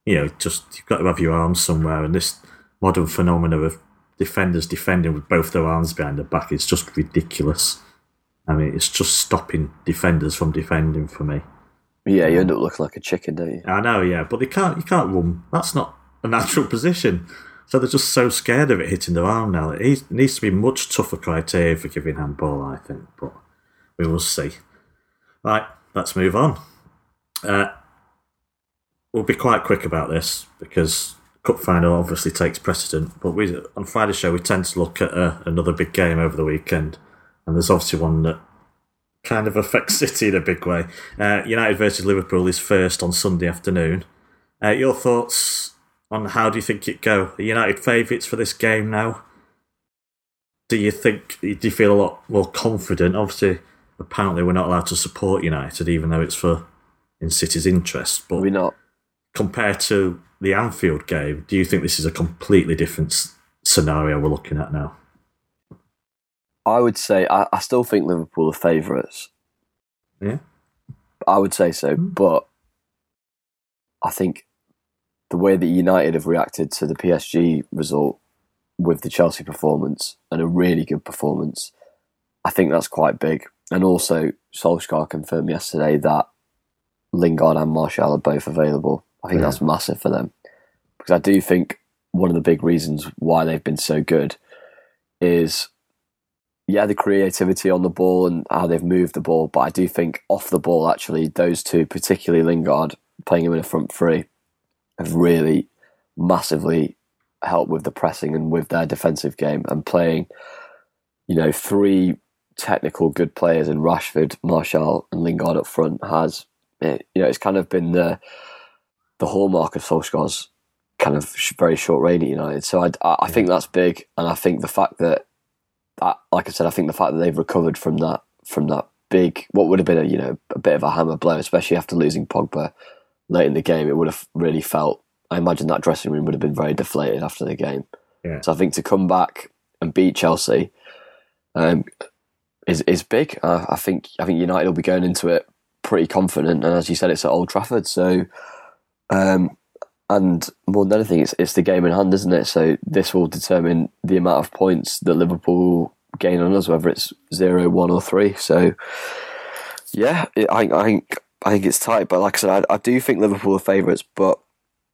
you 0.05 0.15
know, 0.15 0.27
just 0.39 0.63
you've 0.77 0.85
got 0.85 0.97
to 0.97 1.05
have 1.05 1.19
your 1.19 1.33
arms 1.33 1.61
somewhere, 1.61 2.03
and 2.03 2.13
this 2.13 2.39
modern 2.81 3.07
phenomenon 3.07 3.63
of 3.63 3.79
defenders 4.17 4.67
defending 4.67 5.13
with 5.13 5.27
both 5.27 5.51
their 5.51 5.65
arms 5.65 5.93
behind 5.93 6.17
their 6.17 6.25
back 6.25 6.51
is 6.51 6.65
just 6.65 6.95
ridiculous. 6.95 7.79
I 8.47 8.53
mean, 8.53 8.75
it's 8.75 8.89
just 8.89 9.17
stopping 9.17 9.71
defenders 9.85 10.35
from 10.35 10.51
defending 10.51 11.07
for 11.07 11.23
me. 11.23 11.41
Yeah, 12.05 12.27
you 12.27 12.41
end 12.41 12.51
up 12.51 12.57
looking 12.57 12.83
like 12.83 12.97
a 12.97 12.99
chicken, 12.99 13.35
don't 13.35 13.51
you? 13.51 13.61
I 13.65 13.79
know, 13.79 14.01
yeah, 14.01 14.23
but 14.23 14.41
they 14.41 14.45
can't. 14.45 14.77
You 14.77 14.83
can't 14.83 15.13
run. 15.13 15.43
That's 15.53 15.73
not 15.73 15.97
a 16.23 16.27
natural 16.27 16.65
position. 16.67 17.27
So 17.67 17.79
they're 17.79 17.89
just 17.89 18.09
so 18.09 18.29
scared 18.29 18.71
of 18.71 18.79
it 18.79 18.89
hitting 18.89 19.13
their 19.13 19.25
arm 19.25 19.51
now. 19.51 19.71
It 19.71 20.09
needs 20.11 20.35
to 20.35 20.41
be 20.41 20.51
much 20.51 20.95
tougher 20.95 21.17
criteria 21.17 21.75
for 21.75 21.87
giving 21.87 22.15
handball, 22.15 22.61
I 22.61 22.77
think. 22.77 23.01
But 23.19 23.33
we 23.97 24.07
will 24.07 24.19
see. 24.19 24.51
Right, 25.43 25.65
let's 25.93 26.15
move 26.15 26.35
on. 26.35 26.59
Uh, 27.43 27.67
we'll 29.11 29.23
be 29.23 29.35
quite 29.35 29.63
quick 29.63 29.85
about 29.85 30.09
this 30.09 30.45
because 30.59 31.15
cup 31.43 31.59
final 31.59 31.93
obviously 31.93 32.31
takes 32.31 32.59
precedent. 32.59 33.19
But 33.21 33.31
we 33.31 33.55
on 33.75 33.85
Friday's 33.85 34.17
show 34.17 34.31
we 34.31 34.39
tend 34.39 34.65
to 34.65 34.79
look 34.79 35.01
at 35.01 35.13
uh, 35.13 35.39
another 35.45 35.73
big 35.73 35.93
game 35.93 36.19
over 36.19 36.35
the 36.35 36.45
weekend, 36.45 36.97
and 37.45 37.55
there's 37.55 37.69
obviously 37.69 37.99
one 37.99 38.23
that 38.23 38.39
kind 39.23 39.47
of 39.47 39.55
affects 39.55 39.95
City 39.99 40.29
in 40.29 40.35
a 40.35 40.39
big 40.39 40.65
way. 40.65 40.85
Uh, 41.19 41.43
United 41.45 41.77
versus 41.77 42.05
Liverpool 42.05 42.47
is 42.47 42.59
first 42.59 43.03
on 43.03 43.11
Sunday 43.11 43.47
afternoon. 43.47 44.05
Uh, 44.63 44.69
your 44.69 44.93
thoughts 44.93 45.73
on 46.13 46.25
how 46.25 46.49
do 46.49 46.57
you 46.57 46.61
think 46.61 46.87
it 46.87 47.01
go? 47.01 47.31
Are 47.37 47.41
United 47.41 47.79
favourites 47.79 48.25
for 48.25 48.35
this 48.35 48.53
game 48.53 48.91
now? 48.91 49.23
Do 50.69 50.77
you 50.77 50.91
think 50.91 51.39
do 51.41 51.57
you 51.59 51.71
feel 51.71 51.91
a 51.91 51.99
lot 52.01 52.29
more 52.29 52.49
confident? 52.49 53.15
Obviously, 53.15 53.59
apparently 53.99 54.43
we're 54.43 54.53
not 54.53 54.67
allowed 54.67 54.85
to 54.87 54.95
support 54.95 55.43
United, 55.43 55.89
even 55.89 56.09
though 56.09 56.21
it's 56.21 56.35
for 56.35 56.65
in 57.19 57.29
City's 57.29 57.65
interest. 57.65 58.27
But 58.29 58.41
We're 58.41 58.51
not. 58.51 58.75
compared 59.33 59.79
to 59.81 60.21
the 60.39 60.53
Anfield 60.53 61.07
game, 61.07 61.45
do 61.47 61.57
you 61.57 61.65
think 61.65 61.81
this 61.81 61.99
is 61.99 62.05
a 62.05 62.11
completely 62.11 62.75
different 62.75 63.27
scenario 63.63 64.19
we're 64.19 64.29
looking 64.29 64.59
at 64.59 64.71
now? 64.71 64.95
I 66.65 66.79
would 66.79 66.97
say 66.97 67.27
I, 67.27 67.47
I 67.51 67.59
still 67.59 67.83
think 67.83 68.05
Liverpool 68.05 68.49
are 68.49 68.53
favourites. 68.53 69.29
Yeah. 70.21 70.37
I 71.27 71.37
would 71.37 71.53
say 71.53 71.71
so, 71.71 71.95
hmm. 71.95 72.09
but 72.09 72.45
I 74.03 74.11
think 74.11 74.45
the 75.33 75.37
way 75.37 75.57
that 75.57 75.65
United 75.65 76.13
have 76.13 76.27
reacted 76.27 76.71
to 76.71 76.85
the 76.85 76.93
PSG 76.93 77.63
result 77.71 78.19
with 78.77 79.01
the 79.01 79.09
Chelsea 79.09 79.43
performance 79.43 80.15
and 80.31 80.39
a 80.39 80.45
really 80.45 80.85
good 80.85 81.03
performance, 81.03 81.71
I 82.45 82.51
think 82.51 82.69
that's 82.69 82.87
quite 82.87 83.17
big. 83.17 83.45
And 83.71 83.83
also, 83.83 84.31
Solskjaer 84.55 85.09
confirmed 85.09 85.49
yesterday 85.49 85.97
that 85.97 86.27
Lingard 87.13 87.57
and 87.57 87.71
Martial 87.71 88.11
are 88.11 88.19
both 88.19 88.45
available. 88.45 89.05
I 89.23 89.29
think 89.29 89.39
Yeah. 89.41 89.47
that's 89.47 89.59
massive 89.59 89.99
for 89.99 90.09
them 90.09 90.33
because 90.99 91.09
I 91.11 91.17
do 91.17 91.41
think 91.41 91.79
one 92.11 92.29
of 92.29 92.35
the 92.35 92.49
big 92.51 92.61
reasons 92.61 93.09
why 93.17 93.43
they've 93.43 93.63
been 93.63 93.77
so 93.77 94.03
good 94.03 94.35
is 95.19 95.69
yeah, 96.67 96.85
the 96.85 96.93
creativity 96.93 97.71
on 97.71 97.81
the 97.81 97.89
ball 97.89 98.27
and 98.27 98.45
how 98.51 98.67
they've 98.67 98.83
moved 98.83 99.15
the 99.15 99.19
ball, 99.19 99.47
but 99.47 99.61
I 99.61 99.69
do 99.71 99.87
think 99.87 100.21
off 100.29 100.51
the 100.51 100.59
ball, 100.59 100.87
actually, 100.91 101.27
those 101.27 101.63
two, 101.63 101.87
particularly 101.87 102.43
Lingard, 102.45 102.93
playing 103.25 103.45
him 103.45 103.53
in 103.53 103.59
a 103.59 103.63
front 103.63 103.91
three, 103.91 104.25
have 105.03 105.15
really 105.15 105.67
massively 106.17 106.97
helped 107.43 107.69
with 107.69 107.83
the 107.83 107.91
pressing 107.91 108.35
and 108.35 108.51
with 108.51 108.69
their 108.69 108.85
defensive 108.85 109.37
game 109.37 109.63
and 109.67 109.85
playing, 109.85 110.27
you 111.27 111.35
know, 111.35 111.51
three 111.51 112.17
technical 112.57 113.09
good 113.09 113.35
players 113.35 113.67
in 113.67 113.79
Rashford, 113.79 114.37
Martial, 114.43 115.07
and 115.11 115.21
Lingard 115.21 115.57
up 115.57 115.67
front 115.67 116.03
has, 116.03 116.45
it, 116.79 117.07
you 117.13 117.21
know, 117.21 117.27
it's 117.27 117.37
kind 117.37 117.57
of 117.57 117.69
been 117.69 117.91
the 117.91 118.19
the 119.19 119.27
hallmark 119.27 119.75
of 119.75 119.83
Solskjaer's 119.83 120.49
kind 120.99 121.15
of 121.15 121.33
sh- 121.35 121.53
very 121.57 121.75
short 121.75 122.01
reign 122.01 122.21
at 122.23 122.27
United. 122.27 122.63
So 122.63 122.83
I, 122.83 122.91
I, 123.01 123.15
I 123.21 123.29
think 123.29 123.47
that's 123.47 123.67
big, 123.67 124.05
and 124.17 124.27
I 124.27 124.35
think 124.35 124.61
the 124.61 124.67
fact 124.67 124.97
that 124.99 125.27
that, 125.97 126.17
like 126.31 126.47
I 126.47 126.51
said, 126.51 126.67
I 126.67 126.71
think 126.71 126.87
the 126.87 126.93
fact 126.93 127.13
that 127.13 127.19
they've 127.19 127.37
recovered 127.37 127.77
from 127.77 127.97
that 127.97 128.21
from 128.45 128.67
that 128.67 128.87
big, 129.09 129.45
what 129.51 129.67
would 129.67 129.79
have 129.79 129.85
been 129.85 129.97
a 129.97 130.03
you 130.03 130.17
know 130.17 130.37
a 130.49 130.59
bit 130.59 130.75
of 130.75 130.83
a 130.83 130.91
hammer 130.91 131.17
blow, 131.17 131.37
especially 131.37 131.77
after 131.77 131.95
losing 131.95 132.27
Pogba 132.27 132.73
late 133.29 133.47
in 133.47 133.53
the 133.53 133.61
game, 133.61 133.87
it 133.87 133.97
would 133.97 134.07
have 134.07 134.27
really 134.33 134.61
felt. 134.61 135.03
I 135.29 135.37
imagine 135.37 135.67
that 135.67 135.81
dressing 135.81 136.11
room 136.11 136.25
would 136.25 136.33
have 136.33 136.41
been 136.41 136.55
very 136.55 136.73
deflated 136.73 137.23
after 137.23 137.45
the 137.45 137.55
game. 137.55 137.85
Yeah. 138.23 138.41
So 138.41 138.51
I 138.51 138.55
think 138.55 138.73
to 138.73 138.83
come 138.83 139.07
back 139.07 139.51
and 139.81 139.93
beat 139.93 140.15
Chelsea 140.15 140.71
um, 141.55 141.85
is 142.67 142.81
is 142.81 143.03
big. 143.03 143.39
Uh, 143.41 143.65
I 143.67 143.75
think 143.75 144.09
I 144.19 144.25
think 144.25 144.39
United 144.39 144.67
will 144.67 144.73
be 144.73 144.81
going 144.81 145.03
into 145.03 145.27
it 145.29 145.47
pretty 145.81 146.07
confident, 146.07 146.63
and 146.63 146.73
as 146.73 146.89
you 146.89 146.95
said, 146.95 147.09
it's 147.09 147.25
at 147.25 147.31
Old 147.31 147.49
Trafford, 147.49 147.87
so. 147.87 148.25
Um, 149.09 149.57
and 150.09 150.47
more 150.67 150.85
than 150.85 150.99
anything, 150.99 151.19
it's 151.19 151.33
it's 151.39 151.53
the 151.53 151.61
game 151.61 151.85
in 151.85 151.91
hand, 151.91 152.13
isn't 152.13 152.33
it? 152.33 152.45
So 152.45 152.77
this 152.85 153.13
will 153.13 153.27
determine 153.27 153.89
the 154.03 154.17
amount 154.17 154.39
of 154.39 154.51
points 154.51 154.99
that 154.99 155.13
Liverpool 155.13 155.95
gain 156.19 156.41
on 156.41 156.53
us, 156.53 156.67
whether 156.67 156.89
it's 156.89 157.13
zero, 157.33 157.69
one, 157.69 157.89
or 157.89 158.01
three. 158.01 158.33
So 158.33 158.73
yeah, 159.93 160.25
I, 160.49 160.69
I 160.71 160.83
think 160.83 161.17
I 161.45 161.51
think 161.51 161.65
it's 161.65 161.79
tight. 161.79 162.07
But 162.09 162.19
like 162.21 162.35
I 162.37 162.39
said, 162.39 162.65
I, 162.69 162.73
I 162.75 162.77
do 162.77 162.99
think 162.99 163.19
Liverpool 163.19 163.55
are 163.55 163.59
favourites. 163.59 164.03
But 164.15 164.39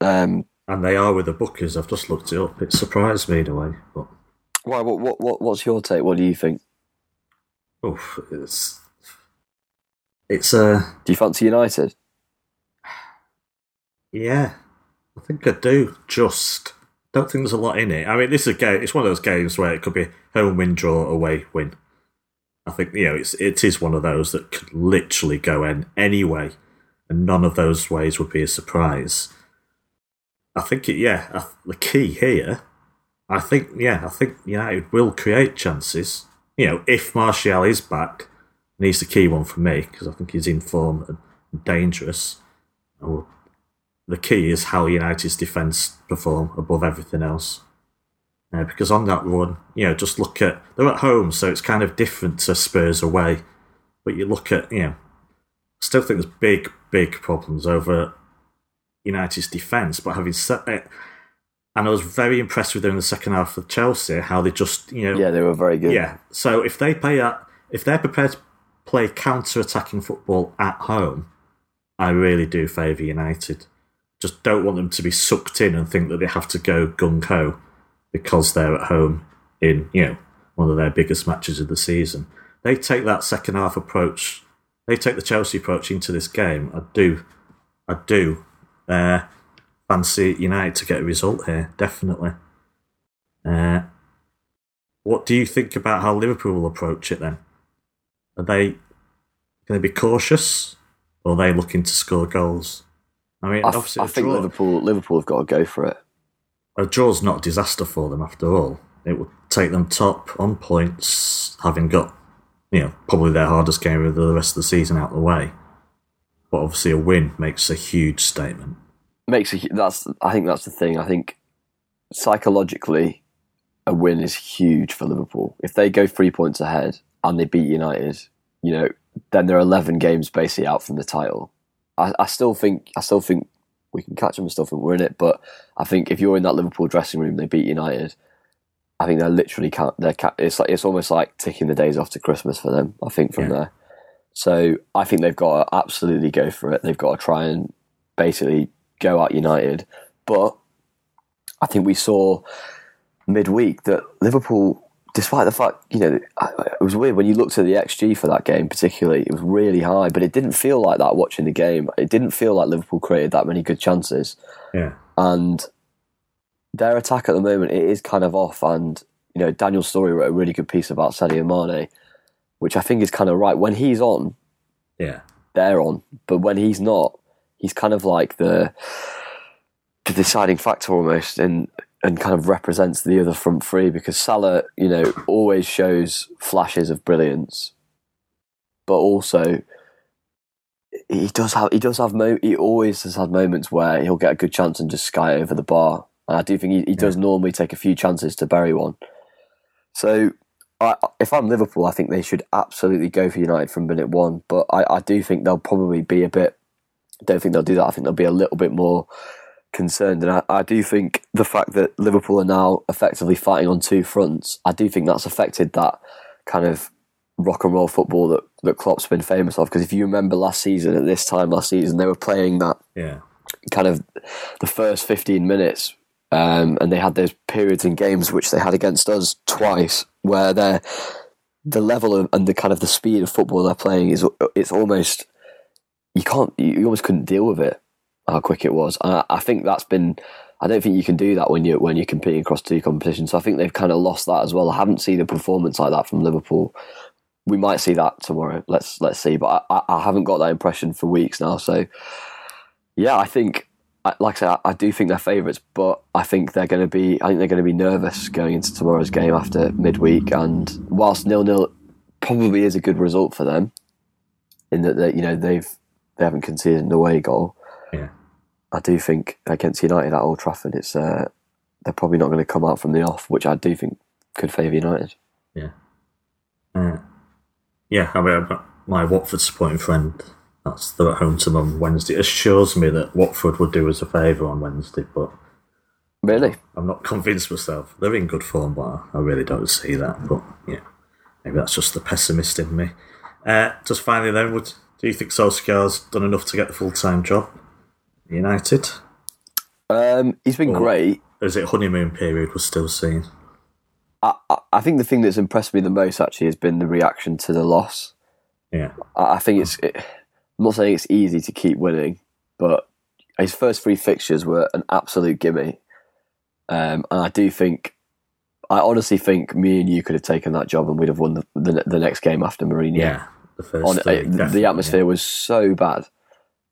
um, 0.02 0.46
And 0.68 0.84
they 0.84 0.96
are 0.96 1.14
with 1.14 1.26
the 1.28 1.34
bookers. 1.34 1.78
I've 1.78 1.88
just 1.90 2.10
looked 2.10 2.32
it 2.34 2.40
up. 2.40 2.62
It 2.62 2.74
surprised 2.74 3.30
me 3.30 3.40
in 3.40 3.48
a 3.50 3.56
way, 3.56 3.72
but 3.94 4.08
why? 4.64 4.82
What, 4.82 5.00
what 5.00 5.22
what 5.22 5.42
what's 5.42 5.66
your 5.66 5.82
take? 5.82 6.04
What 6.04 6.18
do 6.18 6.24
you 6.24 6.36
think? 6.36 6.62
oof, 7.86 8.20
it's 8.32 8.80
it's 10.30 10.54
uh 10.54 10.82
Do 11.06 11.14
you 11.14 11.18
fancy 11.18 11.46
United? 11.46 11.96
yeah. 14.12 14.54
I 15.18 15.22
think 15.22 15.46
I 15.48 15.52
do. 15.52 15.96
Just 16.08 16.74
don't 17.12 17.30
think 17.30 17.44
there's 17.44 17.52
a 17.52 17.58
lot 17.58 17.78
in 17.80 17.92
it. 17.92 18.08
I 18.08 18.16
mean, 18.16 18.30
this 18.30 18.48
is 18.48 18.56
a 18.56 18.58
game. 18.58 18.82
It's 18.82 18.94
one 18.94 19.04
of 19.04 19.10
those 19.10 19.20
games 19.20 19.58
where 19.58 19.74
it 19.74 19.82
could 19.82 19.94
be 19.94 20.08
home 20.34 20.56
win, 20.58 20.76
draw, 20.76 21.06
away 21.08 21.46
win. 21.52 21.74
I 22.66 22.72
think 22.72 22.94
you 22.94 23.06
know 23.06 23.16
it's 23.16 23.34
it 23.36 23.64
is 23.64 23.82
one 23.82 23.94
of 23.94 24.04
those 24.04 24.32
that 24.32 24.52
could 24.52 24.74
literally 24.74 25.38
go 25.38 25.64
in 25.64 25.86
any 25.98 26.24
way, 26.24 26.52
and 27.10 27.26
none 27.26 27.44
of 27.44 27.56
those 27.56 27.90
ways 27.90 28.20
would 28.20 28.30
be 28.30 28.44
a 28.44 28.48
surprise. 28.48 29.30
I 30.56 30.62
think 30.62 30.90
it. 30.90 30.98
Yeah, 30.98 31.28
I, 31.34 31.46
the 31.66 31.76
key 31.76 32.14
here. 32.14 32.62
I 33.28 33.40
think 33.40 33.70
yeah, 33.78 34.06
I 34.06 34.10
think 34.10 34.38
United 34.46 34.92
will 34.92 35.12
create 35.12 35.56
chances. 35.56 36.26
You 36.58 36.68
know, 36.68 36.84
if 36.88 37.16
Martial 37.16 37.64
is 37.64 37.82
back, 37.82 38.28
and 38.78 38.86
he's 38.86 39.00
the 39.00 39.06
key 39.06 39.28
one 39.28 39.46
for 39.46 39.60
me 39.60 39.88
because 39.92 40.08
I 40.08 40.12
think 40.12 40.32
he's 40.32 40.48
in 40.48 40.62
form 40.62 41.20
and 41.52 41.64
dangerous. 41.64 42.38
Oh, 43.02 43.28
the 44.08 44.18
key 44.18 44.50
is 44.50 44.66
how 44.66 44.88
United's 44.88 45.36
defence 45.36 45.98
perform 46.10 46.52
above 46.58 46.84
everything 46.84 47.22
else. 47.22 47.62
Uh, 48.52 48.64
because 48.64 48.90
on 48.90 49.06
that 49.06 49.24
run, 49.26 49.58
you 49.76 49.86
know, 49.86 49.94
just 49.94 50.18
look 50.18 50.42
at 50.42 50.62
they're 50.76 50.88
at 50.88 51.00
home, 51.00 51.32
so 51.32 51.52
it's 51.52 51.62
kind 51.62 51.84
of 51.84 51.96
different 51.96 52.40
to 52.40 52.56
Spurs 52.56 53.04
away. 53.04 53.44
But 54.04 54.16
you 54.16 54.26
look 54.26 54.52
at, 54.52 54.72
you 54.72 54.80
know, 54.80 54.96
still 55.82 56.02
think 56.02 56.20
there's 56.20 56.34
big, 56.40 56.72
big 56.90 57.12
problems 57.14 57.68
over 57.68 58.14
United's 59.04 59.48
defence. 59.48 60.00
But 60.00 60.16
having 60.16 60.34
said 60.34 60.62
it, 60.68 60.88
and 61.76 61.88
I 61.88 61.92
was 61.92 62.02
very 62.02 62.40
impressed 62.40 62.74
with 62.74 62.82
them 62.82 62.92
in 62.92 62.96
the 62.98 63.02
second 63.04 63.34
half 63.34 63.56
of 63.58 63.68
Chelsea, 63.68 64.20
how 64.20 64.42
they 64.42 64.52
just, 64.52 64.92
you 64.92 65.04
know, 65.14 65.20
Yeah, 65.20 65.30
they 65.30 65.42
were 65.42 65.54
very 65.54 65.78
good. 65.78 65.92
yeah. 65.94 66.18
So 66.32 66.62
if 66.62 66.78
they 66.80 66.96
play 66.96 67.22
at, 67.22 67.40
if 67.70 67.84
they're 67.84 68.00
prepared 68.00 68.32
to 68.32 68.38
play 68.86 69.08
counter-attacking 69.08 70.02
football 70.02 70.56
at 70.58 70.76
home, 70.76 71.28
I 72.00 72.10
really 72.10 72.48
do 72.48 72.68
favour 72.68 73.04
United. 73.04 73.68
Just 74.20 74.42
don't 74.42 74.66
want 74.66 74.78
them 74.78 74.90
to 74.90 75.02
be 75.04 75.12
sucked 75.12 75.62
in 75.62 75.76
and 75.76 75.88
think 75.88 76.10
that 76.10 76.18
they 76.18 76.26
have 76.26 76.48
to 76.48 76.58
go 76.58 76.88
gung 76.88 77.24
ho 77.24 77.60
because 78.12 78.54
they're 78.54 78.76
at 78.76 78.88
home 78.88 79.26
in 79.62 79.90
you 79.94 80.06
know 80.06 80.18
one 80.56 80.70
of 80.70 80.78
their 80.78 80.90
biggest 80.90 81.26
matches 81.26 81.60
of 81.60 81.70
the 81.70 81.78
season. 81.78 82.28
they 82.64 82.76
take 82.76 83.06
that 83.06 83.24
second 83.24 83.56
half 83.56 83.78
approach, 83.78 84.44
they 84.88 84.98
take 84.98 85.16
the 85.16 85.22
Chelsea 85.22 85.58
approach 85.58 85.90
into 85.90 86.12
this 86.12 86.28
game. 86.28 86.70
I 86.74 86.82
do, 86.94 87.24
I 87.88 87.98
do 88.06 88.46
uh, 88.90 89.22
fancy 89.88 90.36
United 90.38 90.76
to 90.76 90.86
get 90.86 91.00
a 91.00 91.04
result 91.04 91.46
here, 91.46 91.74
definitely. 91.78 92.32
Uh, 93.46 93.84
what 95.04 95.26
do 95.26 95.34
you 95.34 95.46
think 95.46 95.76
about 95.78 96.02
how 96.02 96.14
Liverpool 96.14 96.54
will 96.54 96.66
approach 96.68 97.12
it 97.12 97.20
then? 97.20 97.38
Are 98.36 98.44
they 98.44 98.72
going 99.66 99.80
to 99.80 99.80
be 99.80 99.90
cautious, 99.90 100.76
or 101.24 101.34
are 101.34 101.38
they 101.38 101.54
looking 101.54 101.84
to 101.84 101.92
score 101.92 102.28
goals? 102.28 102.84
I 103.42 103.50
mean, 103.50 103.64
I, 103.64 103.70
obviously, 103.70 104.04
I 104.04 104.08
think 104.08 104.28
Liverpool 104.28 104.82
Liverpool 104.82 105.20
have 105.20 105.26
got 105.26 105.40
to 105.40 105.46
go 105.46 105.64
for 105.64 105.86
it. 105.86 105.98
A 106.80 106.86
draw's 106.86 107.22
not 107.22 107.40
a 107.40 107.42
disaster 107.42 107.86
for 107.86 108.10
them 108.10 108.22
after 108.22 108.56
all. 108.56 108.80
It 109.06 109.20
would 109.20 109.30
take 109.50 109.72
them 109.72 109.88
top 109.88 110.40
on 110.40 110.56
points, 110.56 111.58
having 111.62 111.90
got 111.90 112.16
you 112.72 112.80
know 112.82 112.94
probably 113.08 113.32
their 113.32 113.48
hardest 113.48 113.82
game 113.82 114.06
of 114.06 114.16
the 114.16 114.34
rest 114.34 114.52
of 114.52 114.56
the 114.56 114.64
season 114.64 114.98
out 114.98 115.10
of 115.10 115.16
the 115.16 115.22
way. 115.22 115.52
But 116.52 116.62
obviously, 116.62 116.92
a 116.92 116.98
win 116.98 117.34
makes 117.38 117.70
a 117.70 117.76
huge 117.76 118.22
statement. 118.22 118.78
Makes 119.28 119.54
a 119.54 119.60
that's 119.72 120.08
I 120.22 120.32
think 120.32 120.46
that's 120.46 120.66
the 120.66 120.72
thing. 120.72 120.98
I 120.98 121.06
think 121.06 121.38
psychologically, 122.14 123.24
a 123.86 123.94
win 123.94 124.22
is 124.22 124.36
huge 124.36 124.94
for 124.94 125.06
Liverpool. 125.06 125.56
If 125.60 125.74
they 125.74 125.90
go 125.90 126.08
three 126.08 126.32
points 126.32 126.62
ahead 126.62 127.00
and 127.24 127.40
they 127.40 127.46
beat 127.46 127.68
United, 127.68 128.18
you 128.64 128.72
know, 128.72 128.90
then 129.32 129.46
they're 129.46 129.60
eleven 129.60 130.00
games 130.00 130.30
basically 130.30 130.68
out 130.68 130.82
from 130.82 130.96
the 130.96 131.04
title. 131.04 131.52
I, 131.98 132.14
I 132.20 132.26
still 132.26 132.54
think 132.54 132.92
I 132.96 133.02
still 133.02 133.22
think 133.22 133.48
we 133.94 134.04
can 134.04 134.16
catch 134.16 134.36
them 134.36 134.44
and 134.46 134.52
stuff 134.52 134.72
and 134.72 134.82
we're 134.82 134.94
in 134.96 135.02
it. 135.02 135.18
But 135.18 135.42
I 135.78 135.84
think 135.84 136.12
if 136.12 136.20
you're 136.20 136.38
in 136.38 136.44
that 136.44 136.54
Liverpool 136.56 136.88
dressing 136.88 137.20
room, 137.20 137.36
they 137.38 137.46
beat 137.46 137.66
United. 137.66 138.16
I 139.00 139.06
think 139.06 139.20
they're 139.20 139.30
literally 139.30 139.72
count. 139.72 139.96
They're 139.98 140.14
ca- 140.14 140.36
it's 140.38 140.60
like 140.60 140.70
it's 140.70 140.86
almost 140.86 141.10
like 141.10 141.38
ticking 141.38 141.68
the 141.68 141.76
days 141.76 141.98
off 141.98 142.10
to 142.12 142.20
Christmas 142.20 142.60
for 142.60 142.72
them. 142.72 142.96
I 143.06 143.10
think 143.10 143.34
from 143.34 143.46
Yeah. 143.46 143.50
there. 143.50 143.72
So 144.34 144.76
I 144.94 145.04
think 145.06 145.22
they've 145.22 145.36
got 145.36 145.64
to 145.70 145.76
absolutely 145.76 146.32
go 146.32 146.52
for 146.52 146.72
it. 146.74 146.82
They've 146.84 146.98
got 146.98 147.20
to 147.20 147.24
try 147.26 147.46
and 147.46 147.74
basically 148.18 148.70
go 149.00 149.20
out 149.22 149.34
United. 149.34 149.86
But 150.26 150.56
I 151.62 151.66
think 151.66 151.86
we 151.86 151.94
saw 151.94 152.42
midweek 153.28 153.84
that 153.84 154.04
Liverpool, 154.22 154.89
despite 155.20 155.44
the 155.44 155.52
fact, 155.52 155.84
you 155.90 156.00
know, 156.00 156.16
it 156.16 156.80
was 156.80 156.96
weird 156.96 157.18
when 157.18 157.26
you 157.26 157.34
looked 157.34 157.58
at 157.58 157.66
the 157.66 157.74
XG 157.74 158.18
for 158.18 158.28
that 158.28 158.46
game, 158.46 158.70
particularly, 158.70 159.24
it 159.24 159.34
was 159.34 159.42
really 159.42 159.82
high, 159.82 160.08
but 160.08 160.24
it 160.24 160.32
didn't 160.32 160.54
feel 160.54 160.82
like 160.82 160.98
that 160.98 161.18
watching 161.18 161.44
the 161.44 161.52
game. 161.52 161.90
It 161.98 162.10
didn't 162.10 162.32
feel 162.32 162.54
like 162.54 162.70
Liverpool 162.70 163.02
created 163.02 163.32
that 163.32 163.46
many 163.46 163.62
good 163.62 163.82
chances. 163.82 164.38
Yeah, 164.74 164.94
And 165.18 165.62
their 166.74 166.96
attack 166.96 167.28
at 167.28 167.34
the 167.34 167.42
moment, 167.42 167.74
it 167.74 167.84
is 167.84 168.00
kind 168.00 168.24
of 168.24 168.34
off. 168.34 168.64
And, 168.64 169.04
you 169.36 169.40
know, 169.40 169.52
Daniel 169.52 169.84
Storey 169.84 170.14
wrote 170.14 170.30
a 170.30 170.32
really 170.32 170.54
good 170.54 170.70
piece 170.70 170.90
about 170.90 171.12
Sadio 171.12 171.46
Mane, 171.46 171.90
which 172.60 172.78
I 172.78 172.82
think 172.82 173.02
is 173.02 173.12
kind 173.12 173.30
of 173.30 173.38
right. 173.38 173.58
When 173.58 173.76
he's 173.76 174.00
on, 174.00 174.36
yeah, 175.00 175.20
they're 175.54 175.82
on, 175.82 176.02
but 176.28 176.38
when 176.38 176.56
he's 176.56 176.80
not, 176.80 177.20
he's 177.58 177.74
kind 177.74 177.94
of 177.94 178.06
like 178.06 178.38
the 178.38 178.74
the 180.06 180.14
deciding 180.14 180.56
factor 180.56 180.94
almost, 180.94 181.40
and 181.40 181.68
and 182.04 182.20
kind 182.20 182.34
of 182.34 182.48
represents 182.48 183.02
the 183.02 183.20
other 183.20 183.34
front 183.34 183.64
three 183.64 183.90
because 183.90 184.18
Salah, 184.18 184.64
you 184.78 184.88
know, 184.88 185.14
always 185.28 185.66
shows 185.66 186.30
flashes 186.40 186.90
of 186.90 187.04
brilliance, 187.04 187.74
but 188.88 188.96
also 188.96 189.62
he 191.10 191.28
does 191.28 191.54
have 191.54 191.70
he 191.72 191.80
does 191.80 191.98
have 191.98 192.14
mo- 192.14 192.40
he 192.42 192.56
always 192.56 193.04
has 193.04 193.16
had 193.16 193.32
moments 193.32 193.72
where 193.72 194.02
he'll 194.02 194.16
get 194.18 194.32
a 194.32 194.36
good 194.36 194.54
chance 194.54 194.80
and 194.80 194.90
just 194.90 195.06
sky 195.06 195.36
over 195.36 195.54
the 195.54 195.64
bar, 195.64 196.06
and 196.28 196.38
I 196.38 196.42
do 196.42 196.58
think 196.58 196.74
he, 196.74 196.84
he 196.92 196.96
does 196.96 197.18
normally 197.18 197.52
take 197.52 197.74
a 197.74 197.78
few 197.78 197.96
chances 197.96 198.36
to 198.38 198.46
bury 198.46 198.74
one. 198.74 198.96
So 199.94 200.32
I, 200.80 200.96
if 201.20 201.34
I'm 201.34 201.50
Liverpool, 201.50 201.86
I 201.86 201.92
think 201.92 202.10
they 202.10 202.22
should 202.22 202.44
absolutely 202.54 203.10
go 203.10 203.30
for 203.30 203.40
United 203.40 203.72
from 203.72 203.88
minute 203.88 204.10
one. 204.10 204.44
But 204.48 204.66
I, 204.72 204.86
I 204.90 205.00
do 205.02 205.22
think 205.22 205.44
they'll 205.44 205.58
probably 205.58 206.02
be 206.02 206.24
a 206.24 206.30
bit. 206.30 206.58
Don't 207.26 207.42
think 207.42 207.54
they'll 207.54 207.64
do 207.64 207.76
that. 207.76 207.86
I 207.86 207.92
think 207.92 208.06
they'll 208.06 208.14
be 208.14 208.24
a 208.24 208.32
little 208.32 208.56
bit 208.56 208.72
more 208.72 209.08
concerned, 209.74 210.24
and 210.24 210.32
I, 210.32 210.44
I 210.50 210.64
do 210.64 210.84
think 210.84 211.24
the 211.34 211.46
fact 211.46 211.74
that 211.74 211.98
Liverpool 212.00 212.40
are 212.40 212.46
now 212.46 212.84
effectively 212.90 213.36
fighting 213.36 213.68
on 213.68 213.80
two 213.80 214.04
fronts, 214.04 214.60
I 214.66 214.72
do 214.72 214.90
think 214.90 215.08
that's 215.08 215.26
affected 215.26 215.74
that 215.74 216.00
kind 216.46 216.66
of 216.66 216.92
rock 217.38 217.64
and 217.64 217.74
roll 217.74 217.88
football 217.88 218.28
that 218.30 218.44
that 218.64 218.78
Klopp's 218.78 219.08
been 219.08 219.22
famous 219.22 219.58
of. 219.58 219.70
Because 219.70 219.82
if 219.82 219.94
you 219.94 220.06
remember 220.06 220.36
last 220.36 220.62
season, 220.62 220.96
at 220.96 221.06
this 221.06 221.26
time 221.26 221.50
last 221.50 221.70
season, 221.70 221.98
they 221.98 222.06
were 222.06 222.16
playing 222.16 222.60
that 222.60 222.78
yeah, 222.96 223.20
kind 223.72 223.88
of 223.88 224.04
the 224.60 224.68
first 224.68 225.06
15 225.06 225.48
minutes 225.48 225.96
um, 226.32 226.78
and 226.80 226.92
they 226.92 226.98
had 226.98 227.16
those 227.16 227.34
periods 227.48 227.86
in 227.86 227.96
games 227.96 228.32
which 228.32 228.52
they 228.52 228.60
had 228.60 228.74
against 228.74 229.10
us 229.10 229.36
twice 229.46 230.06
where 230.22 230.54
they're 230.54 230.82
the 231.66 231.82
level 231.82 232.16
of, 232.16 232.30
and 232.34 232.48
the 232.48 232.54
kind 232.54 232.72
of 232.72 232.80
the 232.80 232.88
speed 232.88 233.24
of 233.24 233.30
football 233.30 233.64
they're 233.64 233.76
playing 233.76 234.10
is 234.10 234.26
it's 234.56 234.72
almost 234.72 235.26
you 236.16 236.24
can't 236.24 236.54
you 236.58 236.84
almost 236.86 237.04
couldn't 237.04 237.26
deal 237.26 237.46
with 237.46 237.60
it 237.60 237.82
how 238.32 238.40
quick 238.42 238.66
it 238.66 238.74
was 238.74 238.98
I, 239.02 239.24
I 239.30 239.40
think 239.40 239.64
that's 239.64 239.84
been 239.84 240.18
I 240.62 240.68
don't 240.68 240.82
think 240.82 240.96
you 240.98 241.04
can 241.04 241.16
do 241.18 241.36
that 241.36 241.50
when 241.50 241.66
you 241.66 241.78
when 241.80 241.96
you're 241.98 242.06
competing 242.06 242.42
across 242.42 242.62
two 242.62 242.82
competitions 242.82 243.32
so 243.32 243.38
I 243.38 243.42
think 243.42 243.58
they've 243.58 243.72
kind 243.74 243.92
of 243.92 244.00
lost 244.00 244.26
that 244.26 244.44
as 244.44 244.54
well 244.54 244.70
I 244.70 244.76
haven't 244.78 245.02
seen 245.02 245.22
a 245.22 245.26
performance 245.26 245.80
like 245.80 245.92
that 245.92 246.08
from 246.08 246.22
Liverpool 246.22 246.74
we 247.46 247.58
might 247.58 247.78
see 247.80 247.94
that 247.94 248.22
tomorrow 248.22 248.64
let's 248.68 249.00
let's 249.02 249.20
see 249.20 249.38
but 249.38 249.66
I, 249.70 249.82
I 249.88 250.02
haven't 250.02 250.26
got 250.26 250.38
that 250.40 250.52
impression 250.52 250.94
for 250.94 251.08
weeks 251.08 251.40
now 251.42 251.58
so 251.58 251.86
yeah, 252.96 253.18
I 253.18 253.26
think, 253.26 253.70
like 254.20 254.36
I 254.36 254.40
say, 254.40 254.48
I- 254.48 254.60
I 254.66 254.74
do 254.74 254.92
think 254.92 255.08
they're 255.08 255.18
favourites, 255.18 255.62
but 255.74 256.02
I 256.14 256.24
think 256.24 256.52
they're 256.52 256.68
going 256.68 256.82
to 256.82 256.88
be. 256.88 257.22
I 257.22 257.28
think 257.28 257.40
they're 257.40 257.48
going 257.48 257.64
to 257.64 257.64
be 257.64 257.72
nervous 257.72 258.28
going 258.28 258.56
into 258.56 258.74
tomorrow's 258.74 259.10
game 259.10 259.34
after 259.34 259.72
midweek. 259.72 260.34
And 260.34 260.70
whilst 260.90 261.26
nil 261.26 261.46
nil 261.46 261.72
probably 262.20 262.64
is 262.64 262.76
a 262.76 262.82
good 262.82 262.98
result 262.98 263.34
for 263.34 263.46
them, 263.46 263.72
in 264.70 264.82
that 264.82 264.98
they, 264.98 265.14
you 265.14 265.22
know 265.22 265.38
they've 265.38 265.66
they 266.18 266.26
haven't 266.26 266.42
conceded 266.42 266.82
an 266.84 266.92
away 266.92 267.22
goal. 267.22 267.56
Yeah. 268.72 268.78
I 268.78 268.82
do 268.82 269.00
think 269.00 269.40
against 269.46 269.84
United 269.84 270.14
at 270.14 270.22
Old 270.22 270.40
Trafford, 270.40 270.76
it's 270.76 270.96
uh, 270.96 271.30
they're 271.84 271.94
probably 271.94 272.18
not 272.18 272.28
going 272.28 272.40
to 272.40 272.46
come 272.46 272.66
out 272.66 272.80
from 272.80 272.92
the 272.92 273.02
off, 273.02 273.30
which 273.30 273.46
I 273.46 273.56
do 273.56 273.76
think 273.76 274.00
could 274.36 274.52
favour 274.52 274.76
United. 274.76 275.16
Uh, 276.76 276.98
yeah, 277.90 278.12
I 278.14 278.22
mean, 278.22 278.48
my 278.86 279.06
Watford 279.06 279.42
supporting 279.42 279.78
friend, 279.78 280.22
that's 280.64 280.92
they're 280.92 281.12
at 281.12 281.18
home 281.18 281.38
to 281.40 281.50
them 281.50 281.58
on 281.58 281.80
Wednesday, 281.80 282.16
assures 282.16 282.76
me 282.76 282.90
that 282.90 283.16
Watford 283.16 283.60
would 283.60 283.72
do 283.72 283.90
us 283.90 284.02
a 284.02 284.06
favour 284.06 284.46
on 284.46 284.60
Wednesday, 284.60 285.06
but 285.14 285.32
Really, 286.22 286.56
I'm 286.76 286.86
not 286.86 287.04
convinced 287.04 287.50
myself. 287.50 287.96
They're 288.00 288.16
in 288.16 288.28
good 288.28 288.44
form, 288.44 288.74
but 288.74 289.04
I 289.14 289.20
really 289.20 289.46
don't 289.46 289.70
see 289.70 289.96
that. 289.96 290.28
But 290.28 290.44
yeah, 290.68 290.82
maybe 291.46 291.58
that's 291.58 291.76
just 291.76 291.94
the 291.94 292.02
pessimist 292.02 292.60
in 292.60 292.76
me. 292.76 292.92
Uh, 293.46 293.72
just 293.86 294.02
finally, 294.02 294.32
then, 294.32 294.54
would 294.54 294.74
do 295.00 295.08
you 295.08 295.14
think 295.14 295.32
Solskjaer's 295.32 296.02
done 296.12 296.26
enough 296.26 296.46
to 296.48 296.58
get 296.58 296.68
the 296.68 296.74
full 296.74 296.92
time 296.92 297.24
job? 297.24 297.50
United, 298.30 298.90
um, 299.90 300.38
he's 300.46 300.58
been 300.58 300.72
Well- 300.72 300.82
great. 300.82 301.22
is 301.42 301.56
it 301.56 301.66
honeymoon 301.66 302.12
period 302.12 302.50
we're 302.50 302.58
still 302.60 302.88
seeing? 302.88 303.26
I, 304.22 304.34
I, 304.74 304.82
think 304.82 304.98
the 304.98 305.06
thing 305.06 305.22
that's 305.22 305.38
impressed 305.38 305.74
me 305.74 305.80
the 305.80 305.90
most 305.90 306.20
actually 306.20 306.48
has 306.48 306.58
been 306.58 306.80
the 306.80 306.88
reaction 306.88 307.38
to 307.38 307.54
the 307.54 307.64
loss. 307.64 308.14
Yeah, 308.72 308.92
I 309.16 309.36
I 309.36 309.40
think 309.40 309.62
it's. 309.62 309.80
It, 309.80 309.96
I'm 309.96 310.66
not 310.66 310.76
saying 310.76 310.94
it's 310.96 311.08
easy 311.10 311.40
to 311.40 311.52
keep 311.54 311.78
winning, 311.78 312.20
but 312.58 312.90
his 313.40 313.56
first 313.56 313.82
three 313.82 313.96
fixtures 313.96 314.46
were 314.46 314.70
an 314.74 314.84
absolute 314.92 315.40
gimme, 315.40 315.80
um, 316.68 317.06
and 317.10 317.20
I 317.22 317.30
do 317.30 317.50
think, 317.50 317.96
I 318.70 318.80
honestly 318.82 319.18
think 319.18 319.56
me 319.56 319.80
and 319.80 319.90
you 319.90 320.04
could 320.04 320.16
have 320.16 320.22
taken 320.22 320.52
that 320.52 320.68
job 320.68 320.90
and 320.90 321.00
we'd 321.00 321.08
have 321.08 321.20
won 321.20 321.36
the 321.36 321.46
the, 321.56 321.84
the 321.88 322.00
next 322.00 322.20
game 322.20 322.44
after 322.44 322.66
Mourinho. 322.66 322.98
yeah. 322.98 323.28
The 323.56 323.64
first 323.64 323.88
On, 323.88 323.96
three, 324.04 324.26
uh, 324.42 324.50
the- 324.50 324.66
atmosphere 324.66 325.06
was 325.06 325.22
so 325.22 325.74
bad 325.76 326.08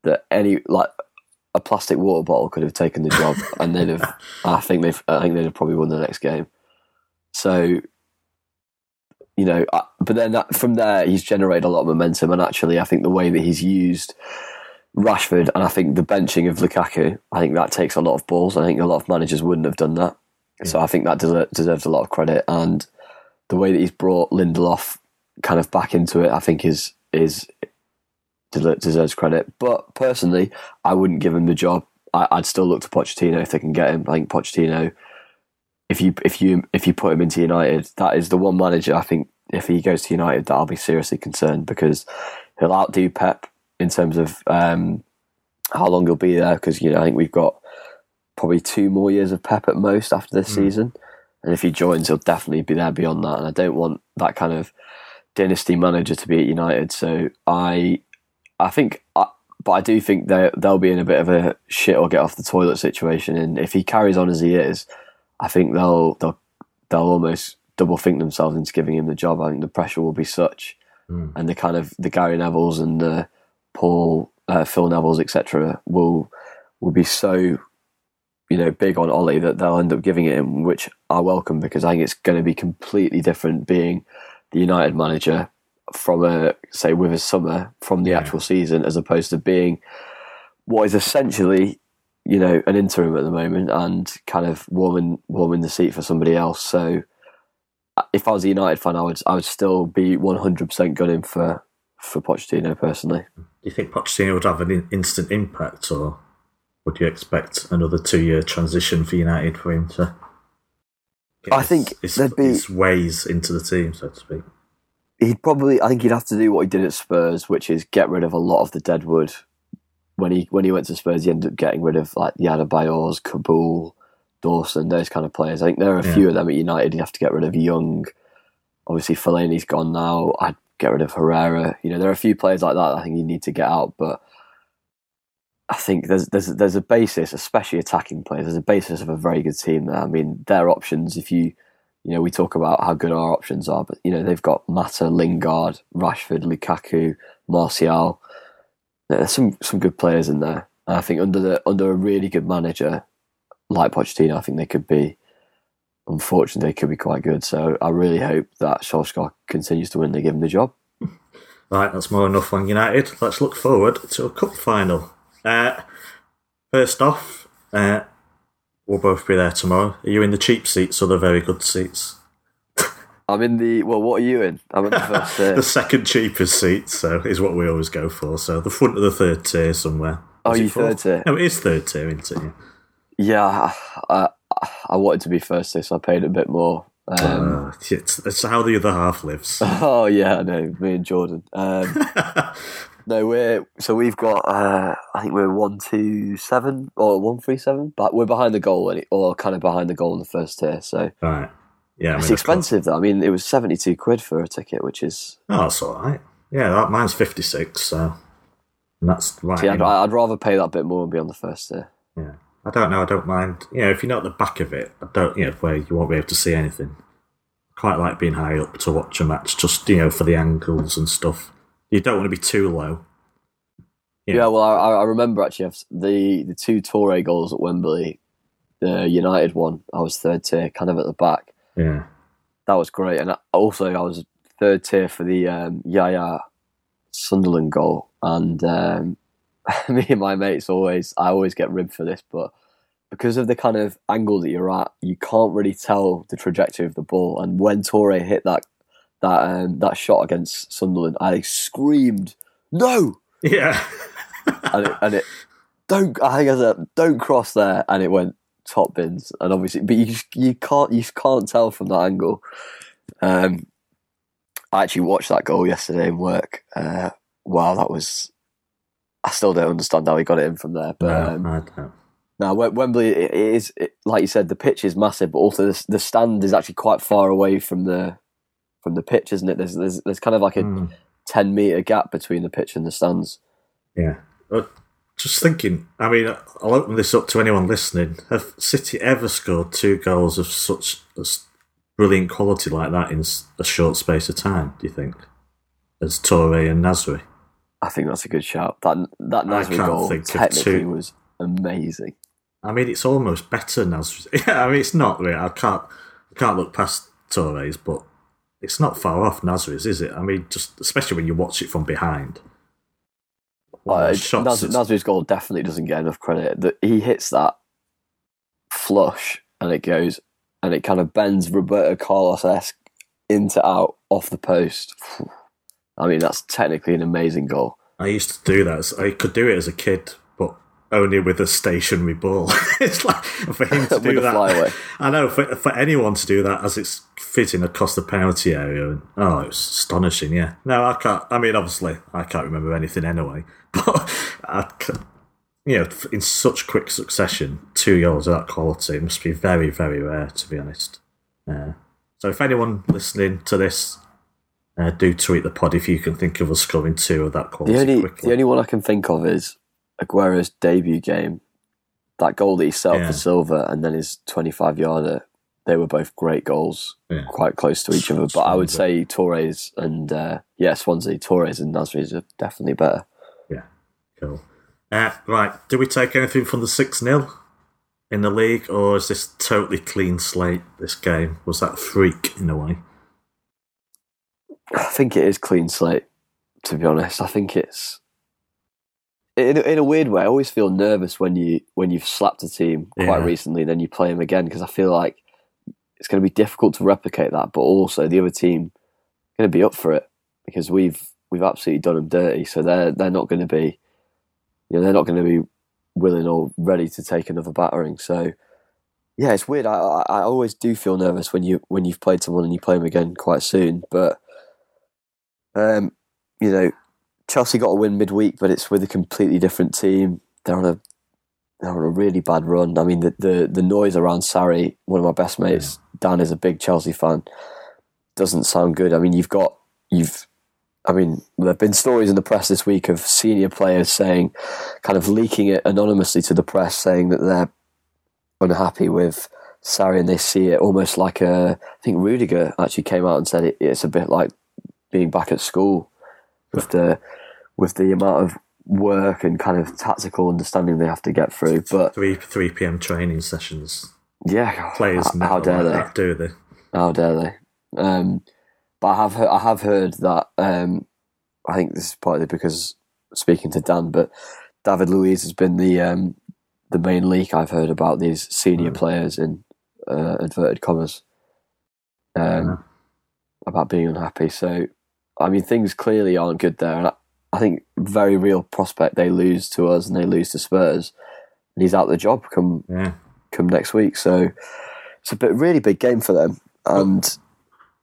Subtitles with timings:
[0.04, 0.90] that any like
[1.54, 4.14] a plastic water bottle could have taken the job, and they'd have.
[4.44, 5.02] I think they've.
[5.08, 6.46] I think they'd have probably won the next game.
[7.32, 7.80] So,
[9.36, 12.42] you know, uh, but then that, from there he's generated a lot of momentum, and
[12.42, 14.14] actually, I think the way that he's used
[14.96, 18.26] Rashford and I think the benching of Lukaku, I think that takes a lot of
[18.26, 18.56] balls.
[18.56, 20.16] I think a lot of managers wouldn't have done that.
[20.64, 22.84] So I think that deser- deserves a lot of credit, and
[23.48, 24.98] the way that he's brought Lindelof
[25.42, 27.46] kind of back into it, I think is is
[28.50, 29.52] deserves credit.
[29.58, 30.50] But personally,
[30.84, 31.86] I wouldn't give him the job.
[32.14, 34.04] I, I'd still look to Pochettino if they can get him.
[34.08, 34.92] I think Pochettino,
[35.88, 38.94] if you if you if you put him into United, that is the one manager
[38.94, 42.06] I think if he goes to United that I'll be seriously concerned because
[42.60, 43.46] he'll outdo Pep
[43.80, 45.02] in terms of um,
[45.72, 46.54] how long he'll be there.
[46.54, 47.60] Because you know I think we've got
[48.36, 50.92] probably two more years of Pep at most after this season.
[51.42, 53.38] And if he joins, he'll definitely be there beyond that.
[53.38, 54.72] And I don't want that kind of
[55.34, 56.92] dynasty manager to be at United.
[56.92, 58.02] So I,
[58.60, 59.26] I think, I,
[59.62, 62.20] but I do think they they'll be in a bit of a shit or get
[62.20, 63.36] off the toilet situation.
[63.36, 64.86] And if he carries on as he is,
[65.40, 66.38] I think they'll they'll
[66.90, 69.40] they'll almost double think themselves into giving him the job.
[69.40, 70.76] I think the pressure will be such,
[71.10, 71.32] Mm.
[71.36, 73.28] and the kind of the Gary Neville's and the
[73.72, 75.80] Paul uh, Phil Neville's etc.
[75.86, 76.30] will
[76.80, 77.32] will be so
[78.50, 81.60] you know big on Ollie that they'll end up giving it him, which I welcome
[81.60, 84.04] because I think it's going to be completely different being
[84.52, 85.48] the United manager
[85.94, 88.18] from a say with a summer from the Yeah.
[88.18, 89.80] actual season as opposed to being
[90.66, 91.80] what is essentially
[92.24, 96.02] you know an interim at the moment and kind of warming warming the seat for
[96.02, 96.60] somebody else.
[96.60, 97.02] So
[97.96, 100.68] uh, if I was a United fan, I would I would still be one hundred
[100.68, 101.64] percent gunning for
[102.00, 103.24] for Pochettino personally.
[103.36, 106.18] Do you think Pochettino would have an in- instant impact, or
[106.84, 110.14] would you expect another two-year transition for United for him to?
[111.50, 114.42] I his- think his, there'd be- his ways into the team, so to speak.
[115.18, 117.84] He'd probably I think he'd have to do what he did at Spurs, which is
[117.90, 119.32] get rid of a lot of the deadwood.
[120.16, 122.44] When he when he went to Spurs, he ended up getting rid of like the
[122.46, 123.92] Adebayors, Kaboul,
[124.42, 125.62] Dawson, those kind of players.
[125.62, 126.14] I think there are a Yeah.
[126.14, 126.94] few of them at United.
[126.94, 128.04] You have to get rid of Young.
[128.86, 130.34] Obviously, Fellaini's gone now.
[130.40, 131.76] I'd get rid of Herrera.
[131.82, 132.94] You know, there are a few players like that.
[132.94, 134.22] I think you need to get out, but
[135.68, 138.44] I think there's there's there's a basis, especially attacking players.
[138.46, 139.96] There's a basis of a very good team there.
[139.96, 141.16] I mean, their options.
[141.16, 141.52] If you
[142.08, 144.66] you know, we talk about how good our options are, but you know they've got
[144.66, 147.14] Mata, Lingard, Rashford, Lukaku,
[147.46, 148.22] Martial.
[149.10, 150.70] There's some some good players in there.
[150.86, 153.04] And I think under the under a really good manager
[153.68, 155.18] like Pochettino, I think they could be.
[156.06, 157.44] Unfortunately, they could be quite good.
[157.44, 160.12] So I really hope that Solskjaer continues to win.
[160.12, 160.72] They give him the job.
[161.68, 163.20] Right, that's more enough on United.
[163.20, 165.12] Let's look forward to a cup final.
[165.44, 165.82] Uh,
[166.72, 168.04] first off, uh,
[168.88, 169.94] we'll both be there tomorrow.
[170.04, 172.16] Are you in the cheap seats or the very good seats?
[173.28, 174.02] I'm in the well.
[174.02, 174.58] What are you in?
[174.72, 174.98] I'm in the
[175.30, 175.36] first.
[175.36, 178.36] The second cheapest seat, so is what we always go for.
[178.38, 180.18] So the front of the third tier somewhere.
[180.44, 181.22] Oh, you third tier?
[181.26, 182.52] No, it is third tier, isn't it?
[183.18, 183.74] yeah, I,
[184.08, 184.28] I,
[184.88, 186.86] I wanted to be first tier, so I paid a bit more.
[187.06, 189.60] Um, Uh, it's, it's how the other half lives.
[189.62, 190.74] Oh yeah, I know.
[190.78, 191.42] Me and Jordan.
[191.52, 191.84] Um,
[193.08, 194.38] no, we're so we've got.
[194.46, 198.60] Uh, I think we're one two seven or one three seven, but we're behind the
[198.60, 200.80] goal, and it- or kind of behind the goal in the first tier.
[200.80, 201.50] So right.
[201.96, 202.96] Yeah, I it's mean, expensive though.
[202.96, 205.38] I mean, it was seventy two quid for a ticket, which is.
[205.48, 206.20] Oh, that's all right.
[206.50, 208.14] Yeah, that, mine's 56, so.
[209.02, 209.58] And that's right.
[209.58, 211.90] See, I'd, I'd rather pay that bit more and be on the first tier.
[212.16, 212.32] Yeah,
[212.64, 213.02] I don't know.
[213.02, 213.66] I don't mind.
[213.72, 215.36] You know, if you're not at the back of it, I don't.
[215.36, 216.96] You know, where you won't be able to see anything.
[217.76, 220.96] Quite like being high up to watch a match, just you know, for the angles
[220.96, 221.52] and stuff.
[221.90, 223.04] You don't want to be too low.
[224.26, 224.46] Yeah, Yeah.
[224.48, 228.20] well, I, I remember actually the the two Toure goals at Wembley,
[228.80, 229.82] the United one.
[229.92, 231.52] I was third tier, kind of at the back.
[231.76, 232.04] Yeah,
[232.66, 233.20] that was great.
[233.20, 234.24] And also, I was
[234.58, 236.40] third tier for the um, Yaya
[237.10, 238.08] Sunderland goal.
[238.22, 239.16] And um,
[239.88, 242.52] me and my mates always, I always get ribbed for this, but
[243.10, 246.84] because of the kind of angle that you're at, you can't really tell the trajectory
[246.84, 247.40] of the ball.
[247.40, 248.64] And when Toure hit that
[249.20, 252.34] that um, that shot against Sunderland, I screamed,
[252.72, 253.82] "No!" yeah,
[254.72, 255.24] and it, and it
[255.88, 256.22] don't.
[256.22, 259.32] I think I said, "Don't cross there," and it went top bins.
[259.40, 262.42] And obviously, but you you can't you can't tell from that angle.
[263.20, 263.66] Um,
[264.72, 266.64] I actually watched that goal yesterday in work.
[266.76, 267.10] Uh,
[267.44, 268.30] wow, that was.
[269.24, 271.60] I still don't understand how he got it in from there, but no, um, I
[271.60, 271.92] don't.
[272.38, 275.66] now Wem- Wembley it is it, like you said, the pitch is massive, but also
[275.66, 278.16] the, the stand is actually quite far away from the
[278.88, 279.58] from the pitch, isn't it?
[279.58, 280.90] There's there's, there's kind of like a Mm,
[281.26, 283.38] ten meter gap between the pitch and the stands.
[283.94, 284.16] yeah.
[284.48, 284.70] But
[285.18, 285.86] just thinking.
[285.98, 286.26] I mean,
[286.62, 288.18] I'll open this up to anyone listening.
[288.30, 291.44] Have City ever scored two goals of such as
[291.98, 293.22] brilliant quality like that in
[293.58, 294.74] a short space of time?
[294.80, 295.16] Do you think?
[296.00, 297.20] As Toure and Nasri.
[297.82, 298.78] I think that's a good shout.
[298.82, 300.88] That that I Nasri can't goal think of technically two.
[300.90, 302.14] was amazing.
[302.62, 304.46] I mean, it's almost better Nasri.
[304.46, 305.34] Yeah, I mean, it's not really.
[305.34, 308.02] I can't, I can't look past Toure's, but
[308.60, 310.12] it's not far off Nasri's, is it?
[310.12, 312.40] I mean, just especially when you watch it from behind.
[313.72, 314.10] Of Uh,
[314.72, 316.60] Nasri's goal definitely doesn't get enough credit.
[316.60, 317.56] That he hits that
[318.72, 320.20] flush and it goes
[320.62, 322.76] and it kind of bends Roberto Carlos esque
[323.28, 324.94] into out off the post.
[325.98, 327.76] I mean, that's technically an amazing goal.
[327.98, 328.92] I used to do that.
[328.98, 330.54] I could do it as a kid, but
[330.92, 332.50] only with a stationary ball.
[332.80, 334.32] it's like for him to do that.
[334.32, 334.70] flyaway.
[335.00, 337.00] I know for for anyone to do that as it's
[337.38, 338.90] fitting across the penalty area.
[338.90, 340.32] And, oh, it was astonishing.
[340.32, 340.54] Yeah.
[340.64, 341.22] No, I can't.
[341.30, 343.44] I mean, obviously, I can't remember anything anyway.
[343.72, 344.10] But
[344.44, 344.68] I,
[345.66, 349.70] you know, in such quick succession, two goals of that quality it must be very,
[349.70, 350.98] very rare, to be honest.
[351.48, 351.72] Uh,
[352.18, 353.98] so, if anyone listening to this
[354.76, 357.50] Uh, do tweet the pod if you can think of us scoring two of that
[357.50, 358.26] quality The only quickly.
[358.28, 359.56] the only one I can think of is
[360.00, 361.40] Aguero's debut game.
[362.18, 363.06] That goal that he set up Yeah.
[363.08, 365.26] for Silva and then his 25 yarder.
[365.68, 367.24] They were both great goals, Yeah.
[367.28, 368.26] quite close to each other.
[368.32, 373.04] But I would say Toure's and uh, yeah, Swansea, Toure's and Nasri are definitely better.
[373.50, 373.64] Yeah,
[374.18, 374.40] cool.
[374.90, 377.30] Uh, right, do we take anything from the 6 0
[378.10, 381.36] in the league, or is this totally clean slate, this game?
[381.44, 382.78] Was that a freak in a way?
[384.74, 386.04] I think it is clean slate.
[386.64, 388.00] To be honest, I think it's
[389.36, 390.22] in a, in a weird way.
[390.22, 393.24] I always feel nervous when you when you've slapped a team quite Yeah.
[393.24, 395.16] recently, then you play them again because I feel like
[395.98, 397.52] it's going to be difficult to replicate that.
[397.52, 398.72] But also, the other team
[399.38, 400.08] going to be up for it
[400.46, 402.44] because we've we've absolutely done them dirty.
[402.44, 403.78] So they're they're not going to be,
[404.70, 405.46] you know, they're not going to be
[405.94, 407.98] willing or ready to take another battering.
[407.98, 408.32] So.
[409.20, 409.66] Yeah, it's weird.
[409.66, 412.76] I, I always do feel nervous when you when you've played someone and you play
[412.76, 413.82] them again quite soon.
[413.90, 414.20] But
[415.56, 415.90] um,
[416.40, 416.70] you know,
[417.28, 420.20] Chelsea got a win midweek, but it's with a completely different team.
[420.44, 420.80] They're on a
[421.60, 422.78] they're on a really bad run.
[422.78, 426.30] I mean, the the, the noise around Sarri, one of my best mates, Dan is
[426.30, 427.22] a big Chelsea fan.
[428.16, 428.92] Doesn't sound good.
[428.92, 429.56] I mean, you've got
[429.90, 430.26] you've.
[430.84, 434.32] I mean, there have been stories in the press this week of senior players saying,
[434.82, 437.50] kind of leaking it anonymously to the press, saying that they're
[438.40, 439.28] unhappy with
[439.62, 441.58] Sarri and they see it almost like a.
[441.60, 444.30] I think Rudiger actually came out and said it, it's a bit like
[444.90, 445.90] being back at school
[446.52, 446.98] with the
[447.56, 451.64] with the amount of work and kind of tactical understanding they have to get through.
[451.70, 453.92] But 3 3 pm training sessions.
[454.26, 455.78] Yeah, Players how, how dare like they?
[455.78, 456.28] that, do they?
[456.72, 457.80] How dare they?
[457.80, 458.22] Um,
[458.80, 460.86] but I have heard, I have heard that um,
[461.48, 462.76] I think this is partly because
[463.14, 464.10] speaking to Dan, but
[464.64, 466.14] David Luiz has been the um,
[466.70, 468.76] the main leak I've heard about these senior Mm.
[468.76, 469.44] players in
[469.86, 471.02] uh, inverted commas
[472.16, 472.56] um, Yeah.
[473.46, 474.28] about being unhappy.
[474.28, 474.66] So
[475.20, 476.92] I mean, things clearly aren't good there, and I,
[477.32, 480.92] I think very real prospect they lose to us and they lose to Spurs,
[481.56, 482.92] and he's out the job come Yeah.
[483.32, 483.96] Come next week.
[483.96, 484.30] So
[485.00, 487.18] it's a bit really big game for them, and.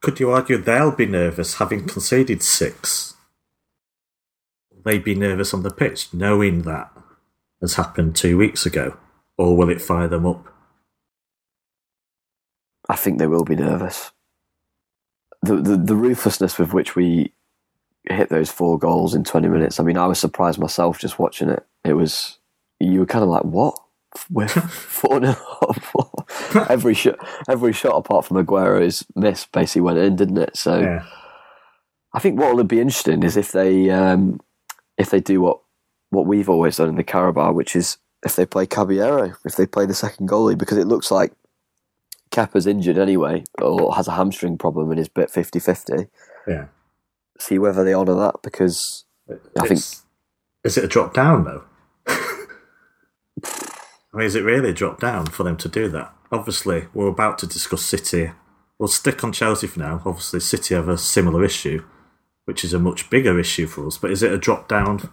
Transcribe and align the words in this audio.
Could 0.01 0.19
you 0.19 0.29
argue 0.31 0.57
they'll 0.57 0.91
be 0.91 1.07
nervous 1.07 1.55
having 1.55 1.87
conceded 1.87 2.43
six? 2.43 3.15
They'd 4.83 5.03
be 5.03 5.15
nervous 5.15 5.51
on 5.51 5.63
the 5.63 5.71
pitch 5.71 6.13
knowing 6.13 6.61
that 6.61 6.91
has 7.61 7.75
happened 7.75 8.15
two 8.15 8.37
weeks 8.37 8.65
ago? 8.65 8.97
Or 9.37 9.57
will 9.57 9.69
it 9.69 9.81
fire 9.81 10.07
them 10.07 10.25
up? 10.25 10.45
I 12.87 12.95
think 12.95 13.17
they 13.17 13.27
will 13.27 13.43
be 13.43 13.55
nervous. 13.55 14.11
The, 15.41 15.55
the 15.57 15.77
the 15.77 15.95
ruthlessness 15.95 16.57
with 16.57 16.73
which 16.73 16.95
we 16.95 17.33
hit 18.07 18.29
those 18.29 18.51
four 18.51 18.77
goals 18.77 19.15
in 19.15 19.23
20 19.23 19.47
minutes. 19.47 19.79
I 19.79 19.83
mean, 19.83 19.97
I 19.97 20.05
was 20.05 20.19
surprised 20.19 20.59
myself 20.59 20.99
just 20.99 21.19
watching 21.19 21.49
it. 21.49 21.65
It 21.83 21.93
was 21.93 22.37
you 22.79 22.99
were 22.99 23.05
kind 23.05 23.23
of 23.23 23.29
like, 23.29 23.43
"What? 23.43 23.77
We're 24.29 24.47
four 24.47 25.19
nil 25.19 25.37
up." 25.61 26.29
every 26.69 26.93
shot, 26.93 27.17
every 27.49 27.73
shot 27.73 27.95
apart 27.95 28.25
from 28.25 28.37
Aguero's 28.37 29.05
miss 29.15 29.45
basically 29.45 29.81
went 29.81 29.97
in, 29.99 30.15
didn't 30.15 30.37
it? 30.37 30.55
So 30.57 30.79
Yeah. 30.79 31.05
I 32.13 32.19
think 32.19 32.39
what 32.39 32.55
will 32.55 32.63
be 32.63 32.79
interesting 32.79 33.23
is 33.23 33.35
if 33.37 33.51
they 33.51 33.89
um, 33.89 34.39
if 34.97 35.09
they 35.09 35.19
do 35.19 35.41
what 35.41 35.59
what 36.09 36.25
we've 36.25 36.49
always 36.49 36.77
done 36.77 36.89
in 36.89 36.95
the 36.95 37.03
Carabao, 37.03 37.51
which 37.53 37.75
is 37.75 37.97
if 38.23 38.35
they 38.35 38.45
play 38.45 38.65
Caballero, 38.65 39.33
if 39.45 39.55
they 39.55 39.65
play 39.67 39.85
the 39.85 39.93
second 39.93 40.29
goalie, 40.29 40.57
because 40.57 40.77
it 40.77 40.87
looks 40.87 41.11
like 41.11 41.33
Kepa's 42.31 42.65
injured 42.67 42.97
anyway, 42.97 43.43
or 43.61 43.93
has 43.95 44.07
a 44.07 44.11
hamstring 44.13 44.57
problem 44.57 44.89
and 44.91 44.99
is 44.99 45.09
bit 45.09 45.29
50-50. 45.29 46.07
Yeah. 46.47 46.65
See 47.39 47.59
whether 47.59 47.83
they 47.83 47.93
honour 47.93 48.15
that 48.15 48.35
because 48.43 49.03
I 49.59 49.67
think- 49.67 49.81
Is 50.63 50.77
it 50.77 50.83
a 50.85 50.87
drop 50.87 51.13
down, 51.13 51.43
though? 51.43 51.63
I 54.15 54.19
mean, 54.19 54.27
is 54.27 54.35
it 54.35 54.43
really 54.43 54.69
a 54.69 54.73
drop 54.73 55.01
down 55.01 55.25
for 55.25 55.43
them 55.43 55.57
to 55.57 55.67
do 55.67 55.89
that? 55.89 56.13
Obviously, 56.31 56.85
we're 56.93 57.09
about 57.09 57.37
to 57.39 57.47
discuss 57.47 57.83
City. 57.83 58.31
We'll 58.79 58.87
stick 58.87 59.25
on 59.25 59.33
Chelsea 59.33 59.67
for 59.67 59.79
now. 59.79 60.01
Obviously, 60.05 60.39
City 60.39 60.73
have 60.73 60.87
a 60.87 60.97
similar 60.97 61.43
issue, 61.43 61.83
which 62.45 62.63
is 62.63 62.73
a 62.73 62.79
much 62.79 63.09
bigger 63.09 63.37
issue 63.37 63.67
for 63.67 63.85
us. 63.85 63.97
But 63.97 64.11
is 64.11 64.23
it 64.23 64.31
a 64.31 64.37
drop 64.37 64.69
down 64.69 65.09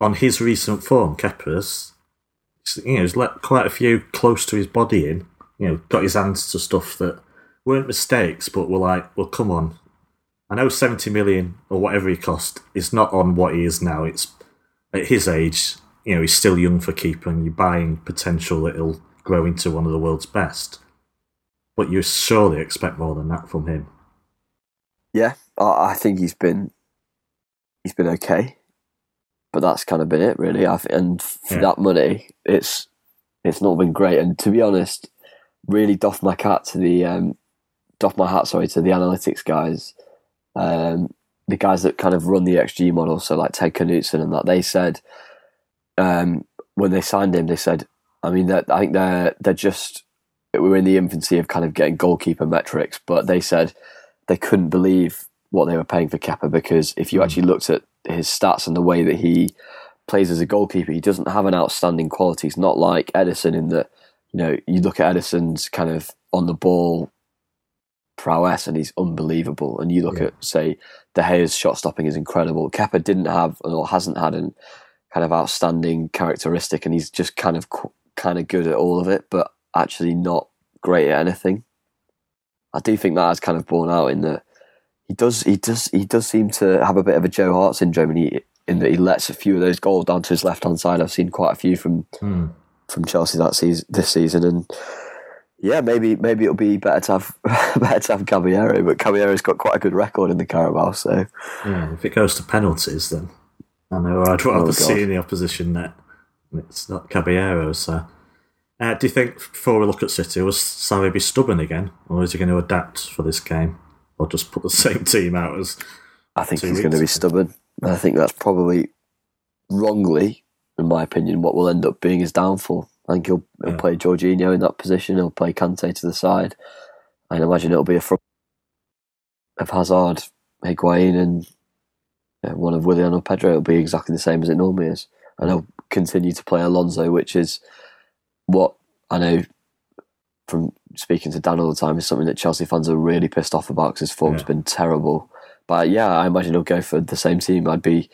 on 0.00 0.14
his 0.14 0.40
recent 0.40 0.82
form, 0.82 1.14
Kepa's? 1.14 1.92
You 2.84 2.96
know, 2.96 3.02
he's 3.02 3.14
let 3.14 3.42
quite 3.42 3.66
a 3.66 3.70
few 3.70 4.00
close 4.10 4.44
to 4.46 4.56
his 4.56 4.66
body 4.66 5.08
in. 5.08 5.28
You 5.58 5.68
know, 5.68 5.80
got 5.88 6.02
his 6.02 6.14
hands 6.14 6.50
to 6.50 6.58
stuff 6.58 6.98
that 6.98 7.20
weren't 7.64 7.86
mistakes, 7.86 8.48
but 8.48 8.68
were 8.68 8.78
like, 8.78 9.16
well, 9.16 9.28
come 9.28 9.52
on. 9.52 9.78
I 10.50 10.56
know 10.56 10.68
70 10.68 11.10
million 11.10 11.54
or 11.70 11.80
whatever 11.80 12.08
he 12.08 12.16
cost 12.16 12.58
is 12.74 12.92
not 12.92 13.12
on 13.12 13.36
what 13.36 13.54
he 13.54 13.64
is 13.64 13.80
now. 13.80 14.02
It's 14.02 14.32
at 14.92 15.06
his 15.06 15.28
age, 15.28 15.76
you 16.04 16.14
know, 16.14 16.20
he's 16.20 16.34
still 16.34 16.58
young 16.58 16.80
for 16.80 16.92
keeper 16.92 17.30
and 17.30 17.44
you're 17.44 17.52
buying 17.54 17.98
potential 17.98 18.62
that 18.62 18.74
he'll 18.76 19.00
grow 19.24 19.44
into 19.44 19.70
one 19.70 19.84
of 19.86 19.92
the 19.92 19.98
world's 19.98 20.26
best. 20.26 20.78
But 21.76 21.90
you 21.90 22.02
surely 22.02 22.60
expect 22.60 22.98
more 22.98 23.14
than 23.14 23.28
that 23.28 23.48
from 23.48 23.66
him. 23.66 23.86
yeah, 25.12 25.34
I, 25.58 25.90
I 25.90 25.94
think 25.94 26.18
he's 26.18 26.34
been 26.34 26.70
he's 27.84 27.94
been 27.94 28.08
okay, 28.08 28.56
but 29.52 29.60
that's 29.60 29.84
kind 29.84 30.02
of 30.02 30.08
been 30.08 30.22
it 30.22 30.38
really. 30.38 30.66
I 30.66 30.78
and 30.90 31.20
for 31.22 31.54
Yeah. 31.54 31.60
that 31.60 31.78
money, 31.78 32.30
it's 32.44 32.88
it's 33.44 33.60
not 33.62 33.76
been 33.76 33.92
great. 33.92 34.18
And 34.18 34.38
to 34.40 34.50
be 34.50 34.60
honest, 34.60 35.08
really 35.66 35.94
doff 35.96 36.22
my 36.22 36.36
hat 36.40 36.64
to 36.66 36.78
the 36.78 37.04
um, 37.04 37.36
doff 38.00 38.16
my 38.16 38.28
hat 38.28 38.48
sorry 38.48 38.66
to 38.68 38.82
the 38.82 38.90
analytics 38.90 39.44
guys, 39.44 39.94
um, 40.56 41.14
the 41.46 41.56
guys 41.56 41.82
that 41.84 41.96
kind 41.98 42.14
of 42.14 42.26
run 42.26 42.44
the 42.44 42.56
XG 42.56 42.92
model. 42.92 43.20
So 43.20 43.36
like 43.36 43.52
Ted 43.52 43.74
Knutson 43.74 44.20
and 44.20 44.32
that 44.32 44.46
they 44.46 44.62
said 44.62 45.00
um, 45.98 46.44
when 46.74 46.90
they 46.90 47.00
signed 47.00 47.34
him, 47.34 47.46
they 47.46 47.56
said, 47.56 47.86
I 48.22 48.30
mean, 48.30 48.46
that 48.46 48.66
I 48.70 48.80
think 48.80 48.92
they're 48.92 49.34
they're 49.40 49.54
just 49.54 50.04
we 50.54 50.60
were 50.60 50.76
in 50.76 50.84
the 50.84 50.96
infancy 50.96 51.38
of 51.38 51.48
kind 51.48 51.64
of 51.64 51.74
getting 51.74 51.96
goalkeeper 51.96 52.46
metrics, 52.46 53.00
but 53.06 53.26
they 53.26 53.40
said 53.40 53.74
they 54.28 54.36
couldn't 54.36 54.70
believe 54.70 55.26
what 55.50 55.66
they 55.66 55.76
were 55.76 55.84
paying 55.84 56.08
for 56.08 56.18
Kepa 56.18 56.50
because 56.50 56.94
if 56.96 57.12
you 57.12 57.22
actually 57.22 57.42
looked 57.42 57.70
at 57.70 57.82
his 58.08 58.26
stats 58.28 58.66
and 58.66 58.76
the 58.76 58.82
way 58.82 59.02
that 59.04 59.16
he 59.16 59.54
plays 60.06 60.30
as 60.30 60.40
a 60.40 60.46
goalkeeper, 60.46 60.92
he 60.92 61.00
doesn't 61.00 61.28
have 61.28 61.46
an 61.46 61.54
outstanding 61.54 62.08
quality. 62.08 62.46
He's 62.46 62.56
not 62.56 62.78
like 62.78 63.12
Ederson 63.12 63.54
in 63.54 63.68
that, 63.68 63.90
you 64.32 64.38
know, 64.38 64.56
you 64.66 64.80
look 64.80 65.00
at 65.00 65.14
Ederson's 65.14 65.68
kind 65.68 65.90
of 65.90 66.10
on 66.32 66.46
the 66.46 66.54
ball 66.54 67.10
prowess 68.16 68.66
and 68.66 68.76
he's 68.76 68.92
unbelievable. 68.98 69.80
And 69.80 69.92
you 69.92 70.02
look 70.02 70.18
Yeah. 70.18 70.26
at, 70.26 70.44
say, 70.44 70.78
De 71.14 71.22
Gea's 71.22 71.54
shot 71.56 71.78
stopping 71.78 72.06
is 72.06 72.16
incredible. 72.16 72.70
Kepa 72.70 73.02
didn't 73.02 73.26
have 73.26 73.58
or 73.64 73.86
hasn't 73.86 74.18
had 74.18 74.34
an 74.34 74.54
kind 75.12 75.24
of 75.24 75.32
outstanding 75.32 76.08
characteristic 76.10 76.84
and 76.84 76.92
he's 76.94 77.10
just 77.10 77.36
kind 77.36 77.56
of 77.56 77.66
kind 78.16 78.38
of 78.38 78.46
good 78.48 78.66
at 78.66 78.74
all 78.74 79.00
of 79.00 79.08
it, 79.08 79.24
but 79.30 79.52
actually 79.76 80.14
not 80.14 80.48
great 80.80 81.08
at 81.10 81.20
anything. 81.20 81.64
I 82.74 82.80
do 82.80 82.96
think 82.96 83.16
that 83.16 83.28
has 83.28 83.40
kind 83.40 83.56
of 83.58 83.66
borne 83.66 83.90
out 83.90 84.08
in 84.08 84.20
that 84.22 84.44
he 85.06 85.14
does 85.14 85.42
he 85.42 85.56
does 85.56 85.86
he 85.86 86.04
does 86.04 86.26
seem 86.26 86.50
to 86.50 86.84
have 86.84 86.96
a 86.98 87.02
bit 87.02 87.14
of 87.16 87.24
a 87.24 87.28
Joe 87.28 87.54
Hart 87.54 87.76
syndrome, 87.76 88.10
and 88.10 88.18
he 88.18 88.40
in 88.66 88.80
that 88.80 88.90
he 88.90 88.98
lets 88.98 89.30
a 89.30 89.34
few 89.34 89.54
of 89.54 89.60
those 89.62 89.80
goals 89.80 90.04
down 90.04 90.20
to 90.22 90.28
his 90.30 90.44
left 90.44 90.64
hand 90.64 90.78
side. 90.78 91.00
I've 91.00 91.10
seen 91.10 91.30
quite 91.30 91.52
a 91.52 91.56
few 91.56 91.76
from 91.76 92.04
Hmm. 92.20 92.46
from 92.88 93.04
Chelsea 93.06 93.38
that 93.38 93.54
season 93.54 93.86
this 93.88 94.10
season, 94.10 94.44
and 94.44 94.70
Yeah, 95.60 95.80
maybe 95.80 96.14
maybe 96.16 96.44
it'll 96.44 96.54
be 96.54 96.76
better 96.76 97.00
to 97.00 97.12
have 97.12 97.34
better 97.80 98.00
to 98.00 98.12
have 98.18 98.26
Caballero, 98.26 98.82
but 98.82 98.98
Caballero's 98.98 99.40
got 99.40 99.56
quite 99.56 99.76
a 99.76 99.78
good 99.78 99.94
record 99.94 100.30
in 100.30 100.36
the 100.36 100.44
Carabao, 100.46 100.92
so 100.92 101.24
Yeah, 101.64 101.94
if 101.94 102.04
it 102.04 102.10
goes 102.14 102.34
to 102.34 102.42
penalties, 102.42 103.08
then 103.08 103.30
I 103.90 103.98
know 104.00 104.22
I'd 104.24 104.44
rather 104.44 104.68
Oh, 104.68 104.70
see 104.72 105.02
in 105.02 105.08
the 105.08 105.16
opposition 105.16 105.72
net. 105.72 105.92
It's 106.52 106.88
not 106.88 107.10
Caballero, 107.10 107.72
so. 107.72 108.06
Uh, 108.80 108.94
do 108.94 109.06
you 109.06 109.10
think, 109.12 109.34
before 109.36 109.80
we 109.80 109.86
look 109.86 110.02
at 110.02 110.10
City, 110.10 110.40
will 110.40 110.52
Sarri 110.52 111.12
be 111.12 111.18
stubborn 111.20 111.58
again, 111.58 111.90
or 112.08 112.22
is 112.22 112.32
he 112.32 112.38
going 112.38 112.48
to 112.48 112.58
adapt 112.58 113.08
for 113.10 113.22
this 113.22 113.40
game, 113.40 113.78
or 114.18 114.28
just 114.28 114.52
put 114.52 114.62
the 114.62 114.70
same 114.84 115.04
team 115.04 115.34
out 115.34 115.58
as? 115.58 115.76
I 116.36 116.44
think 116.44 116.60
he's 116.60 116.80
going 116.80 116.92
to 116.92 117.00
be 117.00 117.06
stubborn. 117.06 117.54
I 117.82 117.96
think 117.96 118.16
that's 118.16 118.32
probably 118.32 118.90
wrongly, 119.70 120.44
in 120.78 120.86
my 120.86 121.02
opinion, 121.02 121.42
what 121.42 121.54
will 121.54 121.68
end 121.68 121.84
up 121.86 122.00
being 122.00 122.20
his 122.20 122.32
downfall. 122.32 122.88
I 123.08 123.14
think 123.14 123.26
he'll, 123.26 123.44
he'll 123.64 123.72
Yeah. 123.72 123.78
play 123.78 123.96
Jorginho 123.96 124.54
in 124.54 124.60
that 124.60 124.78
position. 124.78 125.16
He'll 125.16 125.30
play 125.30 125.52
Kante 125.52 125.92
to 125.94 126.06
the 126.06 126.12
side. 126.14 126.54
I 127.30 127.36
imagine 127.38 127.72
it'll 127.72 127.84
be 127.84 127.96
a 127.96 128.00
front 128.00 128.20
of 129.58 129.70
Hazard, 129.70 130.22
Higuain, 130.64 131.16
and 131.20 131.46
Uh, 132.44 132.50
one 132.50 132.74
of 132.74 132.86
Willian 132.86 133.14
or 133.14 133.22
Pedro. 133.22 133.50
It'll 133.50 133.62
be 133.62 133.76
exactly 133.76 134.14
the 134.14 134.18
same 134.20 134.42
as 134.42 134.48
it 134.48 134.56
normally 134.56 134.86
is. 134.88 135.06
And 135.38 135.50
he'll 135.50 135.66
continue 135.90 136.32
to 136.32 136.44
play 136.44 136.60
Alonso, 136.60 137.10
which 137.10 137.34
is 137.34 137.60
what 138.46 138.74
I 139.10 139.18
know 139.18 139.42
from 140.46 140.72
speaking 140.96 141.30
to 141.32 141.40
Dan 141.40 141.60
all 141.60 141.68
the 141.68 141.76
time 141.76 141.98
is 141.98 142.06
something 142.06 142.26
that 142.26 142.36
Chelsea 142.38 142.64
fans 142.64 142.88
are 142.88 142.96
really 142.96 143.28
pissed 143.28 143.54
off 143.54 143.70
about 143.70 143.94
because 143.94 144.08
his 144.10 144.12
form's 144.16 144.40
Yeah. 144.42 144.46
been 144.46 144.62
terrible. 144.62 145.30
But 145.66 145.90
yeah, 145.90 146.08
I 146.08 146.26
imagine 146.26 146.54
he'll 146.54 146.62
go 146.62 146.80
for 146.80 147.00
the 147.00 147.16
same 147.16 147.38
team. 147.40 147.68
I'd 147.68 147.82
be, 147.82 148.08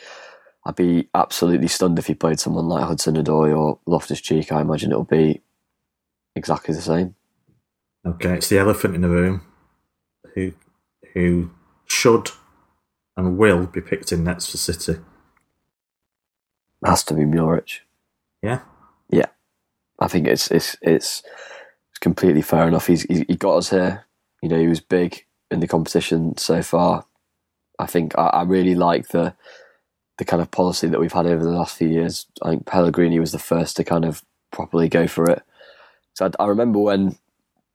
I'd 0.65 0.75
be 0.75 1.09
absolutely 1.15 1.69
stunned 1.69 1.99
if 1.99 2.07
he 2.07 2.15
played 2.15 2.41
someone 2.41 2.67
like 2.69 2.85
Hudson 2.85 3.15
Odoi 3.17 3.57
or 3.57 3.79
Loftus 3.87 4.21
Cheek. 4.21 4.51
I 4.51 4.61
imagine 4.63 4.91
it'll 4.91 5.05
be 5.05 5.41
exactly 6.35 6.75
the 6.75 6.81
same. 6.81 7.15
Okay, 8.05 8.35
it's 8.35 8.49
the 8.49 8.59
elephant 8.59 8.95
in 8.97 9.03
the 9.03 9.09
room, 9.09 9.43
who 10.35 10.53
who 11.15 11.51
should 11.87 12.31
and 13.17 13.39
will 13.39 13.67
be 13.67 13.81
picked 13.81 14.13
in 14.13 14.25
nets 14.25 14.51
for 14.51 14.57
City. 14.57 15.01
has 16.85 17.05
to 17.05 17.15
be 17.15 17.23
Muric. 17.23 17.81
Yeah, 18.43 18.61
Yeah. 19.11 19.27
I 19.99 20.09
think 20.09 20.27
it's 20.27 20.51
it's 20.51 20.77
it's, 20.83 21.23
it's 21.91 21.99
completely 22.01 22.43
fair 22.43 22.69
enough. 22.69 22.87
He's 22.87 23.03
he, 23.03 23.25
he 23.29 23.37
got 23.37 23.57
us 23.57 23.71
here. 23.71 24.07
You 24.43 24.49
know, 24.49 24.59
he 24.59 24.69
was 24.69 24.81
big 24.81 25.25
in 25.51 25.61
the 25.61 25.69
competition 25.69 26.37
so 26.37 26.63
far. 26.63 27.07
I 27.79 27.87
think 27.87 28.17
I, 28.19 28.27
I 28.29 28.43
really 28.43 28.75
like 28.75 29.09
the 29.09 29.35
the 30.19 30.25
kind 30.25 30.43
of 30.43 30.51
policy 30.51 30.89
that 30.89 31.01
we've 31.01 31.13
had 31.13 31.27
over 31.27 31.43
the 31.43 31.51
last 31.51 31.77
few 31.77 31.89
years. 31.89 32.27
I 32.43 32.51
think 32.51 32.67
Pellegrini 32.67 33.19
was 33.19 33.33
the 33.33 33.39
first 33.39 33.77
to 33.77 33.85
kind 33.85 34.05
of 34.05 34.25
properly 34.53 34.89
go 34.89 35.07
for 35.07 35.29
it. 35.31 35.43
So 36.15 36.27
I, 36.27 36.45
I 36.45 36.47
remember 36.47 36.79
when 36.81 37.17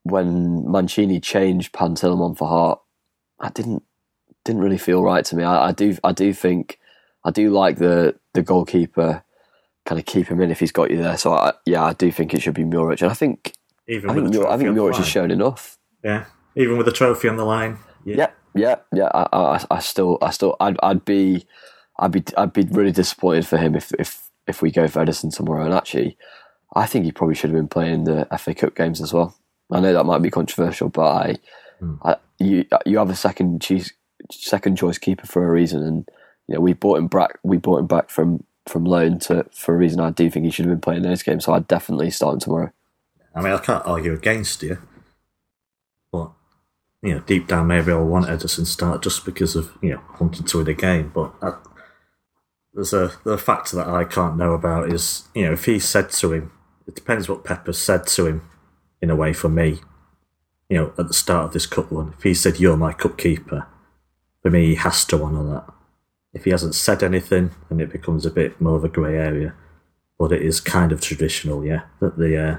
when 0.04 0.70
Mancini 0.70 1.20
changed 1.20 1.74
Pantilimon 1.74 2.38
for 2.38 2.48
Hart, 2.48 2.82
I 3.40 3.50
didn't 3.50 3.84
didn't 4.50 4.64
really 4.64 4.78
feel 4.80 5.04
right 5.04 5.24
to 5.26 5.36
me. 5.36 5.44
I, 5.44 5.68
I 5.68 5.72
do 5.72 5.96
I 6.04 6.12
do 6.12 6.34
think 6.34 6.80
I 7.24 7.30
do 7.32 7.52
like 7.52 7.78
the 7.78 8.16
the 8.34 8.42
goalkeeper 8.42 9.24
kind 9.86 10.00
of 10.00 10.06
keep 10.06 10.28
him 10.28 10.42
in 10.42 10.50
if 10.52 10.60
he's 10.60 10.72
got 10.72 10.90
you 10.92 10.98
there. 10.98 11.18
So 11.18 11.34
I, 11.34 11.54
yeah, 11.66 11.84
I 11.84 11.94
do 11.94 12.12
think 12.12 12.34
it 12.34 12.42
should 12.42 12.56
be 12.56 12.64
Muric, 12.64 13.02
and 13.02 13.12
I 13.12 13.14
think 13.14 13.54
even 13.88 14.10
I 14.10 14.14
think 14.16 14.34
Mur- 14.34 14.48
I 14.48 14.58
think 14.58 14.70
Muric 14.72 14.96
has 14.96 15.08
shown 15.08 15.30
enough. 15.32 15.78
Yeah, 16.04 16.26
even 16.56 16.78
with 16.78 16.86
the 16.86 16.92
trophy 16.92 17.28
on 17.30 17.38
the 17.38 17.46
line. 17.46 17.78
Yeah, 18.06 18.32
yeah, 18.56 18.76
yeah. 18.92 19.10
I, 19.14 19.28
I, 19.32 19.66
I 19.70 19.80
still, 19.80 20.18
I 20.22 20.32
still, 20.32 20.56
I'd, 20.60 20.78
I'd 20.82 21.06
be, 21.06 21.46
I'd 22.00 22.12
be, 22.12 22.24
I'd 22.38 22.54
be 22.54 22.64
really 22.72 22.92
disappointed 22.92 23.46
for 23.46 23.58
him 23.58 23.76
if, 23.76 23.92
if, 24.00 24.30
if 24.48 24.62
we 24.62 24.72
go 24.72 24.88
for 24.88 25.04
Ederson 25.06 25.36
tomorrow. 25.36 25.66
And 25.66 25.74
actually, 25.74 26.18
I 26.74 26.86
think 26.88 27.06
he 27.06 27.12
probably 27.12 27.36
should 27.36 27.50
have 27.52 27.60
been 27.60 27.68
playing 27.68 28.06
the 28.06 28.26
FA 28.40 28.56
Cup 28.56 28.76
games 28.76 29.02
as 29.02 29.12
well. 29.14 29.36
I 29.70 29.80
know 29.82 29.94
that 29.94 30.06
might 30.06 30.22
be 30.24 30.32
controversial, 30.32 30.90
but 30.90 31.08
I, 31.08 31.36
Hmm. 31.80 31.96
I 32.04 32.18
you, 32.40 32.66
you 32.86 32.98
have 32.98 33.10
a 33.10 33.16
second 33.16 33.62
second 34.32 34.78
choice 34.78 34.98
keeper 34.98 35.26
for 35.26 35.48
a 35.48 35.52
reason, 35.52 35.84
and 35.84 36.10
you 36.48 36.56
know 36.56 36.62
we 36.62 36.74
bought 36.74 36.98
him 36.98 37.08
back. 37.08 37.40
We 37.44 37.58
bought 37.58 37.80
him 37.80 37.88
back 37.88 38.10
from 38.10 38.44
from 38.68 38.86
loan 38.86 39.20
to 39.20 39.46
for 39.52 39.74
a 39.74 39.78
reason. 39.78 40.00
I 40.00 40.12
do 40.12 40.30
think 40.30 40.46
he 40.46 40.52
should 40.52 40.66
have 40.66 40.74
been 40.74 40.82
playing 40.82 41.04
those 41.04 41.24
games, 41.24 41.46
so 41.46 41.54
I'd 41.54 41.68
definitely 41.68 42.12
start 42.12 42.36
him 42.36 42.40
tomorrow. 42.40 42.72
I 43.36 43.42
mean, 43.42 43.54
I 43.54 43.60
can't 43.60 43.86
argue 43.86 44.14
against 44.14 44.64
you, 44.64 44.80
but 46.12 46.32
you 47.02 47.16
know, 47.16 47.22
deep 47.22 47.48
down, 47.48 47.68
maybe 47.68 47.92
I'll 47.92 48.06
want 48.06 48.26
Ederson 48.26 48.66
start 48.66 49.02
just 49.02 49.26
because 49.26 49.56
of 49.56 49.78
you 49.82 49.92
know 49.92 50.02
wanting 50.20 50.46
to 50.46 50.58
win 50.58 50.68
a 50.68 50.74
game. 50.74 51.12
But 51.14 51.34
I, 51.42 51.58
there's 52.74 52.94
a 52.94 53.14
the 53.24 53.38
factor 53.38 53.76
that 53.78 53.88
I 53.88 54.04
can't 54.04 54.38
know 54.38 54.54
about 54.54 54.92
is 54.92 55.28
you 55.34 55.46
know 55.46 55.54
if 55.54 55.66
he 55.66 55.80
said 55.80 56.12
to 56.12 56.34
him, 56.34 56.52
it 56.88 56.96
depends 56.96 57.30
what 57.30 57.44
Pepper 57.44 57.74
said 57.74 58.08
to 58.08 58.26
him, 58.26 58.50
in 59.02 59.10
a 59.10 59.16
way 59.16 59.34
for 59.34 59.50
me. 59.50 59.80
You 60.70 60.78
know, 60.78 60.94
at 61.00 61.08
the 61.08 61.14
start 61.14 61.46
of 61.46 61.54
this 61.54 61.66
cup 61.66 61.90
run, 61.90 62.14
if 62.16 62.24
he 62.24 62.36
said 62.36 62.60
you're 62.60 62.78
my 62.78 62.94
cup 62.94 63.18
keeper, 63.18 63.66
for 64.42 64.50
me 64.52 64.68
he 64.68 64.76
has 64.76 65.06
to 65.06 65.22
honour 65.24 65.44
that. 65.52 65.74
If 66.34 66.44
he 66.46 66.52
hasn't 66.52 66.76
said 66.76 67.02
anything, 67.04 67.52
then 67.70 67.80
it 67.80 67.92
becomes 67.92 68.26
a 68.26 68.30
bit 68.32 68.60
more 68.62 68.76
of 68.78 68.84
a 68.84 68.90
grey 68.90 69.18
area. 69.18 69.56
But 70.20 70.32
it 70.32 70.42
is 70.42 70.60
kind 70.62 70.92
of 70.92 71.02
traditional, 71.02 71.66
yeah, 71.66 71.84
that 72.02 72.18
the 72.18 72.38
uh, 72.38 72.58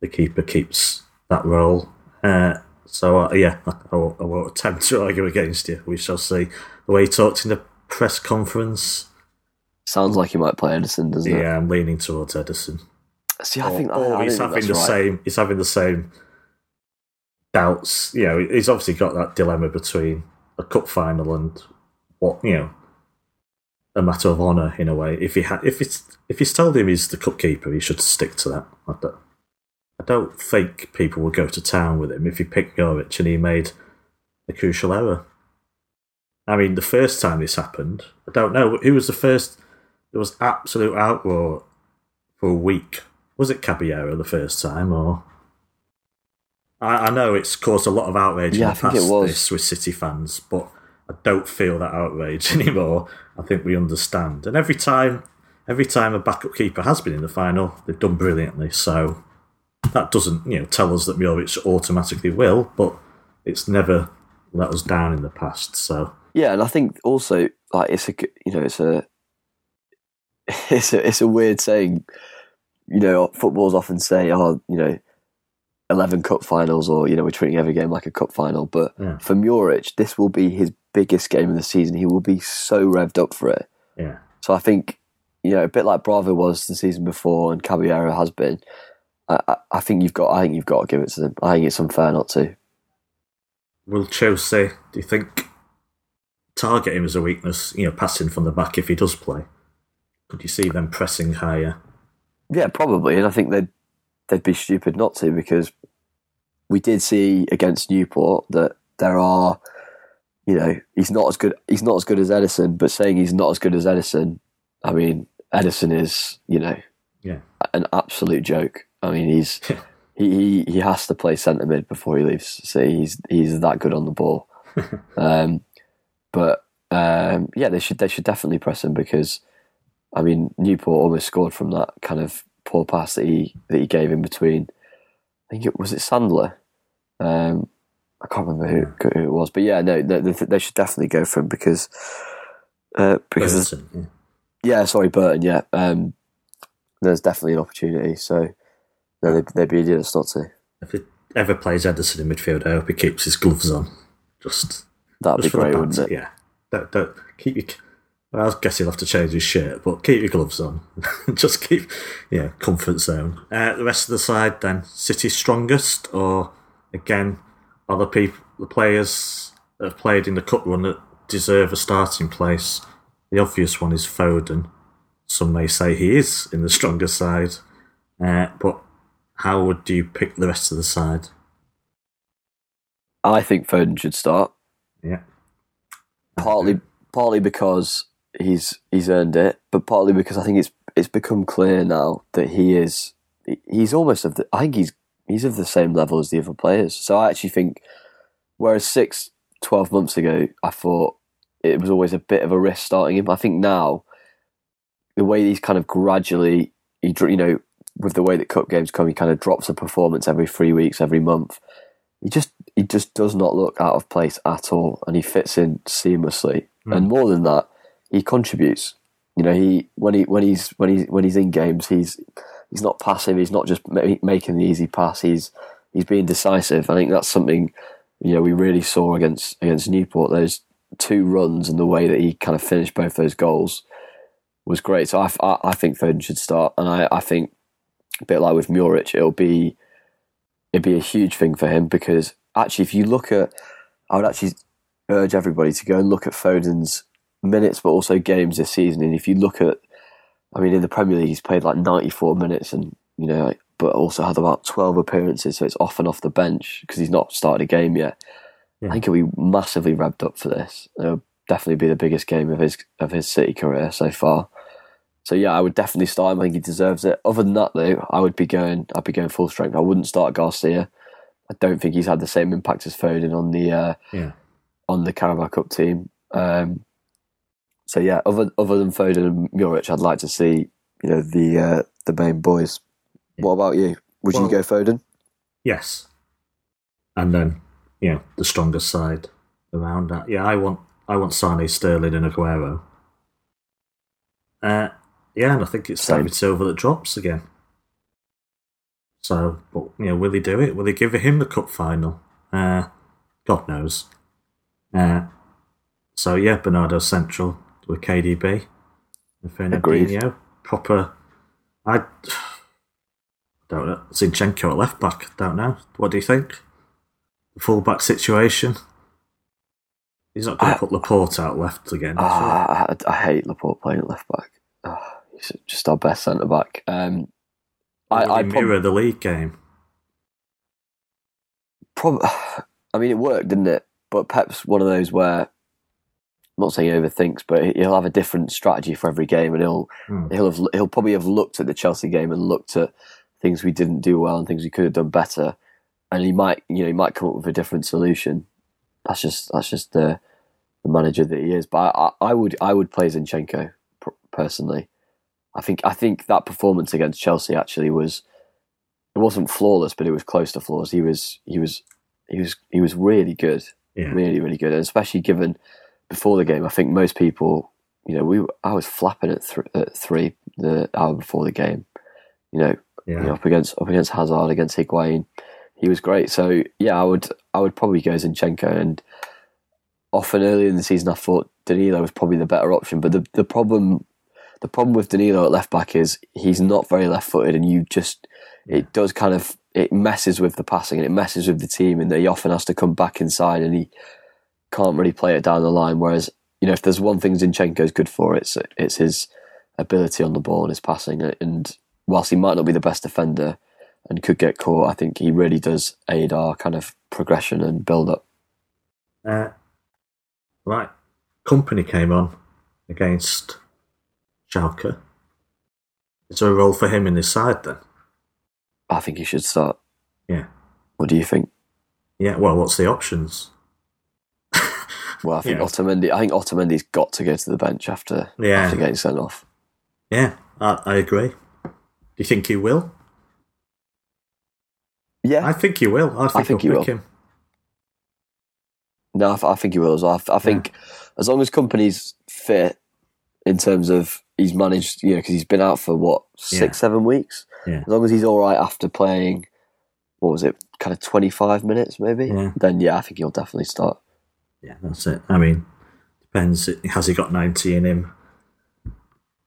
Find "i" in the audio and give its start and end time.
3.66-3.72, 3.92-3.96, 13.60-13.70, 13.90-13.94, 14.16-14.24, 28.86-28.94, 30.00-30.04, 36.46-36.56, 38.26-38.32, 46.80-47.06, 47.06-47.10, 51.10-51.14, 53.38-53.42, 66.62-66.66, 84.54-84.58, 89.28-89.38, 89.46-89.56, 89.72-89.80, 90.32-90.42, 91.42-91.54, 103.26-103.30, 114.84-114.92, 119.02-119.10, 130.14-130.22, 138.20-138.26, 152.66-152.70, 158.50-158.60, 183.24-183.42, 190.36-190.44, 194.52-194.60, 197.16-197.30, 200.62-200.70, 203.30-203.36, 226.90-226.94, 235.20-235.30, 235.40-235.58, 235.64-235.72, 236.88-237.08, 237.10-237.20, 244.10-244.16, 250.54-250.60, 258.88-258.92, 265.52-265.60, 266.40-266.44, 268.10-268.20, 269.76-269.80, 271.50-271.54, 290.44-290.56, 291.08-291.16, 295.62-295.66, 311.86-312.04, 322.90-323.10, 323.10-323.16, 328.10-328.24, 328.24-328.42, 332.94-332.98, 351.96-352.10, 352.20-352.34, 352.60-352.74, 355.54-355.60, 355.84-355.92, 366.64-366.68, 368.64-368.72, 377.00-377.04, 377.54-377.60, 381.08-381.14, 404.90-404.94, 418.90-419.00, 425.38-425.42, 426.12-426.20, 430.60-430.80, 430.86-430.94, 435.46-435.52, 436.18-436.28, 439.42-439.52, 439.52-439.54, 440.28-440.34, 440.36-440.38, 452.96-453.00, 455.28-455.38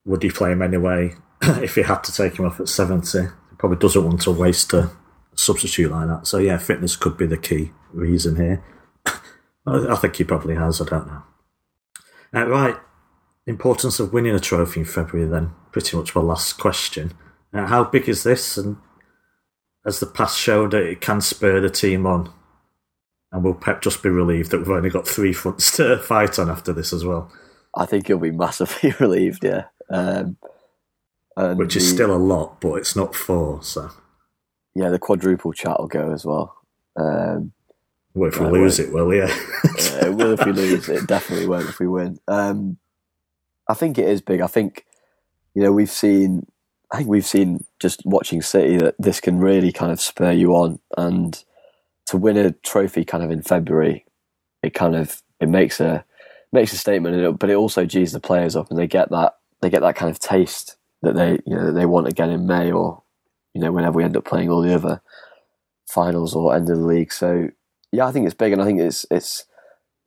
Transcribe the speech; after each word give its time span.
Would 0.05 0.23
he 0.23 0.29
play 0.29 0.51
him 0.51 0.61
anyway 0.61 1.15
if 1.41 1.75
he 1.75 1.83
had 1.83 2.03
to 2.05 2.13
take 2.13 2.37
him 2.37 2.45
off 2.45 2.59
at 2.59 2.69
70? 2.69 3.21
He 3.21 3.55
probably 3.57 3.77
doesn't 3.77 4.03
want 4.03 4.21
to 4.21 4.31
waste 4.31 4.73
a 4.73 4.91
substitute 5.35 5.91
like 5.91 6.07
that. 6.07 6.27
So, 6.27 6.37
yeah, 6.37 6.57
fitness 6.57 6.95
could 6.95 7.17
be 7.17 7.25
the 7.25 7.37
key 7.37 7.71
reason 7.91 8.37
here. 8.37 8.63
I 9.67 9.95
think 9.95 10.15
he 10.15 10.23
probably 10.23 10.55
has. 10.55 10.81
I 10.81 10.85
don't 10.85 11.07
know. 11.07 11.23
Uh, 12.33 12.47
right. 12.47 12.77
Importance 13.45 13.99
of 13.99 14.13
winning 14.13 14.35
a 14.35 14.39
trophy 14.39 14.81
in 14.81 14.85
February, 14.85 15.29
then. 15.29 15.51
Pretty 15.71 15.97
much 15.97 16.15
my 16.15 16.21
last 16.21 16.53
question. 16.53 17.13
Uh, 17.53 17.67
how 17.67 17.83
big 17.83 18.07
is 18.07 18.23
this? 18.23 18.57
And 18.57 18.77
has 19.83 19.99
the 19.99 20.05
past 20.05 20.39
showed, 20.39 20.73
it 20.73 21.01
can 21.01 21.21
spur 21.21 21.59
the 21.59 21.69
team 21.69 22.05
on? 22.05 22.31
And 23.31 23.43
will 23.43 23.53
Pep 23.53 23.81
just 23.81 24.03
be 24.03 24.09
relieved 24.09 24.51
that 24.51 24.57
we've 24.57 24.69
only 24.69 24.89
got 24.89 25.07
three 25.07 25.31
fronts 25.33 25.75
to 25.77 25.97
fight 26.03 26.37
on 26.37 26.49
after 26.49 26.73
this 26.73 26.91
as 26.91 27.05
well? 27.05 27.31
I 27.75 27.85
think 27.85 28.07
he'll 28.07 28.17
be 28.19 28.31
massively 28.31 28.93
relieved. 28.99 29.43
Yeah. 29.43 29.65
Um, 29.89 30.37
and 31.37 31.57
Which 31.57 31.75
is 31.77 31.87
the- 31.89 31.95
still 31.95 32.13
a 32.15 32.17
lot, 32.17 32.59
but 32.59 32.73
it's 32.75 32.95
not 32.95 33.15
four. 33.15 33.63
So, 33.63 33.89
yeah, 34.75 34.89
the 34.89 34.99
quadruple 34.99 35.53
chat 35.53 35.79
will 35.79 35.87
go 35.87 36.11
as 36.11 36.25
well. 36.25 36.57
Um, 36.97 37.53
well, 38.13 38.29
if 38.29 38.39
we 38.39 38.47
lose 38.47 38.79
it, 38.79 38.91
well, 38.91 39.13
yeah. 39.13 39.27
Yeah, 39.77 40.07
it 40.07 40.13
will 40.15 40.33
if 40.33 40.45
we 40.45 40.51
lose. 40.51 40.89
It 40.89 41.07
definitely 41.07 41.47
won't 41.47 41.69
if 41.69 41.79
we 41.79 41.87
win. 41.87 42.19
Um, 42.27 42.77
I 43.69 43.73
think 43.73 43.97
it 43.97 44.09
is 44.09 44.21
big. 44.21 44.41
I 44.41 44.47
think 44.47 44.85
you 45.55 45.61
know 45.63 45.71
we've 45.71 45.89
seen. 45.89 46.45
I 46.91 46.97
think 46.97 47.09
we've 47.09 47.25
seen 47.25 47.65
just 47.79 48.01
watching 48.05 48.41
City 48.41 48.75
that 48.77 48.95
this 48.99 49.21
can 49.21 49.39
really 49.39 49.71
kind 49.71 49.93
of 49.93 50.01
spur 50.01 50.33
you 50.33 50.53
on, 50.53 50.79
and 50.97 51.41
to 52.07 52.17
win 52.17 52.37
a 52.37 52.51
trophy 52.51 53.05
kind 53.05 53.23
of 53.23 53.31
in 53.31 53.41
February, 53.41 54.05
it 54.63 54.73
kind 54.73 54.95
of 54.95 55.21
it 55.39 55.49
makes 55.49 55.79
a 55.79 56.05
makes 56.51 56.73
a 56.73 56.77
statement, 56.77 57.15
it, 57.15 57.39
but 57.39 57.49
it 57.49 57.55
also 57.55 57.85
G's 57.85 58.11
the 58.11 58.19
players 58.19 58.55
up, 58.55 58.69
and 58.69 58.77
they 58.77 58.87
get 58.87 59.09
that 59.11 59.37
they 59.61 59.69
get 59.69 59.81
that 59.81 59.95
kind 59.95 60.11
of 60.11 60.19
taste 60.19 60.75
that 61.01 61.15
they 61.15 61.39
you 61.45 61.55
know 61.55 61.71
they 61.71 61.85
want 61.85 62.07
again 62.07 62.29
in 62.29 62.45
May 62.47 62.71
or 62.71 63.03
you 63.53 63.61
know 63.61 63.71
whenever 63.71 63.97
we 63.97 64.03
end 64.03 64.17
up 64.17 64.25
playing 64.25 64.49
all 64.49 64.61
the 64.61 64.73
other 64.73 65.01
finals 65.87 66.35
or 66.35 66.55
end 66.55 66.69
of 66.69 66.77
the 66.77 66.85
league. 66.85 67.11
So 67.11 67.49
yeah, 67.91 68.05
I 68.05 68.11
think 68.11 68.25
it's 68.25 68.35
big, 68.35 68.53
and 68.53 68.61
I 68.61 68.65
think 68.65 68.79
it's 68.79 69.05
it's 69.11 69.45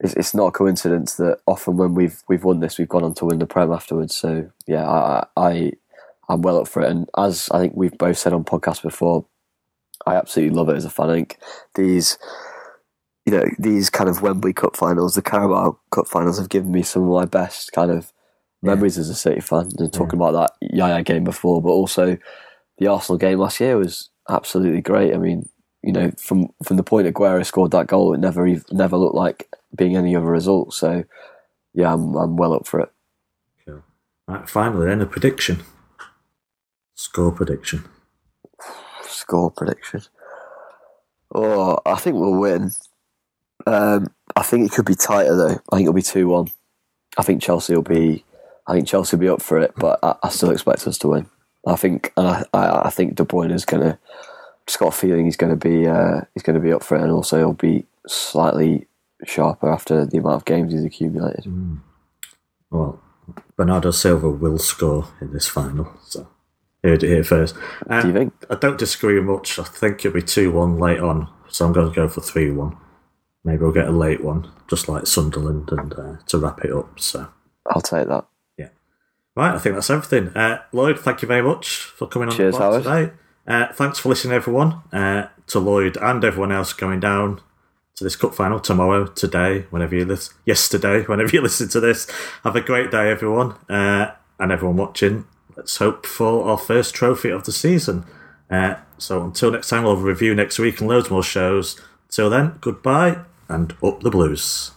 it's, 0.00 0.14
it's 0.14 0.34
not 0.34 0.48
a 0.48 0.52
coincidence 0.52 1.14
that 1.16 1.38
often 1.46 1.76
when 1.76 1.94
we've 1.94 2.22
we've 2.28 2.44
won 2.44 2.60
this, 2.60 2.78
we've 2.78 2.88
gone 2.88 3.04
on 3.04 3.14
to 3.14 3.26
win 3.26 3.38
the 3.38 3.46
Prem 3.46 3.72
afterwards. 3.72 4.14
So 4.14 4.50
yeah, 4.66 4.88
I 4.88 5.26
I 5.36 5.72
I'm 6.28 6.42
well 6.42 6.58
up 6.58 6.68
for 6.68 6.82
it, 6.82 6.90
and 6.90 7.08
as 7.16 7.48
I 7.50 7.58
think 7.58 7.74
we've 7.76 7.96
both 7.96 8.18
said 8.18 8.32
on 8.32 8.44
podcasts 8.44 8.82
before, 8.82 9.26
I 10.06 10.16
absolutely 10.16 10.56
love 10.56 10.68
it 10.68 10.76
as 10.76 10.84
a 10.84 10.90
fan. 10.90 11.10
I 11.10 11.14
think 11.14 11.38
these. 11.74 12.18
You 13.26 13.32
know 13.32 13.44
these 13.58 13.88
kind 13.88 14.10
of 14.10 14.20
Wembley 14.20 14.52
Cup 14.52 14.76
finals, 14.76 15.14
the 15.14 15.22
Carabao 15.22 15.78
Cup 15.90 16.06
finals, 16.06 16.38
have 16.38 16.50
given 16.50 16.70
me 16.70 16.82
some 16.82 17.04
of 17.04 17.08
my 17.08 17.24
best 17.24 17.72
kind 17.72 17.90
of 17.90 18.12
memories 18.64 18.98
as 18.98 19.08
a 19.08 19.14
City 19.14 19.40
fan. 19.40 19.70
And 19.78 19.92
talking 19.92 20.18
about 20.18 20.32
that 20.32 20.50
Yaya 20.60 21.02
game 21.02 21.24
before, 21.24 21.62
but 21.62 21.70
also 21.70 22.18
the 22.78 22.86
Arsenal 22.86 23.18
game 23.18 23.38
last 23.38 23.60
year 23.60 23.76
was 23.78 24.10
absolutely 24.28 24.80
great. 24.80 25.14
I 25.14 25.18
mean, 25.18 25.48
you 25.82 25.92
know, 25.92 26.10
from 26.18 26.48
from 26.62 26.76
the 26.76 26.82
point 26.82 27.06
Aguero 27.06 27.44
scored 27.44 27.70
that 27.72 27.86
goal, 27.86 28.14
it 28.14 28.18
never 28.18 28.46
ev- 28.46 28.64
never 28.72 28.96
looked 28.96 29.14
like 29.14 29.48
being 29.76 29.96
any 29.96 30.16
other 30.16 30.26
result. 30.26 30.74
So, 30.74 31.04
yeah, 31.74 31.92
I'm 31.92 32.14
I'm 32.16 32.36
well 32.36 32.54
up 32.54 32.66
for 32.66 32.80
it. 32.80 32.92
Cool. 33.66 33.82
Right, 34.26 34.48
finally, 34.48 34.86
then 34.86 35.02
a 35.02 35.06
prediction. 35.06 35.62
Score 36.94 37.32
prediction. 37.32 37.84
Score 39.24 39.50
prediction. 39.50 40.02
Oh, 41.34 41.78
I 41.86 41.96
think 41.96 42.16
we'll 42.16 42.38
win. 42.38 42.72
Um, 43.66 44.08
I 44.36 44.42
think 44.42 44.66
it 44.66 44.74
could 44.74 44.84
be 44.84 44.94
tighter 44.94 45.34
though. 45.34 45.58
I 45.72 45.76
think 45.76 45.82
it'll 45.82 45.94
be 45.94 46.02
two 46.02 46.28
one. 46.28 46.48
I 47.16 47.22
think 47.22 47.40
Chelsea 47.40 47.74
will 47.74 47.80
be. 47.80 48.22
I 48.66 48.74
think 48.74 48.86
Chelsea 48.86 49.16
will 49.16 49.22
be 49.22 49.28
up 49.30 49.40
for 49.40 49.58
it, 49.58 49.72
but 49.76 49.98
I, 50.02 50.16
I 50.22 50.28
still 50.28 50.50
expect 50.50 50.86
us 50.86 50.98
to 50.98 51.08
win. 51.08 51.26
I 51.66 51.76
think, 51.76 52.12
I, 52.18 52.44
I, 52.52 52.82
I 52.88 52.90
think 52.90 53.14
De 53.14 53.24
Bruyne 53.24 53.50
is 53.50 53.64
gonna. 53.64 53.98
Just 54.66 54.78
got 54.78 54.88
a 54.88 54.92
feeling 54.92 55.24
he's 55.24 55.38
going 55.38 55.58
to 55.58 55.68
be. 55.68 55.86
Uh, 55.86 56.20
he's 56.34 56.42
going 56.42 56.54
to 56.54 56.62
be 56.62 56.72
up 56.72 56.82
for 56.82 56.96
it, 56.96 57.02
and 57.02 57.10
also 57.10 57.38
he'll 57.38 57.52
be 57.54 57.86
slightly 58.06 58.86
sharper 59.24 59.70
after 59.70 60.04
the 60.04 60.18
amount 60.18 60.36
of 60.36 60.44
games 60.44 60.72
he's 60.72 60.84
accumulated. 60.84 61.46
Well, 62.70 63.00
Bernardo 63.56 63.90
Silva 63.90 64.28
will 64.28 64.58
score 64.58 65.08
in 65.20 65.32
this 65.32 65.48
final. 65.48 65.92
So, 66.04 66.28
heard 66.88 67.02
it 67.02 67.08
here 67.08 67.24
first. 67.24 67.56
Uh, 67.88 68.02
Do 68.02 68.08
you 68.08 68.14
think? 68.14 68.32
I 68.48 68.54
don't 68.54 68.78
disagree 68.78 69.20
much. 69.20 69.58
I 69.58 69.64
think 69.64 70.04
it'll 70.04 70.14
be 70.14 70.22
2 70.22 70.52
1 70.52 70.78
late 70.78 71.00
on. 71.00 71.28
So, 71.48 71.66
I'm 71.66 71.72
going 71.72 71.88
to 71.88 71.94
go 71.94 72.08
for 72.08 72.20
3 72.20 72.50
1. 72.52 72.76
Maybe 73.44 73.58
we'll 73.62 73.72
get 73.72 73.88
a 73.88 73.92
late 73.92 74.24
one, 74.24 74.50
just 74.70 74.88
like 74.88 75.06
Sunderland, 75.06 75.70
and 75.70 75.92
uh, 75.92 76.16
to 76.28 76.38
wrap 76.38 76.64
it 76.64 76.72
up. 76.72 76.98
So, 76.98 77.28
I'll 77.68 77.82
take 77.82 78.08
that. 78.08 78.24
yeah. 78.56 78.68
Right, 79.36 79.54
I 79.54 79.58
think 79.58 79.74
that's 79.74 79.90
everything. 79.90 80.28
Uh, 80.34 80.62
Lloyd, 80.72 80.98
thank 80.98 81.20
you 81.20 81.28
very 81.28 81.42
much 81.42 81.68
for 81.76 82.06
coming 82.06 82.30
on 82.30 82.36
Cheers, 82.36 82.54
the 82.56 82.60
Howard. 82.62 82.82
today. 82.84 83.12
Uh, 83.46 83.66
thanks 83.74 83.98
for 83.98 84.08
listening, 84.08 84.34
everyone. 84.34 84.80
Uh, 84.92 85.28
to 85.48 85.58
Lloyd 85.58 85.98
and 86.00 86.24
everyone 86.24 86.52
else 86.52 86.72
going 86.72 87.00
down 87.00 87.42
to 87.96 88.04
this 88.04 88.16
cup 88.16 88.34
final 88.34 88.58
tomorrow, 88.58 89.06
today, 89.06 89.66
whenever 89.68 89.94
you 89.94 90.06
listen, 90.06 90.34
yesterday, 90.46 91.02
whenever 91.06 91.30
you 91.30 91.42
listen 91.42 91.68
to 91.68 91.80
this. 91.80 92.10
Have 92.44 92.56
a 92.56 92.62
great 92.62 92.90
day, 92.90 93.10
everyone, 93.10 93.52
uh, 93.68 94.12
and 94.40 94.50
everyone 94.52 94.78
watching. 94.78 95.26
Let's 95.56 95.76
hope 95.76 96.06
for 96.06 96.48
our 96.48 96.58
first 96.58 96.94
trophy 96.94 97.30
of 97.30 97.44
the 97.44 97.52
season. 97.52 98.04
Uh, 98.50 98.76
so 98.98 99.22
until 99.22 99.50
next 99.50 99.68
time, 99.68 99.84
we'll 99.84 99.96
review 99.96 100.34
next 100.34 100.58
week 100.58 100.80
and 100.80 100.88
loads 100.88 101.10
more 101.10 101.22
shows. 101.22 101.80
Till 102.08 102.30
then, 102.30 102.58
goodbye 102.60 103.20
and 103.48 103.74
up 103.82 104.00
the 104.00 104.10
blues. 104.10 104.72